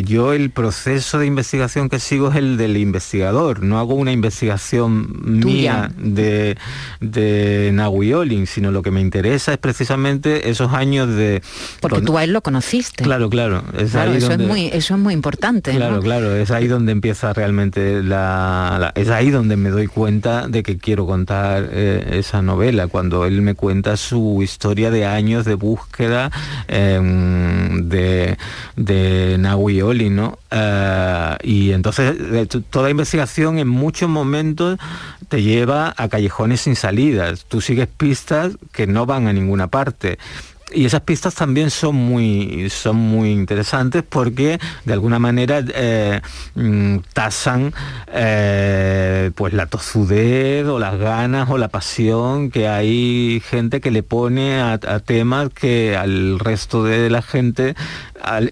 yo 0.06 0.34
el 0.34 0.50
proceso 0.50 1.20
de 1.20 1.26
investigación 1.26 1.90
que 1.90 2.00
sigo 2.00 2.30
es 2.30 2.36
el 2.38 2.58
del 2.58 2.78
investigador. 2.78 3.64
No 3.64 3.80
hago 3.80 3.96
una 3.96 4.12
investigación 4.12 5.08
mía 5.24 5.92
de, 5.98 6.58
de 7.00 7.72
Nahui 7.74 8.08
sino 8.46 8.72
lo 8.72 8.82
que 8.82 8.92
me 8.92 9.02
interesa 9.02 9.54
es 9.54 9.58
precisamente 9.58 10.50
esos 10.50 10.74
años 10.74 11.10
de... 11.10 11.42
Porque 11.82 12.02
tú 12.02 12.18
a 12.18 12.24
él 12.24 12.34
lo 12.34 12.42
conociste. 12.42 13.04
Claro, 13.04 13.30
claro. 13.30 13.64
eso, 13.78 14.04
es 14.04 14.40
muy, 14.40 14.68
eso 14.68 14.96
es 14.96 15.00
muy 15.00 15.14
importante. 15.14 15.72
Claro, 15.72 16.00
claro. 16.00 16.36
Es 16.36 16.52
ahí 16.52 16.68
donde 16.68 16.92
empieza 16.92 17.34
realmente 17.34 18.04
la, 18.04 18.92
Es 18.96 19.10
ahí 19.10 19.30
donde 19.30 19.58
me 19.58 19.70
doy 19.70 19.88
cuenta 19.88 20.48
de 20.48 20.64
que 20.64 20.78
quiero 20.78 21.06
contar 21.06 21.70
eh, 21.72 22.18
esa 22.20 22.42
novela, 22.42 22.88
cuando 22.88 23.26
él 23.26 23.42
me 23.42 23.56
cuenta 23.56 23.98
su 23.98 24.42
historia 24.42 24.92
de 24.92 25.06
años 25.06 25.46
de 25.46 25.56
búsqueda 25.56 26.32
em, 26.68 27.88
de, 27.90 28.38
de 28.76 29.38
Nahui 29.40 29.57
¿no? 30.10 30.38
Eh, 30.52 31.38
y 31.44 31.72
entonces 31.72 32.16
toda 32.70 32.90
investigación 32.90 33.60
en 33.60 33.68
muchos 33.68 34.10
momentos 34.10 34.80
te 35.30 35.42
lleva 35.42 35.94
a 35.98 36.08
callejones 36.08 36.62
sin 36.62 36.76
salidas. 36.76 37.46
Tú 37.46 37.62
sigues 37.62 37.88
pistas 37.88 38.58
que 38.72 38.88
no 38.88 39.06
van 39.06 39.28
a 39.28 39.34
ninguna 39.34 39.68
parte 39.68 40.18
y 40.72 40.86
esas 40.86 41.02
pistas 41.02 41.34
también 41.34 41.72
son 41.72 41.96
muy, 41.96 42.70
son 42.70 42.98
muy 42.98 43.32
interesantes 43.32 44.04
porque 44.08 44.60
de 44.84 44.94
alguna 44.94 45.18
manera 45.18 45.64
eh, 45.74 46.22
mm, 46.56 46.98
tasan 47.14 47.74
eh, 48.12 49.32
pues 49.36 49.54
la 49.54 49.68
tozudez 49.68 50.66
o 50.66 50.78
las 50.78 50.98
ganas 50.98 51.50
o 51.50 51.58
la 51.58 51.70
pasión 51.70 52.52
que 52.52 52.68
hay 52.68 53.42
gente 53.46 53.80
que 53.80 53.92
le 53.92 54.04
pone 54.04 54.60
a, 54.60 54.78
temas 55.00 55.50
que 55.50 55.96
al 55.96 56.40
resto 56.40 56.84
de 56.84 57.10
la 57.10 57.22
gente 57.22 57.76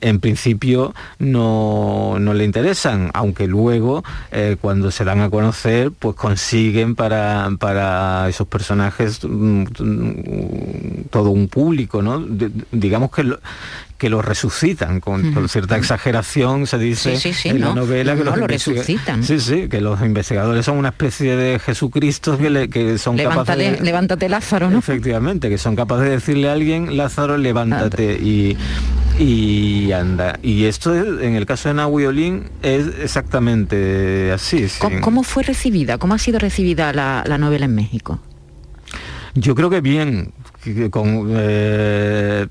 en 0.02 0.20
principio 0.20 0.94
no, 1.20 2.18
le 2.18 2.46
interesan, 2.46 3.12
aunque 3.14 3.48
luego 3.48 4.04
eh, 4.32 4.56
cuando 4.62 4.92
se 4.92 5.04
dan 5.04 5.20
a 5.22 5.30
conocer 5.30 5.92
pues 5.92 6.16
consiguen 6.16 6.96
para, 6.96 7.50
para 7.60 8.30
esos 8.30 8.48
personajes 8.48 9.24
mm, 9.24 9.64
mm, 9.80 11.04
todo 11.10 11.32
un 11.32 11.50
público, 11.50 12.02
digamos 12.72 13.12
que 13.12 13.24
lo, 13.24 13.40
que 13.98 14.10
lo 14.10 14.22
resucitan 14.22 15.00
con, 15.00 15.48
cierta 15.50 15.78
exageración 15.78 16.68
se 16.68 16.78
dice 16.78 17.18
en 17.46 17.62
la 17.62 17.74
novela 17.74 18.16
que 18.16 18.24
los 18.24 18.38
lo 18.38 18.48
resucitan 18.48 19.24
sí 19.24 19.40
sí 19.40 19.68
que 19.70 19.82
los 19.82 20.02
investigadores 20.02 20.66
son 20.66 20.78
una 20.78 20.90
especie 20.90 21.36
de 21.36 21.60
Jesucristo 21.60 22.38
que, 22.38 22.70
que 22.70 22.98
son 22.98 23.18
capaces 23.18 23.58
de, 23.58 23.82
levántate 23.82 24.30
Lázaro 24.30 24.70
no 24.70 24.80
efectivamente 24.80 25.50
que 25.50 25.58
son 25.58 25.76
capaces 25.76 26.06
de 26.06 26.12
decirle 26.12 26.50
a 26.50 26.54
alguien 26.54 26.98
Lázaro 26.98 27.38
levántate 27.38 28.14
y 28.14 28.58
y 29.18 29.92
anda. 29.92 30.38
Y 30.42 30.66
esto 30.66 30.94
en 30.94 31.36
el 31.36 31.46
caso 31.46 31.70
de 31.70 31.76
Nahui 31.76 32.44
es 32.62 32.88
exactamente 33.02 34.32
así. 34.32 34.68
¿Cómo, 35.02 35.24
fue 35.24 35.44
recibida? 35.44 35.98
¿Cómo 35.98 36.14
ha 36.14 36.20
sido 36.20 36.40
recibida 36.40 36.92
la, 36.94 37.24
la 37.26 37.38
novela 37.38 37.66
en 37.66 37.76
México? 37.76 38.20
Yo 39.34 39.56
creo 39.56 39.70
que 39.70 39.82
bien, 39.82 40.34
con, 40.90 41.34
eh, 41.36 42.48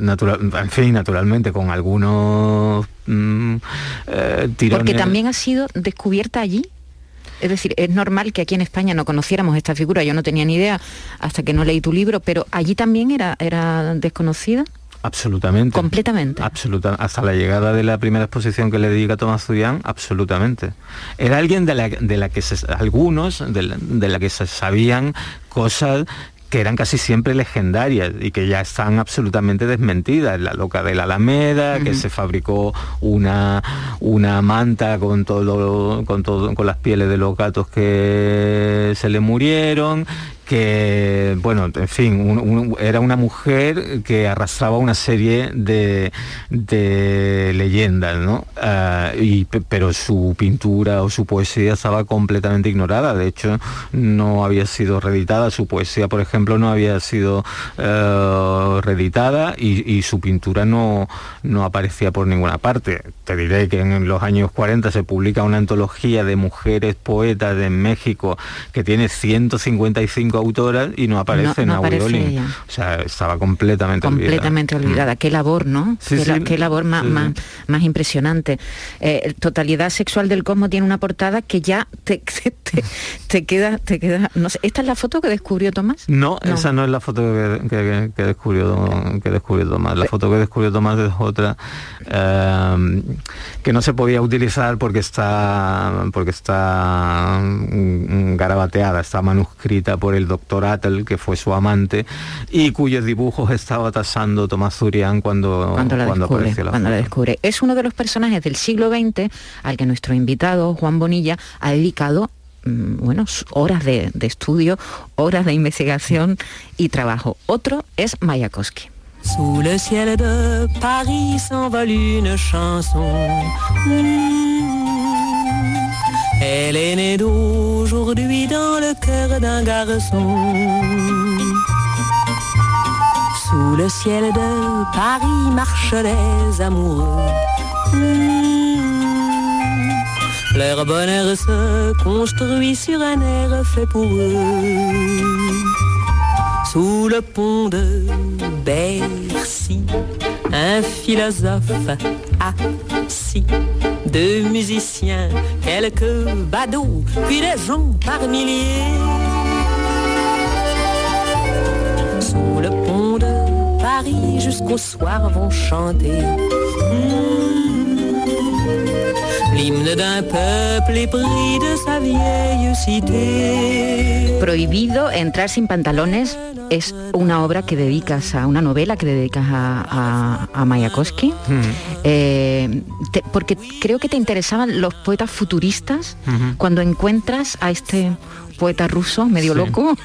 natural, 0.00 0.50
en 0.54 0.70
fin, 0.70 0.92
naturalmente, 0.92 1.52
con 1.52 1.70
algunos 1.70 2.86
mm, 3.06 3.56
eh, 4.06 4.48
tirones. 4.56 4.84
Porque 4.84 4.94
también 4.94 5.26
ha 5.26 5.32
sido 5.32 5.66
descubierta 5.74 6.40
allí. 6.40 6.68
Es 7.40 7.50
decir, 7.50 7.74
es 7.76 7.90
normal 7.90 8.32
que 8.32 8.42
aquí 8.42 8.54
en 8.54 8.60
España 8.60 8.94
no 8.94 9.04
conociéramos 9.04 9.56
esta 9.56 9.74
figura, 9.74 10.04
yo 10.04 10.14
no 10.14 10.22
tenía 10.22 10.44
ni 10.44 10.54
idea 10.54 10.80
hasta 11.18 11.42
que 11.42 11.52
no 11.52 11.64
leí 11.64 11.80
tu 11.80 11.92
libro, 11.92 12.20
pero 12.20 12.46
allí 12.52 12.76
también 12.76 13.10
era, 13.10 13.34
era 13.40 13.94
desconocida. 13.96 14.64
Absolutamente. 15.02 15.74
Completamente. 15.74 16.42
Absoluta, 16.42 16.94
hasta 16.94 17.22
la 17.22 17.34
llegada 17.34 17.72
de 17.72 17.82
la 17.82 17.98
primera 17.98 18.24
exposición 18.24 18.70
que 18.70 18.78
le 18.78 18.88
dedica 18.88 19.16
Tomás 19.16 19.44
Zulián, 19.44 19.80
absolutamente. 19.84 20.72
Era 21.18 21.38
alguien 21.38 21.66
de 21.66 21.74
la, 21.74 21.88
de 21.88 22.16
la 22.16 22.28
que 22.28 22.42
se, 22.42 22.66
algunos, 22.72 23.44
de 23.52 23.62
la, 23.62 23.76
de 23.78 24.08
la 24.08 24.18
que 24.18 24.30
se 24.30 24.46
sabían 24.46 25.14
cosas 25.48 26.06
que 26.52 26.60
eran 26.60 26.76
casi 26.76 26.98
siempre 26.98 27.34
legendarias 27.34 28.12
y 28.20 28.30
que 28.30 28.46
ya 28.46 28.60
están 28.60 28.98
absolutamente 28.98 29.66
desmentidas. 29.66 30.38
La 30.38 30.52
loca 30.52 30.82
de 30.82 30.94
la 30.94 31.04
Alameda, 31.04 31.80
que 31.80 31.94
se 31.94 32.10
fabricó 32.10 32.74
una, 33.00 33.62
una 34.00 34.42
manta 34.42 34.98
con 34.98 35.24
todo, 35.24 36.04
con 36.04 36.22
todo, 36.22 36.54
con 36.54 36.66
las 36.66 36.76
pieles 36.76 37.08
de 37.08 37.16
los 37.16 37.38
gatos 37.38 37.68
que 37.68 38.92
se 38.94 39.08
le 39.08 39.20
murieron, 39.20 40.06
que, 40.46 41.36
bueno, 41.40 41.70
en 41.74 41.88
fin, 41.88 42.74
era 42.78 43.00
una 43.00 43.16
mujer 43.16 44.02
que 44.02 44.28
arrastraba 44.28 44.76
una 44.78 44.94
serie 44.94 45.50
de, 45.54 46.12
leyendas, 47.54 48.18
¿no? 48.18 48.46
Ah, 48.56 49.12
y, 49.18 49.44
pero 49.44 49.92
su 49.92 50.34
pintura 50.36 51.02
o 51.02 51.10
su 51.10 51.26
poesía 51.26 51.74
estaba 51.74 52.04
completamente 52.04 52.68
ignorada, 52.68 53.14
de 53.14 53.26
hecho 53.26 53.58
no 53.92 54.44
había 54.44 54.66
sido 54.66 55.00
reeditada, 55.00 55.50
su 55.50 55.66
poesía, 55.66 56.08
por 56.08 56.20
ejemplo, 56.20 56.58
no 56.58 56.70
había 56.70 56.98
sido 57.00 57.44
eh, 57.78 58.80
reeditada 58.82 59.54
y, 59.56 60.02
su 60.02 60.20
pintura 60.20 60.64
no, 60.64 61.08
no 61.42 61.64
aparecía 61.64 62.10
por 62.10 62.26
ninguna 62.26 62.58
parte. 62.58 63.02
Te 63.24 63.36
diré 63.36 63.68
que 63.68 63.80
en 63.80 64.08
los 64.08 64.22
años 64.22 64.50
40 64.50 64.90
se 64.90 65.04
publica 65.04 65.44
una 65.44 65.58
antología 65.58 66.24
de 66.24 66.34
mujeres 66.34 66.96
poetas 66.96 67.56
de 67.56 67.70
México 67.70 68.36
que 68.72 68.82
tiene 68.82 69.08
155 69.08 70.31
autoras 70.38 70.90
y 70.96 71.08
no 71.08 71.18
aparece 71.18 71.62
en 71.62 71.68
no 71.68 71.80
O 71.80 72.70
sea, 72.70 72.96
estaba 72.96 73.38
completamente, 73.38 74.06
completamente 74.06 74.76
olvidada. 74.76 75.16
Qué 75.16 75.30
labor, 75.30 75.66
¿no? 75.66 75.96
qué, 76.44 76.58
labor 76.58 76.84
más, 76.84 77.04
más, 77.66 77.82
impresionante. 77.82 78.58
Eh, 79.00 79.34
totalidad 79.38 79.90
sexual 79.90 80.28
del 80.28 80.44
cosmos 80.44 80.70
tiene 80.70 80.86
una 80.86 80.98
portada 80.98 81.42
que 81.42 81.60
ya 81.60 81.88
te, 82.04 82.22
te, 83.28 83.44
queda, 83.44 83.78
te 83.78 83.98
queda. 83.98 84.30
No 84.34 84.50
sé, 84.50 84.58
¿esta 84.62 84.80
es 84.80 84.86
la 84.86 84.94
foto 84.94 85.20
que 85.20 85.28
descubrió 85.28 85.72
Tomás? 85.72 86.04
No, 86.08 86.38
esa 86.42 86.72
no 86.72 86.84
es 86.84 86.90
la 86.90 87.00
foto 87.00 87.22
que, 87.22 88.10
descubrió 88.16 89.20
que 89.22 89.30
descubrió 89.30 89.68
Tomás. 89.68 89.96
La 89.96 90.06
foto 90.06 90.30
que 90.30 90.36
descubrió 90.36 90.72
Tomás 90.72 90.98
es 90.98 91.12
otra 91.18 91.56
eh, 92.06 93.02
que 93.62 93.72
no 93.72 93.82
se 93.82 93.94
podía 93.94 94.20
utilizar 94.20 94.78
porque 94.78 94.98
está 94.98 95.92
porque 96.12 96.30
está 96.30 97.40
mm, 97.42 98.36
garabateada, 98.36 99.00
está 99.00 99.22
manuscrita 99.22 99.96
por 99.96 100.14
el 100.14 100.21
doctor 100.26 100.64
Attel, 100.64 101.04
que 101.04 101.18
fue 101.18 101.36
su 101.36 101.52
amante, 101.52 102.06
y 102.50 102.70
cuyos 102.72 103.04
dibujos 103.04 103.50
estaba 103.50 103.92
tasando 103.92 104.48
Tomás 104.48 104.74
Zurián 104.76 105.20
cuando, 105.20 105.72
cuando, 105.72 105.96
la 105.96 106.06
descubre, 106.06 106.54
cuando 106.54 106.90
la 106.90 106.96
descubre. 106.96 107.38
Es 107.42 107.62
uno 107.62 107.74
de 107.74 107.82
los 107.82 107.94
personajes 107.94 108.42
del 108.42 108.56
siglo 108.56 108.90
XX 108.90 109.30
al 109.62 109.76
que 109.76 109.86
nuestro 109.86 110.14
invitado, 110.14 110.74
Juan 110.74 110.98
Bonilla, 110.98 111.38
ha 111.60 111.70
dedicado 111.70 112.30
mm, 112.64 112.96
bueno, 112.98 113.24
horas 113.50 113.84
de, 113.84 114.10
estudio, 114.20 114.78
horas 115.14 115.44
de 115.44 115.52
investigación 115.52 116.38
y 116.76 116.88
trabajo. 116.88 117.36
Otro 117.46 117.84
es 117.96 118.16
Mayakovsky. 118.20 118.90
Sous 119.24 119.62
le 119.62 119.78
ciel 119.78 120.16
de 120.16 120.66
Paris 120.80 121.38
s'envole 121.38 122.18
une 122.18 122.36
chanson. 122.36 123.44
Elle 126.44 126.76
est 126.76 126.96
née 126.96 127.16
d'aujourd'hui 127.16 128.46
dans 128.46 128.76
le 128.84 128.92
cœur 129.06 129.40
d'un 129.40 129.62
garçon. 129.62 130.54
Sous 133.44 133.76
le 133.76 133.88
ciel 133.88 134.24
de 134.32 134.50
Paris 134.92 135.50
marchent 135.54 136.02
les 136.08 136.60
amoureux. 136.60 137.30
Leur 140.56 140.84
bonheur 140.84 141.36
se 141.36 141.92
construit 142.02 142.74
sur 142.76 143.00
un 143.00 143.20
air 143.20 143.62
fait 143.74 143.86
pour 143.86 144.04
eux 144.04 144.82
sous 146.72 147.06
le 147.06 147.20
pont 147.20 147.68
de 147.68 148.06
Bercy, 148.64 149.82
un 150.54 150.80
philosophe 150.80 151.70
assis, 152.40 153.44
deux 154.12 154.42
musiciens, 154.42 155.30
quelques 155.64 156.28
badauds, 156.50 157.02
puis 157.26 157.40
des 157.40 157.56
gens 157.66 157.90
par 158.04 158.28
milliers. 158.28 158.92
Sous 162.20 162.60
le 162.60 162.70
pont 162.84 163.16
de 163.18 163.80
Paris, 163.80 164.38
jusqu'au 164.38 164.76
soir 164.76 165.30
vont 165.30 165.48
chanter. 165.50 166.20
L'hymne 169.62 169.94
d'un 169.94 170.22
peuple 170.22 170.96
épris 170.96 171.58
de 171.60 171.76
sa 171.84 172.00
vieille 172.00 172.74
cité. 172.74 174.38
Prohibido 174.40 175.08
entrar 175.08 175.48
sin 175.48 175.68
pantalones 175.68 176.36
es 176.70 176.94
una 177.12 177.44
obra 177.44 177.62
que 177.62 177.76
dedicas 177.76 178.34
a 178.34 178.48
una 178.48 178.60
novela 178.60 178.96
que 178.96 179.06
dedicas 179.06 179.46
a, 179.48 180.48
a, 180.52 180.64
Mayakovsky, 180.64 181.32
eh, 182.02 182.82
porque 183.32 183.56
creo 183.80 184.00
que 184.00 184.08
te 184.08 184.16
interesaban 184.16 184.80
los 184.80 184.94
poetas 184.94 185.30
futuristas 185.30 186.16
cuando 186.56 186.80
encuentras 186.80 187.56
a 187.60 187.70
este 187.70 188.10
poeta 188.62 188.86
ruso, 188.86 189.26
medio 189.26 189.54
loco, 189.54 189.96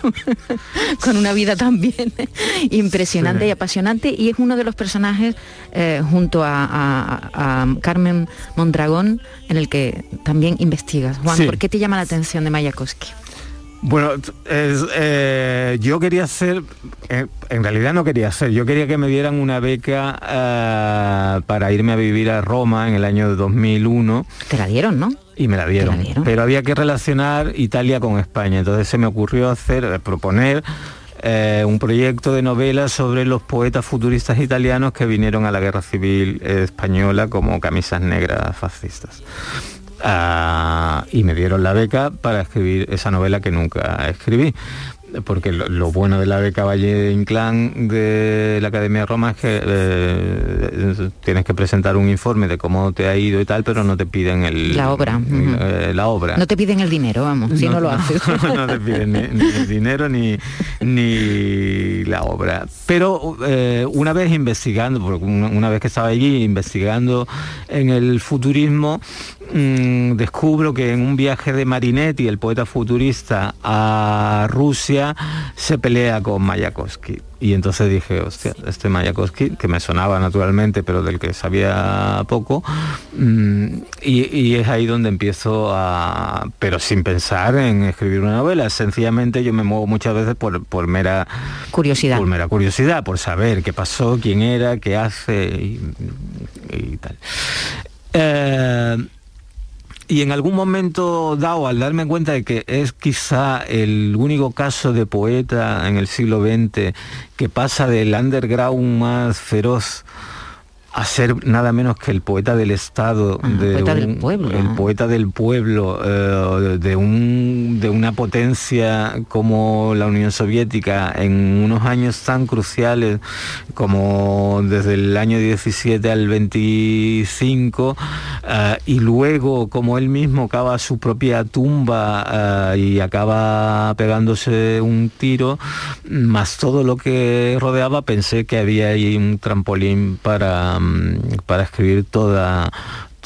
con 1.05 1.15
una 1.15 1.31
vida 1.31 1.55
también 1.55 2.11
impresionante 2.71 3.45
y 3.45 3.51
apasionante, 3.51 4.09
y 4.17 4.29
es 4.29 4.39
uno 4.39 4.57
de 4.57 4.63
los 4.63 4.73
personajes 4.73 5.35
eh, 5.73 6.01
junto 6.09 6.41
a, 6.43 7.67
Carmen 7.81 8.27
Mondragón 8.55 9.21
en 9.47 9.57
el 9.57 9.69
que 9.69 10.05
también 10.23 10.55
investigas. 10.57 11.19
Juan, 11.19 11.45
¿por 11.45 11.59
qué 11.59 11.69
te 11.69 11.77
llama 11.77 11.97
la 11.97 12.01
atención 12.01 12.43
de 12.45 12.49
Mayakovsky? 12.49 13.09
Bueno, 13.83 14.13
eh, 14.45 15.77
yo 15.79 15.99
quería 15.99 16.23
hacer, 16.23 16.63
eh, 17.09 17.27
en 17.49 17.63
realidad 17.63 17.93
no 17.93 18.03
quería 18.03 18.29
hacer, 18.29 18.49
yo 18.49 18.65
quería 18.65 18.87
que 18.87 18.97
me 18.97 19.07
dieran 19.07 19.35
una 19.35 19.59
beca 19.59 20.19
eh, 20.27 21.41
para 21.45 21.71
irme 21.71 21.91
a 21.91 21.95
vivir 21.95 22.31
a 22.31 22.41
Roma 22.41 22.89
en 22.89 22.95
el 22.95 23.05
año 23.05 23.35
2001. 23.35 24.25
Te 24.47 24.57
la 24.57 24.65
dieron, 24.65 24.99
¿no? 24.99 25.11
Y 25.37 25.47
me 25.47 25.57
la 25.57 25.67
dieron, 25.67 26.03
pero 26.23 26.41
había 26.41 26.63
que 26.63 26.73
relacionar 26.73 27.53
Italia 27.55 27.99
con 27.99 28.19
España, 28.19 28.59
entonces 28.59 28.87
se 28.87 28.97
me 28.97 29.05
ocurrió 29.05 29.49
hacer, 29.49 29.99
proponer 29.99 30.63
un 31.65 31.79
proyecto 31.79 32.33
de 32.33 32.41
novela 32.41 32.87
sobre 32.87 33.25
los 33.25 33.41
poetas 33.41 33.85
futuristas 33.85 34.39
italianos 34.39 34.93
que 34.93 35.05
vinieron 35.05 35.45
a 35.45 35.51
la 35.51 35.59
guerra 35.59 35.81
civil 35.81 36.41
española 36.43 37.27
como 37.27 37.59
camisas 37.59 38.01
negras 38.01 38.55
fascistas. 38.55 39.23
Ah, 40.03 41.05
y 41.11 41.23
me 41.23 41.33
dieron 41.33 41.63
la 41.63 41.73
beca 41.73 42.11
para 42.11 42.41
escribir 42.41 42.87
esa 42.91 43.09
novela 43.09 43.39
que 43.39 43.49
nunca 43.49 44.07
escribí 44.09 44.53
porque 45.23 45.51
lo, 45.51 45.91
bueno 45.91 46.19
de 46.19 46.25
la 46.25 46.37
beca 46.37 46.65
Valle 46.65 47.11
Inclán 47.11 47.87
de 47.87 48.59
la 48.61 48.67
Academia 48.67 49.01
de 49.01 49.05
Roma 49.05 49.31
es 49.31 49.37
que 49.37 49.61
eh, 49.63 51.09
tienes 51.23 51.45
que 51.45 51.53
presentar 51.53 51.95
un 51.95 52.09
informe 52.09 52.47
de 52.47 52.57
cómo 52.57 52.91
te 52.91 53.07
ha 53.07 53.15
ido 53.15 53.39
y 53.39 53.45
tal, 53.45 53.63
pero 53.63 53.83
no 53.83 53.95
te 53.95 54.05
piden 54.05 54.43
el, 54.43 54.75
la 54.75 54.91
obra. 54.91 55.19
Eh, 55.29 55.91
la 55.95 56.07
obra. 56.07 56.37
No 56.37 56.45
te 56.45 56.57
piden 56.57 56.81
el 56.81 56.89
dinero, 56.89 57.23
vamos, 57.23 57.57
si 57.57 57.69
no, 57.69 57.79
lo 57.79 57.89
haces. 57.89 58.21
No, 58.57 58.65
te 58.65 58.79
piden 58.79 59.11
ni, 59.11 59.19
el 59.19 59.67
dinero 59.67 60.09
ni, 60.09 60.37
ni 60.81 62.03
la 62.05 62.23
obra. 62.23 62.65
Pero 62.85 63.37
eh, 63.45 63.85
una 63.91 64.13
vez 64.13 64.31
investigando, 64.31 65.05
una 65.05 65.69
vez 65.69 65.79
que 65.79 65.87
estaba 65.87 66.07
allí 66.07 66.43
investigando 66.43 67.27
en 67.67 67.89
el 67.89 68.19
futurismo, 68.19 68.99
mm, 69.53 70.13
descubro 70.13 70.73
que 70.73 70.93
en 70.93 71.01
un 71.01 71.15
viaje 71.15 71.53
de 71.53 71.65
Marinetti, 71.65 72.27
el 72.27 72.39
poeta 72.39 72.65
futurista, 72.65 73.55
a 73.63 74.47
Rusia, 74.49 74.96
se 75.55 75.77
pelea 75.77 76.21
con 76.21 76.41
Mayakovsky. 76.41 77.21
Y 77.39 77.53
entonces 77.53 77.89
dije, 77.89 78.21
hostia, 78.21 78.55
este 78.65 78.89
Mayakovsky, 78.89 79.51
que 79.51 79.67
me 79.67 79.79
sonaba 79.79 80.19
naturalmente, 80.19 80.81
pero 80.81 81.03
del 81.03 81.19
que 81.19 81.33
sabía 81.33 82.23
poco, 82.27 82.63
mm, 83.15 83.67
y, 84.01 84.55
es 84.55 84.67
ahí 84.67 84.87
donde 84.87 85.09
empiezo 85.09 85.71
a, 85.71 86.47
pero 86.57 86.79
sin 86.79 87.03
pensar 87.03 87.55
en 87.55 87.83
escribir 87.83 88.21
una 88.21 88.37
novela, 88.37 88.69
sencillamente 88.71 89.43
yo 89.43 89.53
me 89.53 89.63
muevo 89.63 89.85
muchas 89.85 90.15
veces 90.15 90.35
por, 90.35 90.65
por 90.65 90.87
mera 90.87 91.27
curiosidad. 91.69 92.17
Por 92.17 92.27
mera 92.27 92.47
curiosidad, 92.47 93.03
por 93.03 93.19
saber 93.19 93.61
qué 93.61 93.71
pasó, 93.71 94.17
quién 94.19 94.41
era, 94.41 94.77
qué 94.77 94.97
hace 94.97 95.45
y, 95.45 96.97
tal. 96.99 97.17
Eh, 98.13 98.97
y 100.07 100.21
en 100.21 100.31
algún 100.31 100.55
momento 100.55 101.35
dado, 101.35 101.67
al 101.67 101.79
darme 101.79 102.05
cuenta 102.07 102.31
de 102.31 102.43
que 102.43 102.63
es 102.67 102.93
quizá 102.93 103.59
el 103.59 104.15
único 104.17 104.51
caso 104.51 104.93
de 104.93 105.05
poeta 105.05 105.87
en 105.87 105.97
el 105.97 106.07
siglo 106.07 106.41
XX 106.41 106.93
que 107.35 107.49
pasa 107.49 107.87
del 107.87 108.13
underground 108.13 108.99
más 108.99 109.39
feroz 109.39 110.05
a 110.97 111.05
ser 111.05 111.45
nada 111.45 111.71
menos 111.73 111.95
que 111.95 112.09
el 112.09 112.21
poeta 112.21 112.55
del 112.55 112.71
Estado, 112.71 113.39
ah, 113.43 113.47
de 113.47 113.73
poeta 113.73 113.93
del 113.93 114.17
pueblo. 114.17 114.49
el 114.49 114.69
poeta 114.69 115.05
del 115.05 115.29
pueblo, 115.29 115.99
eh, 116.03 116.79
de, 116.79 116.95
un, 116.95 117.77
de 117.79 117.91
una 117.91 118.13
potencia 118.13 119.13
como 119.27 119.93
la 119.93 120.07
Unión 120.07 120.31
Soviética 120.31 121.13
en 121.15 121.61
unos 121.63 121.83
años 121.83 122.19
tan 122.21 122.47
cruciales 122.47 123.19
como 123.75 124.61
desde 124.63 124.95
el 124.95 125.15
año 125.17 125.37
17 125.37 126.11
al 126.11 126.27
25, 126.27 127.95
eh, 128.47 128.77
y 128.87 128.99
luego 128.99 129.67
como 129.67 129.99
él 129.99 130.09
mismo 130.09 130.47
cava 130.47 130.79
su 130.79 130.97
propia 130.97 131.43
tumba 131.43 132.73
eh, 132.73 132.79
y 132.79 132.99
acaba 133.01 133.93
pegándose 133.97 134.81
un 134.81 135.11
tiro, 135.15 135.59
más 136.09 136.57
todo 136.57 136.83
lo 136.83 136.97
que 136.97 137.55
rodeaba, 137.61 138.01
pensé 138.01 138.47
que 138.47 138.57
había 138.57 138.87
ahí 138.87 139.15
un 139.15 139.37
trampolín 139.37 140.17
para 140.19 140.79
para 141.45 141.63
escribir 141.63 142.03
toda 142.03 142.69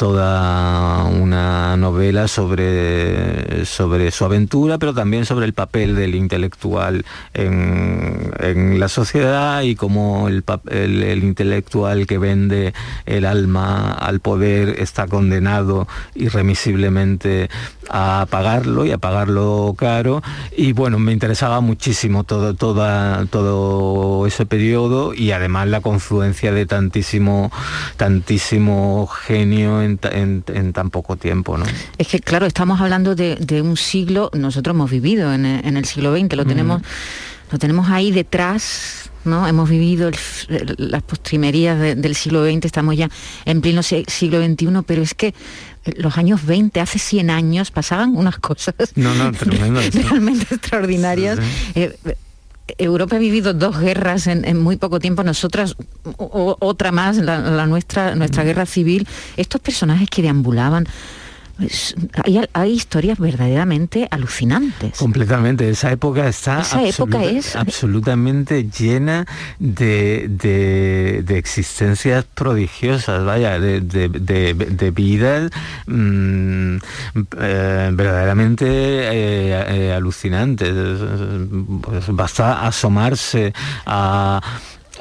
toda 0.02 1.04
una 1.04 1.78
novela 1.78 2.28
sobre, 2.28 3.68
sobre 3.68 4.10
su 4.10 4.26
aventura, 4.26 4.80
pero 4.80 4.96
también 4.96 5.28
sobre 5.28 5.46
el 5.46 5.54
papel 5.54 5.96
del 5.96 6.16
intelectual 6.16 7.06
en, 7.36 8.80
la 8.80 8.88
sociedad 8.88 9.62
y 9.62 9.76
cómo 9.76 10.28
el, 10.28 10.44
el, 10.72 11.24
intelectual 11.24 12.08
que 12.08 12.18
vende 12.18 12.74
el 13.06 13.26
alma 13.26 13.92
al 13.92 14.22
poder 14.22 14.80
está 14.80 15.06
condenado 15.06 15.88
irremisiblemente 16.16 17.50
a 17.92 18.26
pagarlo 18.30 18.86
y 18.86 18.92
a 18.92 18.98
pagarlo 18.98 19.76
caro. 19.78 20.24
Y 20.56 20.74
bueno, 20.74 20.98
me 20.98 21.12
interesaba 21.12 21.62
muchísimo 21.62 22.24
todo, 22.24 22.56
toda, 22.56 23.26
todo 23.28 24.26
ese 24.26 24.46
periodo 24.46 25.14
y 25.14 25.32
además 25.32 25.68
la 25.68 25.82
confluencia 25.82 26.52
de 26.52 26.66
tantísimo, 26.66 27.52
tantísimo 27.98 29.08
genio 29.08 29.84
en, 29.84 29.91
tan 29.98 30.90
poco 30.90 31.16
tiempo. 31.16 31.58
¿no? 31.58 31.66
Es 31.98 32.08
que 32.08 32.20
claro, 32.20 32.46
estamos 32.46 32.82
hablando 32.82 33.16
de, 33.16 33.62
un 33.62 33.78
siglo, 33.78 34.30
nosotros 34.34 34.76
hemos 34.76 34.92
vivido 34.92 35.34
en, 35.34 35.46
el 35.46 35.86
siglo 35.86 36.16
XX, 36.16 36.36
lo 36.36 36.46
tenemos, 36.46 36.82
lo 37.52 37.60
tenemos 37.60 37.90
ahí 37.90 38.12
detrás 38.12 39.12
¿no? 39.24 39.48
Hemos 39.48 39.70
vivido 39.70 40.10
las 40.78 41.04
postrimerías 41.04 41.80
del 41.80 42.16
siglo 42.16 42.44
XX, 42.46 42.66
estamos 42.66 42.98
ya 42.98 43.10
en 43.46 43.62
pleno 43.62 43.84
siglo 43.84 44.44
XXI, 44.44 44.68
pero 44.86 45.02
es 45.02 45.14
que 45.14 45.34
los 45.98 46.18
años 46.18 46.46
20, 46.46 46.80
hace 46.80 47.00
100 47.00 47.30
años, 47.30 47.72
pasaban 47.72 48.16
unas 48.16 48.40
cosas 48.40 48.76
realmente 48.96 50.56
extraordinarias. 50.56 51.40
Eh, 51.76 51.98
Europa 52.78 53.16
ha 53.16 53.20
vivido 53.20 53.54
dos 53.54 53.80
guerras 53.80 54.28
en, 54.28 54.60
muy 54.60 54.78
poco 54.78 55.00
tiempo, 55.00 55.24
nosotras 55.24 55.76
otra 56.18 56.92
más, 56.92 57.18
la, 57.18 57.66
nuestra, 57.66 58.16
nuestra 58.16 58.44
guerra 58.44 58.66
civil. 58.66 59.08
Estos 59.38 59.62
personajes 59.62 60.10
que 60.10 60.22
deambulaban 60.22 60.88
hay, 62.54 62.72
historias 62.72 63.20
verdaderamente 63.20 64.08
alucinantes. 64.12 64.98
Completamente. 64.98 65.70
Esa 65.70 65.92
época 65.92 66.28
está 66.28 66.64
absolutamente 67.56 68.70
llena 68.70 69.26
de, 69.60 71.24
existencias 71.30 72.26
prodigiosas, 72.34 73.24
vaya, 73.26 73.60
de, 73.60 74.92
vidas 74.94 75.52
mm, 75.88 76.76
eh, 77.40 77.90
verdaderamente 77.94 78.66
eh, 78.68 79.88
eh, 79.90 79.94
alucinantes. 79.94 80.74
Pues 81.82 82.08
basta 82.10 82.66
asomarse 82.66 83.54
a 83.86 84.42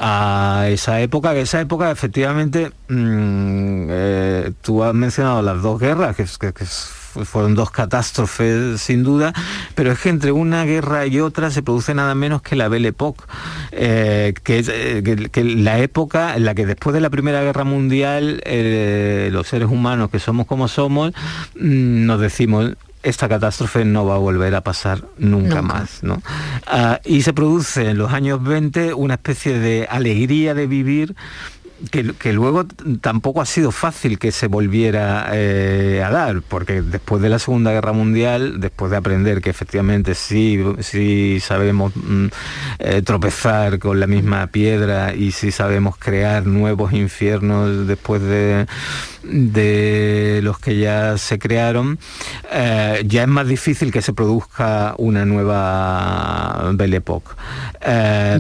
a 0.01 0.65
esa 0.69 1.01
época, 1.01 1.35
que 1.35 1.43
esa 1.43 1.61
época 1.61 1.91
efectivamente, 1.91 2.73
mm, 2.89 3.87
eh, 3.91 4.53
tú 4.63 4.83
has 4.83 4.95
mencionado 4.95 5.43
las 5.43 5.61
dos 5.61 5.79
guerras, 5.79 6.17
que, 6.17 6.25
fueron 6.25 7.57
dos 7.57 7.73
catástrofes 7.73 8.81
sin 8.81 9.03
duda, 9.03 9.33
pero 9.75 9.91
es 9.91 9.99
que 9.99 10.11
entre 10.11 10.31
una 10.31 10.65
guerra 10.65 11.07
y 11.07 11.19
otra 11.19 11.51
se 11.51 11.61
produce 11.61 11.93
nada 11.93 12.15
menos 12.15 12.41
que 12.41 12.55
la 12.55 12.69
Belle 12.69 12.89
Époque, 12.89 13.25
eh, 13.73 14.33
que 14.45 14.65
eh, 14.67 15.29
que, 15.31 15.45
la 15.45 15.81
época 15.81 16.37
en 16.37 16.45
la 16.45 16.55
que 16.55 16.67
después 16.67 16.95
de 16.95 17.01
la 17.01 17.11
Primera 17.11 17.43
Guerra 17.43 17.65
Mundial 17.65 18.41
los 19.33 19.49
seres 19.49 19.69
humanos 19.69 20.11
que 20.11 20.21
somos 20.21 20.47
como 20.47 20.69
somos 20.69 21.11
mm, 21.57 22.07
nos 22.07 22.21
decimos 22.21 22.77
esta 23.03 23.29
catástrofe 23.29 23.85
no 23.85 24.05
va 24.07 24.17
a 24.17 24.19
volver 24.19 24.55
a 24.55 24.61
pasar 24.63 25.05
nunca, 25.19 25.63
más. 25.63 26.03
¿no? 26.03 26.23
Ah, 26.67 27.01
y 27.05 27.23
se 27.23 27.33
produce 27.33 27.91
en 27.91 27.99
los 27.99 28.13
años 28.13 28.43
20 28.43 28.95
una 28.95 29.15
especie 29.15 29.59
de 29.59 29.87
alegría 29.91 30.55
de 30.55 30.67
vivir 30.67 31.15
que, 31.91 32.33
luego 32.33 32.67
tampoco 33.01 33.41
ha 33.41 33.47
sido 33.47 33.73
fácil 33.73 34.19
que 34.19 34.33
se 34.33 34.49
volviera 34.49 35.31
eh, 35.33 36.03
a 36.05 36.11
dar, 36.11 36.43
porque 36.43 36.83
después 36.83 37.23
de 37.23 37.31
la 37.31 37.39
Segunda 37.39 37.73
Guerra 37.73 37.93
Mundial, 37.93 38.61
después 38.61 38.91
de 38.91 38.99
aprender 38.99 39.41
que 39.41 39.51
efectivamente 39.51 40.15
sí, 40.15 40.63
sí 40.81 41.39
sabemos 41.41 41.93
mm, 41.97 42.27
eh, 42.81 43.03
tropezar 43.03 43.79
con 43.79 43.99
la 43.99 44.07
misma 44.07 44.47
piedra 44.49 45.15
y 45.15 45.33
sí 45.33 45.53
sabemos 45.53 45.97
crear 45.97 46.47
nuevos 46.47 46.93
infiernos 46.93 47.87
después 47.87 48.21
de, 48.21 48.67
de 49.23 50.41
los 50.43 50.59
que 50.59 50.79
ya 50.79 51.19
se 51.19 51.39
crearon, 51.39 51.99
eh, 52.53 53.03
ya 53.07 53.23
es 53.23 53.29
más 53.29 53.47
difícil 53.47 53.93
que 53.93 54.03
se 54.03 54.13
produzca 54.13 54.95
una 54.99 55.25
nueva 55.25 56.71
Belle 56.75 56.99
Époque. 56.99 57.31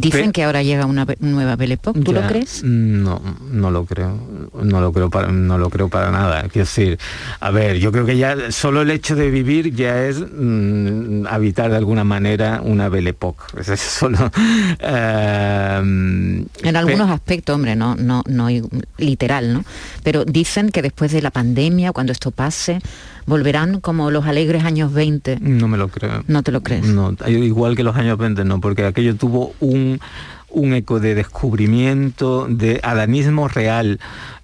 Dicen 0.01 0.33
que 0.33 0.45
ahora 0.45 0.62
llega 0.62 0.87
una 0.87 1.07
nueva 1.20 1.57
Belle 1.57 1.74
Époque, 1.74 2.01
¿tú 2.01 2.12
lo 2.12 2.26
crees? 2.26 2.62
No, 2.64 3.20
no 3.51 3.70
lo 3.70 3.85
creo, 3.85 4.18
no 4.62 4.81
lo 4.81 4.93
creo 4.93 5.11
para, 5.11 5.28
no 5.28 5.59
lo 5.59 5.70
creo 5.70 5.89
para 5.89 6.11
nada. 6.11 6.43
Quiero 6.43 6.66
decir, 6.66 6.99
a 7.41 7.51
ver, 7.51 7.78
yo 7.78 7.93
creo 7.93 8.07
que 8.07 8.16
ya 8.16 8.51
solo 8.51 8.83
el 8.83 8.91
hecho 8.91 9.16
de 9.16 9.31
vivir 9.31 9.74
ya 9.74 10.05
es 10.05 10.18
mm, 10.20 11.26
habitar 11.26 11.70
de 11.70 11.76
alguna 11.76 12.05
manera 12.05 12.61
una 12.62 12.89
Belle 12.89 13.11
Époque. 13.11 13.45
Es 13.70 13.81
solo. 13.81 14.18
Eh, 14.81 15.81
en 15.83 16.76
algunos 16.76 17.09
aspectos, 17.11 17.55
hombre, 17.55 17.76
no, 17.76 17.95
no, 17.95 18.22
no 18.26 18.49
literal, 18.99 19.53
¿no? 19.53 19.64
Pero 20.03 20.24
dicen 20.24 20.70
que 20.71 20.83
después 20.83 21.12
de 21.12 21.23
la 21.23 21.31
pandemia, 21.31 21.93
cuando 21.93 22.12
esto 22.12 22.31
pase, 22.31 22.81
volverán 23.27 23.81
como 23.81 24.11
los 24.11 24.27
alegres 24.27 24.64
años 24.64 24.93
20. 24.93 25.39
No 25.41 25.68
me 25.68 25.77
lo 25.77 25.89
creo. 25.89 26.25
¿No 26.27 26.43
te 26.43 26.53
lo 26.53 26.62
crees? 26.62 26.85
No, 26.87 27.14
igual 27.29 27.77
que 27.77 27.83
los 27.83 27.97
años 27.97 28.18
20 28.18 28.45
no, 28.45 28.61
porque 28.61 28.85
aquello 28.85 29.14
tuvo 29.16 29.55
un 29.61 30.01
un 30.51 30.74
eco 30.74 31.01
de 31.01 31.14
descubrimiento, 31.14 32.46
de 32.48 32.80
adanismo 32.82 33.48
real, 33.48 34.01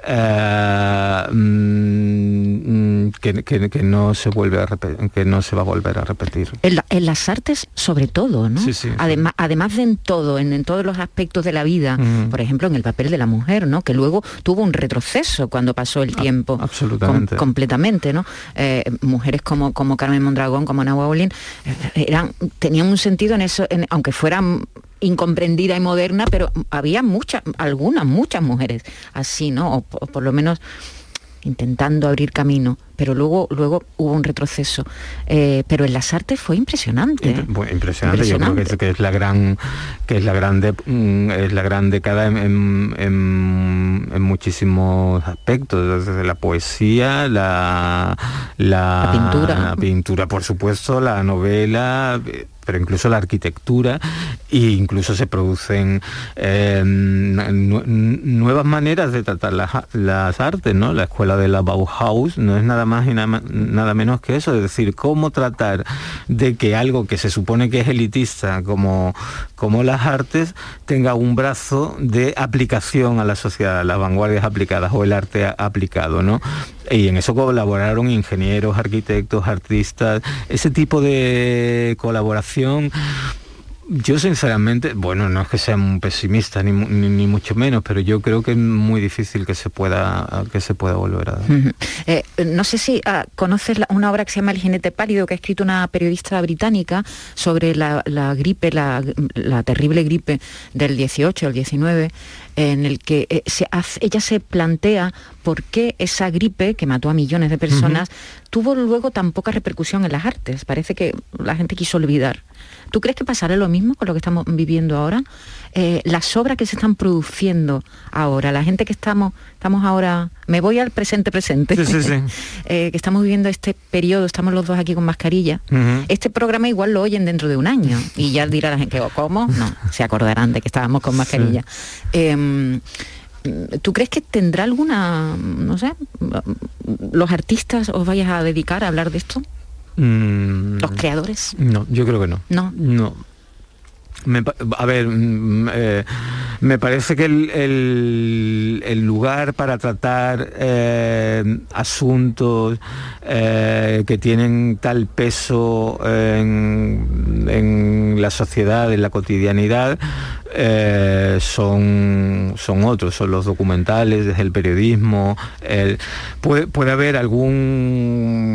eh, 0.09 1.26
mm, 1.32 3.09
que, 3.20 3.82
no 3.82 4.14
se 4.14 4.30
vuelve 4.30 4.62
a 4.62 4.66
que 5.12 5.24
no 5.24 5.42
se 5.42 5.57
va 5.57 5.62
a 5.62 5.64
volver 5.64 5.98
a 5.98 6.02
repetir. 6.02 6.48
En, 6.62 7.07
las 7.07 7.28
artes 7.28 7.66
sobre 7.74 8.07
todo, 8.07 8.48
¿no? 8.48 8.61
además, 8.98 9.32
además 9.36 9.76
de 9.76 9.82
en 9.82 9.96
todo, 9.96 10.38
en, 10.38 10.64
todos 10.64 10.84
los 10.84 10.98
aspectos 10.98 11.44
de 11.44 11.52
la 11.52 11.64
vida, 11.64 11.98
por 12.30 12.40
ejemplo 12.40 12.68
en 12.68 12.76
el 12.76 12.82
papel 12.82 13.11
de 13.11 13.18
la 13.18 13.26
mujer, 13.26 13.66
¿no? 13.66 13.82
Que 13.82 13.94
luego 13.94 14.22
tuvo 14.42 14.62
un 14.62 14.72
retroceso 14.72 15.48
cuando 15.48 15.74
pasó 15.74 16.02
el 16.02 16.14
tiempo. 16.14 16.59
absolutamente. 16.61 17.36
completamente, 17.36 18.12
¿no? 18.12 18.24
Eh, 18.54 18.84
mujeres 19.00 19.42
como, 19.42 19.72
como 19.72 19.96
Carmen 19.96 20.22
Mondragón, 20.22 20.64
como 20.64 20.82
Ana 20.82 20.94
Bolin, 20.94 21.30
eh, 21.64 22.04
eran, 22.09 22.32
tenían 22.59 22.86
un 22.86 22.98
sentido 22.98 23.34
en 23.34 23.42
eso, 23.42 23.66
aunque 23.90 24.12
fueran 24.12 24.62
incomprendida 25.07 25.76
y 25.76 25.80
moderna, 25.80 26.24
pero 26.30 26.50
había 26.70 27.02
muchas, 27.02 27.42
algunas, 27.59 28.04
muchas 28.04 28.42
mujeres 28.42 28.82
así, 29.12 29.50
¿no? 29.50 29.76
O, 29.76 29.82
por 29.82 30.22
lo 30.22 30.32
menos 30.32 30.61
intentando 31.42 32.09
abrir 32.09 32.32
camino, 32.32 32.76
pero 32.97 33.14
luego, 33.14 33.47
luego 33.51 33.82
hubo 33.97 34.12
un 34.12 34.24
retroceso. 34.24 34.84
Eh, 35.26 35.64
pero 35.66 35.84
en 35.84 35.92
las 35.92 36.14
artes 36.14 36.40
fue 36.40 36.57
impresionante. 36.57 37.30
impresionante, 37.70 38.26
yo 38.26 38.38
creo 38.38 38.78
que 38.78 38.90
es, 38.90 39.01
la 39.01 39.11
gran, 39.11 39.59
que 40.07 40.16
es 40.16 40.24
la 40.24 40.32
grande, 40.32 40.72
mm, 40.72 41.30
es 41.30 41.53
la 41.53 41.62
gran 41.62 41.90
década 41.90 42.26
en, 42.26 42.94
en, 42.99 44.22
muchísimos 44.22 45.26
aspectos, 45.26 46.07
desde 46.07 46.24
la 46.24 46.34
poesía, 46.34 47.28
la, 47.28 48.16
la, 48.57 49.11
pintura, 49.12 49.59
la 49.59 49.76
pintura, 49.76 50.26
por 50.26 50.42
supuesto, 50.42 51.01
la 51.01 51.22
novela 51.22 52.20
pero 52.66 52.78
incluso 52.78 53.09
la 53.09 53.16
arquitectura 53.16 53.99
e 54.51 54.59
incluso 54.59 55.14
se 55.14 55.26
producen 55.26 56.03
em, 56.34 57.36
nuevas 58.38 58.64
maneras 58.64 59.12
de 59.12 59.22
tratar 59.22 59.53
las, 59.53 60.40
artes, 60.40 60.74
¿no? 60.74 60.92
La 60.92 61.05
escuela 61.05 61.36
de 61.36 61.49
la 61.49 61.62
Bauhaus 61.62 62.36
no 62.36 62.57
es 62.57 62.64
nada 62.64 62.84
más 62.87 63.07
y 63.07 63.14
nada, 63.14 63.95
menos 63.95 64.20
que 64.20 64.37
eso, 64.37 64.55
es 64.55 64.62
decir, 64.62 64.95
cómo 64.95 65.30
tratar 65.30 65.84
de 66.28 66.57
que 66.57 66.74
algo 66.74 67.07
que 67.07 67.18
se 67.18 67.30
supone 67.30 67.68
que 67.70 67.80
es 67.80 67.89
elitista 67.89 68.62
como, 68.62 69.14
como 69.55 69.82
las 69.82 70.07
artes 70.07 70.55
tenga 70.87 71.14
un 71.14 71.34
brazo 71.34 71.97
de 71.99 72.34
aplicación 72.37 73.20
a 73.20 73.24
la 73.24 73.37
sociedad, 73.37 73.84
las 73.84 73.99
vanguardias 73.99 74.45
aplicadas 74.45 74.93
o 74.95 75.05
el 75.05 75.12
arte 75.12 75.47
aplicado, 75.59 76.22
¿no? 76.22 76.41
Y 76.91 77.09
en 77.09 77.16
eso 77.16 77.34
colaboraron 77.34 78.11
ingenieros, 78.11 78.78
arquitectos, 78.78 79.47
artistas, 79.49 80.22
ese 80.49 80.70
tipo 80.70 81.01
de 81.01 81.97
colaboración 81.99 82.93
yo 83.89 84.18
sinceramente, 84.18 84.95
bueno, 84.95 85.28
no 85.28 85.43
es 85.43 85.49
que 85.49 85.59
sea 85.59 85.76
un 85.76 86.01
pesimista 86.01 86.62
ni, 86.62 86.72
mucho 86.72 87.55
menos, 87.55 87.82
pero 87.84 88.01
yo 88.01 88.20
creo 88.20 88.43
que 88.43 88.53
es 88.53 88.57
muy 88.57 89.01
difícil 89.01 89.47
que 89.47 89.55
se 89.55 89.70
pueda 89.70 90.45
que 90.51 90.61
se 90.61 90.74
pueda 90.74 90.95
volver 90.95 91.28
a 91.28 91.32
dar. 91.32 91.74
Eh, 92.07 92.22
no 92.45 92.64
sé 92.64 92.78
si 92.78 93.01
ah, 93.05 93.26
conoces 93.34 93.78
una 93.89 94.11
obra 94.11 94.24
que 94.24 94.32
se 94.32 94.41
llama 94.41 94.53
El 94.53 94.59
jinete 94.59 94.91
pálido 94.91 95.26
que 95.26 95.34
ha 95.34 95.37
escrito 95.37 95.62
una 95.62 95.87
periodista 95.89 96.41
británica 96.41 97.05
sobre 97.34 97.74
la, 97.74 98.03
gripe, 98.37 98.72
la, 98.72 99.03
terrible 99.64 100.03
gripe 100.03 100.41
del 100.74 100.97
18, 100.97 101.49
el 101.49 101.53
19, 101.53 102.11
en 102.57 102.86
el 102.86 102.98
que 102.98 103.26
eh, 103.30 103.42
ella 104.00 104.20
se 104.20 104.40
plantea 104.40 105.12
por 105.42 105.62
qué 105.62 105.94
esa 105.98 106.30
gripe 106.30 106.74
que 106.74 106.86
mató 106.86 107.11
a 107.11 107.14
millones 107.14 107.50
de 107.50 107.59
personas 107.59 108.09
tuvo 108.50 108.74
luego 108.74 109.11
tan 109.11 109.32
poca 109.32 109.52
repercusión 109.52 110.04
en 110.04 110.12
las 110.12 110.24
artes. 110.24 110.64
Parece 110.64 110.94
que 110.94 111.14
la 111.38 111.54
gente 111.54 111.76
quiso 111.76 111.98
olvidar. 111.98 112.42
¿Tú 112.90 113.00
crees 113.00 113.16
que 113.16 113.24
pasará 113.24 113.57
lo 113.57 113.68
mismo 113.68 113.94
con 113.94 114.07
lo 114.09 114.14
que 114.14 114.18
estamos 114.18 114.44
viviendo 114.48 114.96
ahora? 114.96 115.22
Eh, 115.79 116.01
las 116.05 116.35
obras 116.39 116.57
que 116.57 116.64
se 116.64 116.74
están 116.74 116.95
produciendo 116.95 117.85
ahora, 118.11 118.51
la 118.51 118.64
gente 118.64 118.87
que 118.87 118.95
estamos, 118.95 119.35
estamos 119.53 119.85
ahora, 119.85 120.31
me 120.47 120.62
voy 120.62 120.79
al 120.79 120.91
presente 120.91 121.31
presente, 121.31 121.74
eh, 122.64 122.91
que 122.91 122.97
estamos 122.97 123.22
viviendo 123.22 123.51
este 123.51 123.77
periodo, 123.91 124.24
estamos 124.24 124.55
los 124.55 124.66
dos 124.66 124.79
aquí 124.79 124.95
con 124.95 125.05
mascarilla, 125.05 125.61
este 126.09 126.31
programa 126.31 126.70
igual 126.70 126.95
lo 126.95 127.03
oyen 127.03 127.27
dentro 127.27 127.47
de 127.47 127.59
un 127.59 127.66
año 127.66 128.01
y 128.16 128.33
ya 128.33 128.47
dirá 128.57 128.70
la 128.70 128.79
gente, 128.79 129.03
¿cómo? 129.14 129.49
No, 129.49 129.70
se 129.91 130.03
acordarán 130.03 130.55
de 130.55 130.62
que 130.62 130.68
estábamos 130.68 131.03
con 131.03 131.14
mascarilla. 131.14 131.62
Em, 132.14 132.81
¿Tú 133.83 133.93
crees 133.93 134.09
que 134.09 134.22
tendrá 134.22 134.64
alguna, 134.64 135.37
no 135.37 135.77
sé, 135.77 135.93
los 137.12 137.31
artistas 137.31 137.91
os 137.91 138.07
vayas 138.07 138.31
a 138.31 138.43
dedicar 138.43 138.83
a 138.83 138.89
hablar 138.89 139.11
de 139.11 139.18
esto? 139.18 139.43
Mm. 139.97 140.79
¿Los 140.79 140.93
creadores? 140.93 141.55
No, 141.59 141.87
yo 141.91 142.07
creo 142.07 142.18
que 142.18 142.29
no. 142.29 142.41
No. 142.49 142.72
No. 142.74 143.14
A 144.79 144.87
ver, 144.87 145.07
mm, 145.07 145.69
eh, 145.73 146.05
me 146.61 146.79
parece 146.79 147.17
que 147.17 147.25
el, 147.27 149.03
lugar 149.07 149.55
para 149.55 149.79
tratar 149.79 150.53
eh, 150.59 151.59
asuntos 151.73 152.79
eh, 153.23 154.03
que 154.07 154.19
tienen 154.19 154.79
tal 154.81 155.07
peso 155.07 155.99
en, 156.05 157.47
en, 157.49 158.21
la 158.21 158.31
sociedad, 158.31 158.93
en 158.93 159.03
la 159.03 159.11
cotidianidad, 159.11 159.99
son, 161.41 162.55
son 162.57 162.85
otros, 162.85 163.14
son 163.14 163.31
los 163.31 163.45
documentales, 163.45 164.39
el 164.39 164.51
periodismo. 164.51 165.37
puede, 166.41 166.67
puede 166.67 166.93
haber 166.93 167.17
algún 167.17 168.47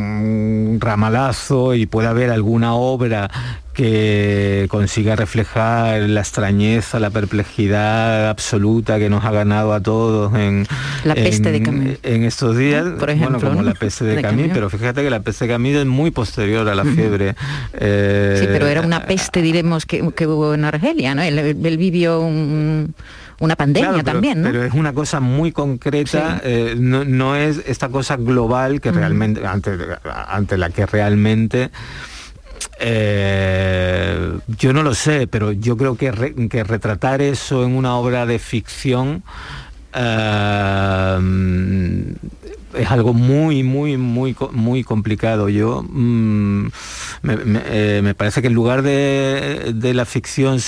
ramalazo 0.82 1.76
y 1.76 1.86
puede 1.86 2.08
haber 2.08 2.32
alguna 2.32 2.74
obra 2.74 3.30
que 3.74 4.68
consiga 4.70 5.16
reflejar 5.16 6.02
la 6.02 6.20
extrañeza, 6.20 7.00
la 7.00 7.10
perplejidad 7.10 8.30
absoluta 8.30 9.00
que 9.00 9.10
nos 9.10 9.24
ha 9.24 9.32
ganado 9.32 9.74
a 9.74 9.80
todos 9.80 10.34
en, 10.36 10.68
la 11.06 11.16
peste 11.16 11.52
de 11.52 11.98
en 12.04 12.24
estos 12.24 12.58
días, 12.58 12.86
por 13.00 13.10
ejemplo, 13.10 13.40
bueno, 13.40 13.56
como 13.56 13.64
la 13.64 13.74
peste 13.74 14.04
de, 14.04 14.16
de 14.16 14.52
pero 14.54 14.70
fíjate 14.70 15.04
que 15.04 15.10
la 15.10 15.22
peste 15.22 15.46
de 15.46 15.54
Camille 15.54 15.82
es 15.82 15.86
muy 15.86 16.12
posterior 16.12 16.68
a 16.68 16.76
la 16.76 16.84
fiebre. 16.84 17.36
Eh, 17.74 18.38
sí, 18.40 18.48
pero 18.50 18.68
era 18.68 18.82
una 18.82 19.06
peste, 19.06 19.42
diremos, 19.42 19.86
que, 19.86 20.02
hubo 20.02 20.54
en 20.54 20.66
Argelia, 20.66 21.16
¿no? 21.16 21.22
Él, 21.22 21.56
vivió 21.56 22.22
una 22.22 23.56
pandemia 23.56 24.04
también, 24.04 24.42
¿no? 24.42 24.50
Pero 24.50 24.64
es 24.66 24.74
una 24.74 24.94
cosa 24.94 25.20
muy 25.20 25.52
concreta, 25.52 26.42
eh, 26.44 26.76
no, 26.78 27.36
es 27.36 27.62
esta 27.66 27.90
cosa 27.90 28.18
global 28.18 28.82
que 28.82 28.92
realmente, 28.92 29.46
ante, 29.46 29.78
ante 30.04 30.58
la 30.58 30.70
que 30.70 30.86
realmente 30.86 31.72
eh, 32.80 34.38
yo 34.48 34.74
no 34.74 34.84
lo 34.84 34.94
sé, 34.94 35.28
pero 35.28 35.52
yo 35.52 35.78
creo 35.78 35.96
que, 35.96 36.12
retratar 36.12 37.22
eso 37.22 37.64
en 37.64 37.76
una 37.76 37.96
obra 37.96 38.26
de 38.26 38.40
ficción 38.40 39.24
eh, 39.94 41.18
es 42.74 42.92
algo 42.92 43.14
muy, 43.14 43.64
muy, 43.64 43.98
muy, 43.98 44.36
muy 44.52 44.84
complicado. 44.84 45.50
Yo 45.50 45.84
mm, 45.88 46.68
eh, 47.24 48.02
me, 48.04 48.16
parece 48.16 48.42
que 48.42 48.48
en 48.48 48.54
lugar 48.54 48.82
de, 48.82 49.74
de 49.76 49.94
la 49.94 50.06
ficción 50.06 50.60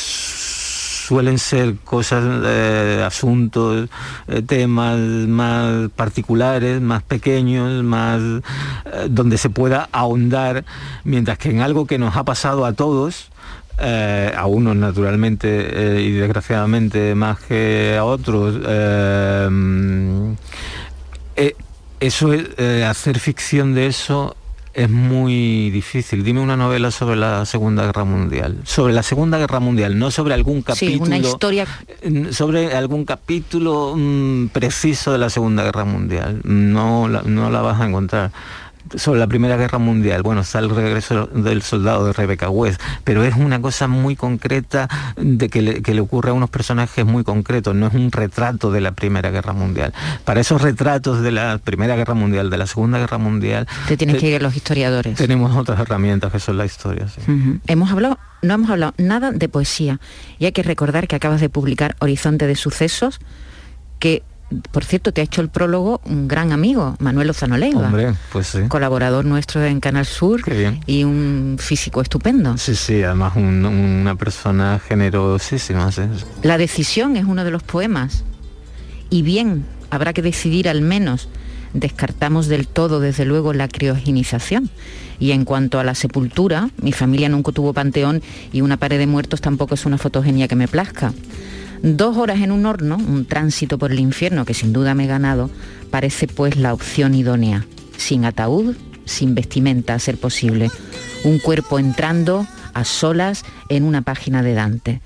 suelen 1.06 1.38
ser 1.38 1.76
cosas, 1.84 2.24
eh, 2.46 3.04
asuntos, 3.06 3.90
eh, 4.28 4.42
temas 4.42 4.98
más 4.98 5.90
particulares, 5.96 6.80
más 6.82 7.04
pequeños, 7.04 7.84
más 7.84 8.22
eh, 8.22 9.08
donde 9.10 9.38
se 9.38 9.50
pueda 9.50 9.90
ahondar, 9.92 10.64
mientras 11.04 11.38
que 11.38 11.50
en 11.50 11.60
algo 11.60 11.86
que 11.86 11.98
nos 11.98 12.16
ha 12.16 12.24
pasado 12.24 12.66
a 12.66 12.74
todos, 12.74 13.30
a 13.76 14.46
unos 14.46 14.76
naturalmente 14.78 16.00
y 16.00 16.12
desgraciadamente 16.12 17.16
más 17.16 17.40
que 17.40 17.98
a 17.98 18.06
otros, 18.06 18.56
eso 22.00 22.34
es, 22.34 22.60
hacer 22.86 23.20
ficción 23.20 23.74
de 23.74 23.88
eso 23.88 24.38
es 24.74 24.90
muy 24.90 25.70
difícil. 25.70 26.24
Dime 26.24 26.42
una 26.42 26.58
novela 26.58 26.92
sobre 26.92 27.16
la 27.16 27.46
Segunda 27.46 27.86
Guerra 27.86 28.04
Mundial. 28.06 28.58
Sobre 28.64 28.94
la 28.94 29.04
Segunda 29.04 29.38
Guerra 29.38 29.60
Mundial, 29.60 29.98
no 30.00 30.10
sobre 30.12 30.34
algún 30.34 30.62
capítulo. 30.62 31.06
Sí, 31.06 31.12
una 31.12 31.18
historia. 31.18 31.68
Sobre 32.32 32.74
algún 32.76 33.06
capítulo 33.06 33.94
mm, 33.96 34.48
preciso 34.48 35.12
de 35.12 35.20
la 35.20 35.30
Segunda 35.30 35.64
Guerra 35.64 35.86
Mundial. 35.86 36.42
No 36.44 37.08
no 37.08 37.50
la 37.50 37.62
vas 37.62 37.80
a 37.82 37.88
encontrar 37.88 38.32
sobre 38.96 39.20
la 39.20 39.28
Primera 39.28 39.58
Guerra 39.58 39.78
Mundial. 39.78 40.24
Bueno, 40.24 40.42
está 40.42 40.60
el 40.60 40.70
regreso 40.70 41.28
del 41.28 41.62
soldado 41.62 42.06
de 42.06 42.14
Rebecca 42.14 42.50
West, 42.50 42.82
pero 43.04 43.24
es 43.24 43.36
una 43.36 43.62
cosa 43.62 43.88
muy 43.88 44.16
concreta 44.16 44.90
de 45.18 45.50
que 45.50 45.62
le, 45.62 46.02
ocurre 46.02 46.32
a 46.32 46.34
unos 46.34 46.50
personajes 46.50 47.06
muy 47.06 47.24
concretos, 47.24 47.76
no 47.76 47.88
es 47.88 47.94
un 47.94 48.12
retrato 48.12 48.72
de 48.72 48.82
la 48.82 48.92
Primera 48.92 49.32
Guerra 49.32 49.54
Mundial. 49.54 49.94
Para 50.26 50.42
esos 50.42 50.62
retratos 50.62 51.22
de 51.22 51.32
la 51.32 51.60
Primera 51.64 51.96
Guerra 51.96 52.14
Mundial, 52.14 52.50
de 52.50 52.58
la 52.58 52.68
Segunda 52.68 53.00
Guerra 53.00 53.18
Mundial... 53.18 53.68
Te 53.88 53.98
tienes 53.98 54.18
que 54.18 54.30
ir 54.30 54.36
a 54.36 54.40
los 54.40 54.56
historiadores. 54.56 55.18
Tenemos 55.18 55.56
otras 55.56 55.80
herramientas 55.80 56.32
que 56.32 56.40
son 56.40 56.58
la 56.58 56.66
historia. 56.66 57.08
Hemos 57.68 57.92
hablado, 57.92 58.18
no 58.42 58.54
hemos 58.54 58.70
hablado 58.70 58.94
nada 58.98 59.32
de 59.32 59.50
poesía 59.50 60.00
y 60.40 60.46
hay 60.46 60.52
que 60.52 60.64
recordar 60.64 61.08
que 61.08 61.16
acabas 61.16 61.42
de 61.42 61.50
publicar 61.50 61.96
Horizonte 62.00 62.48
de 62.48 62.56
Sucesos, 62.56 63.20
que 64.00 64.24
por 64.72 64.84
cierto, 64.84 65.12
te 65.12 65.22
ha 65.22 65.24
hecho 65.24 65.42
el 65.42 65.50
prólogo 65.50 66.02
un 66.06 66.28
gran 66.28 66.52
amigo, 66.52 66.96
Manuel 67.00 67.28
Lozano 67.28 67.58
Leiva. 67.58 67.92
pues 68.32 68.58
Colaborador 68.68 69.26
nuestro 69.26 69.64
en 69.64 69.80
Canal 69.80 70.06
Sur 70.06 70.42
y 70.86 71.04
un 71.04 71.58
físico 71.60 72.02
estupendo. 72.02 72.58
Sí, 72.58 72.76
sí, 72.76 73.04
además 73.04 73.36
una 73.36 74.16
persona 74.16 74.80
generosísima. 74.86 75.90
La 76.42 76.58
decisión 76.58 77.18
es 77.18 77.26
uno 77.26 77.44
de 77.44 77.52
los 77.52 77.64
poemas. 77.64 78.24
Y 79.10 79.22
bien, 79.22 79.66
habrá 79.90 80.14
que 80.14 80.22
decidir 80.22 80.68
al 80.68 80.82
menos. 80.82 81.30
Descartamos 81.74 82.48
del 82.48 82.68
todo, 82.68 83.00
desde 83.00 83.26
luego, 83.26 83.54
la 83.54 83.68
criogenización. 83.68 84.70
Y 85.20 85.32
en 85.32 85.46
cuanto 85.46 85.80
a 85.80 85.84
la 85.84 85.96
sepultura, 85.96 86.70
mi 86.82 86.92
familia 86.92 87.30
nunca 87.30 87.52
tuvo 87.52 87.74
panteón 87.74 88.22
y 88.52 88.62
una 88.62 88.78
pared 88.78 89.00
de 89.00 89.08
muertos 89.08 89.42
tampoco 89.42 89.76
es 89.76 89.86
una 89.86 89.98
fotogenia 89.98 90.48
que 90.48 90.56
me 90.56 90.68
plazca. 90.68 91.14
Dos 91.84 92.16
horas 92.16 92.40
en 92.40 92.54
un 92.54 92.66
horno, 92.66 92.96
un 92.96 93.26
tránsito 93.26 93.78
por 93.78 93.92
el 93.92 94.00
infierno 94.00 94.46
que 94.46 94.54
sin 94.54 94.72
duda 94.72 94.96
me 94.96 95.04
he 95.04 95.08
ganado, 95.08 95.50
parece 95.92 96.28
pues 96.28 96.56
la 96.56 96.74
opción 96.74 97.14
idónea. 97.14 97.66
Sin 97.98 98.24
ataúd, 98.24 98.78
sin 99.04 99.36
vestimenta 99.36 99.94
a 99.94 100.00
ser 100.00 100.18
posible. 100.18 100.72
Un 101.26 101.40
cuerpo 101.40 101.80
entrando 101.80 102.48
a 102.74 102.86
solas 102.86 103.44
en 103.68 103.84
una 103.84 104.02
página 104.02 104.42
de 104.44 104.54
Dante. 104.54 105.02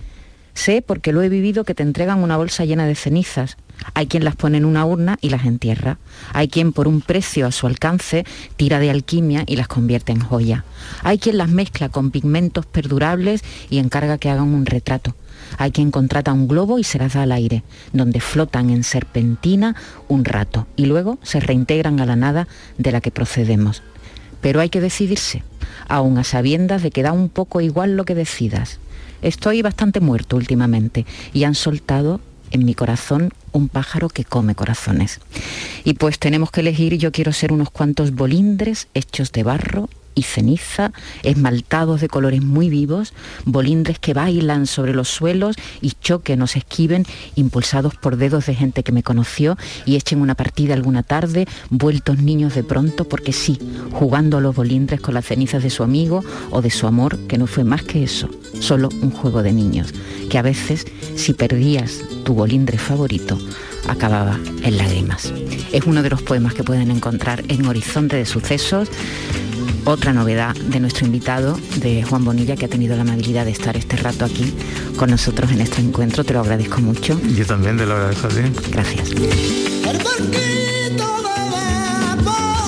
Sé, 0.54 0.84
porque 0.84 1.14
lo 1.14 1.24
he 1.24 1.30
vivido, 1.30 1.64
que 1.64 1.74
te 1.74 1.82
entregan 1.82 2.22
una 2.22 2.38
bolsa 2.38 2.64
llena 2.64 2.86
de 2.86 2.94
cenizas. 2.94 3.58
Hay 3.94 4.08
quien 4.08 4.24
las 4.24 4.36
pone 4.36 4.58
en 4.58 4.66
una 4.66 4.86
urna 4.86 5.18
y 5.22 5.30
las 5.30 5.46
entierra. 5.46 5.98
Hay 6.34 6.48
quien 6.48 6.74
por 6.74 6.88
un 6.88 7.02
precio 7.02 7.48
a 7.48 7.52
su 7.52 7.68
alcance 7.68 8.26
tira 8.56 8.80
de 8.80 8.90
alquimia 8.90 9.44
y 9.48 9.56
las 9.56 9.68
convierte 9.68 10.12
en 10.12 10.20
joya. 10.20 10.66
Hay 11.04 11.18
quien 11.18 11.38
las 11.38 11.50
mezcla 11.50 11.90
con 11.90 12.12
pigmentos 12.12 12.66
perdurables 12.66 13.44
y 13.70 13.78
encarga 13.80 14.18
que 14.18 14.30
hagan 14.30 14.54
un 14.54 14.66
retrato. 14.66 15.16
Hay 15.58 15.72
quien 15.72 15.92
contrata 15.92 16.34
un 16.34 16.48
globo 16.48 16.80
y 16.80 16.84
se 16.84 17.00
las 17.00 17.14
da 17.14 17.24
al 17.24 17.32
aire, 17.32 17.64
donde 17.94 18.20
flotan 18.20 18.70
en 18.70 18.84
serpentina 18.84 19.76
un 20.08 20.26
rato 20.26 20.68
y 20.76 20.86
luego 20.86 21.20
se 21.22 21.40
reintegran 21.40 22.00
a 22.00 22.06
la 22.06 22.16
nada 22.16 22.48
de 22.78 22.92
la 22.92 23.02
que 23.02 23.12
procedemos. 23.12 23.84
Pero 24.42 24.60
hay 24.60 24.70
que 24.70 24.82
decidirse, 24.82 25.44
aun 25.88 26.18
a 26.18 26.24
sabiendas 26.24 26.84
de 26.84 26.92
que 26.92 27.04
da 27.04 27.12
un 27.12 27.30
poco 27.30 27.62
igual 27.62 27.96
lo 27.96 28.06
que 28.06 28.16
decidas. 28.16 28.80
Estoy 29.22 29.62
bastante 29.62 30.00
muerto 30.00 30.36
últimamente 30.36 31.06
y 31.34 31.44
han 31.46 31.56
soltado 31.56 32.20
en 32.52 32.66
mi 32.66 32.76
corazón 32.76 33.34
un 33.58 33.70
pájaro 33.70 34.10
que 34.10 34.24
come 34.24 34.56
corazones. 34.56 35.20
Y 35.84 35.96
pues 35.96 36.20
tenemos 36.20 36.52
que 36.52 36.62
elegir, 36.62 36.98
yo 36.98 37.12
quiero 37.12 37.34
ser 37.34 37.52
unos 37.52 37.70
cuantos 37.70 38.12
bolindres 38.12 38.88
hechos 38.94 39.32
de 39.32 39.44
barro 39.44 39.90
y 40.18 40.24
ceniza, 40.24 40.92
esmaltados 41.24 42.02
de 42.02 42.10
colores 42.10 42.42
muy 42.42 42.70
vivos, 42.70 43.14
bolindres 43.46 44.00
que 44.00 44.14
bailan 44.14 44.66
sobre 44.66 44.94
los 44.94 45.08
suelos 45.08 45.56
y 45.80 45.92
choquen 46.02 46.42
o 46.42 46.48
se 46.48 46.60
esquiven, 46.60 47.06
impulsados 47.36 47.96
por 47.96 48.18
dedos 48.18 48.48
de 48.48 48.56
gente 48.56 48.84
que 48.84 48.92
me 48.92 49.04
conoció 49.04 49.58
y 49.86 49.96
echen 49.96 50.22
una 50.22 50.36
partida 50.36 50.74
alguna 50.74 51.04
tarde, 51.04 51.48
vueltos 51.70 52.18
niños 52.18 52.56
de 52.56 52.64
pronto, 52.64 53.06
porque 53.06 53.32
sí, 53.32 53.60
jugando 53.92 54.38
a 54.38 54.42
los 54.42 54.56
bolindres 54.56 55.00
con 55.00 55.14
las 55.14 55.26
cenizas 55.26 55.62
de 55.62 55.70
su 55.70 55.84
amigo 55.84 56.24
o 56.50 56.62
de 56.62 56.72
su 56.72 56.88
amor, 56.88 57.20
que 57.28 57.38
no 57.38 57.46
fue 57.46 57.64
más 57.64 57.84
que 57.84 58.04
eso, 58.04 58.28
solo 58.60 58.90
un 59.02 59.12
juego 59.12 59.44
de 59.44 59.54
niños, 59.54 59.94
que 60.30 60.40
a 60.40 60.42
veces, 60.42 60.86
si 61.16 61.34
perdías 61.34 62.00
tu 62.24 62.34
bolindre 62.34 62.80
favorito, 62.80 63.38
acababa 63.88 64.40
en 64.64 64.78
lágrimas. 64.78 65.32
Es 65.72 65.86
uno 65.86 66.04
de 66.04 66.10
los 66.10 66.22
poemas 66.22 66.54
que 66.54 66.64
pueden 66.64 66.92
encontrar 66.92 67.44
en 67.48 67.66
Horizonte 67.66 68.16
de 68.16 68.26
Sucesos 68.26 68.90
otra 69.88 70.12
novedad 70.12 70.54
de 70.54 70.82
nuestro 70.82 71.06
invitado, 71.06 71.58
de 71.78 72.04
Juan 72.04 72.26
Bonilla, 72.26 72.58
que 72.58 72.66
ha 72.66 72.68
tenido 72.68 72.96
la 72.98 73.04
amabilidad 73.04 73.46
de 73.46 73.52
estar 73.52 73.78
este 73.78 73.96
rato 73.96 74.26
aquí 74.26 74.54
con 74.98 75.10
nosotros 75.10 75.50
en 75.52 75.62
este 75.62 75.82
encuentro. 75.82 76.26
Te 76.26 76.34
lo 76.34 76.42
agradezco 76.42 76.82
mucho. 76.82 77.20
Yo 77.36 77.46
también 77.46 77.78
te 77.78 77.86
lo 77.86 77.96
agradezco 77.96 78.28
a 78.28 78.30
ti. 78.30 78.42
Gracias. 78.70 79.12
El 79.12 79.98
barquito 80.04 81.08
de 81.24 81.40
vapor 81.52 82.68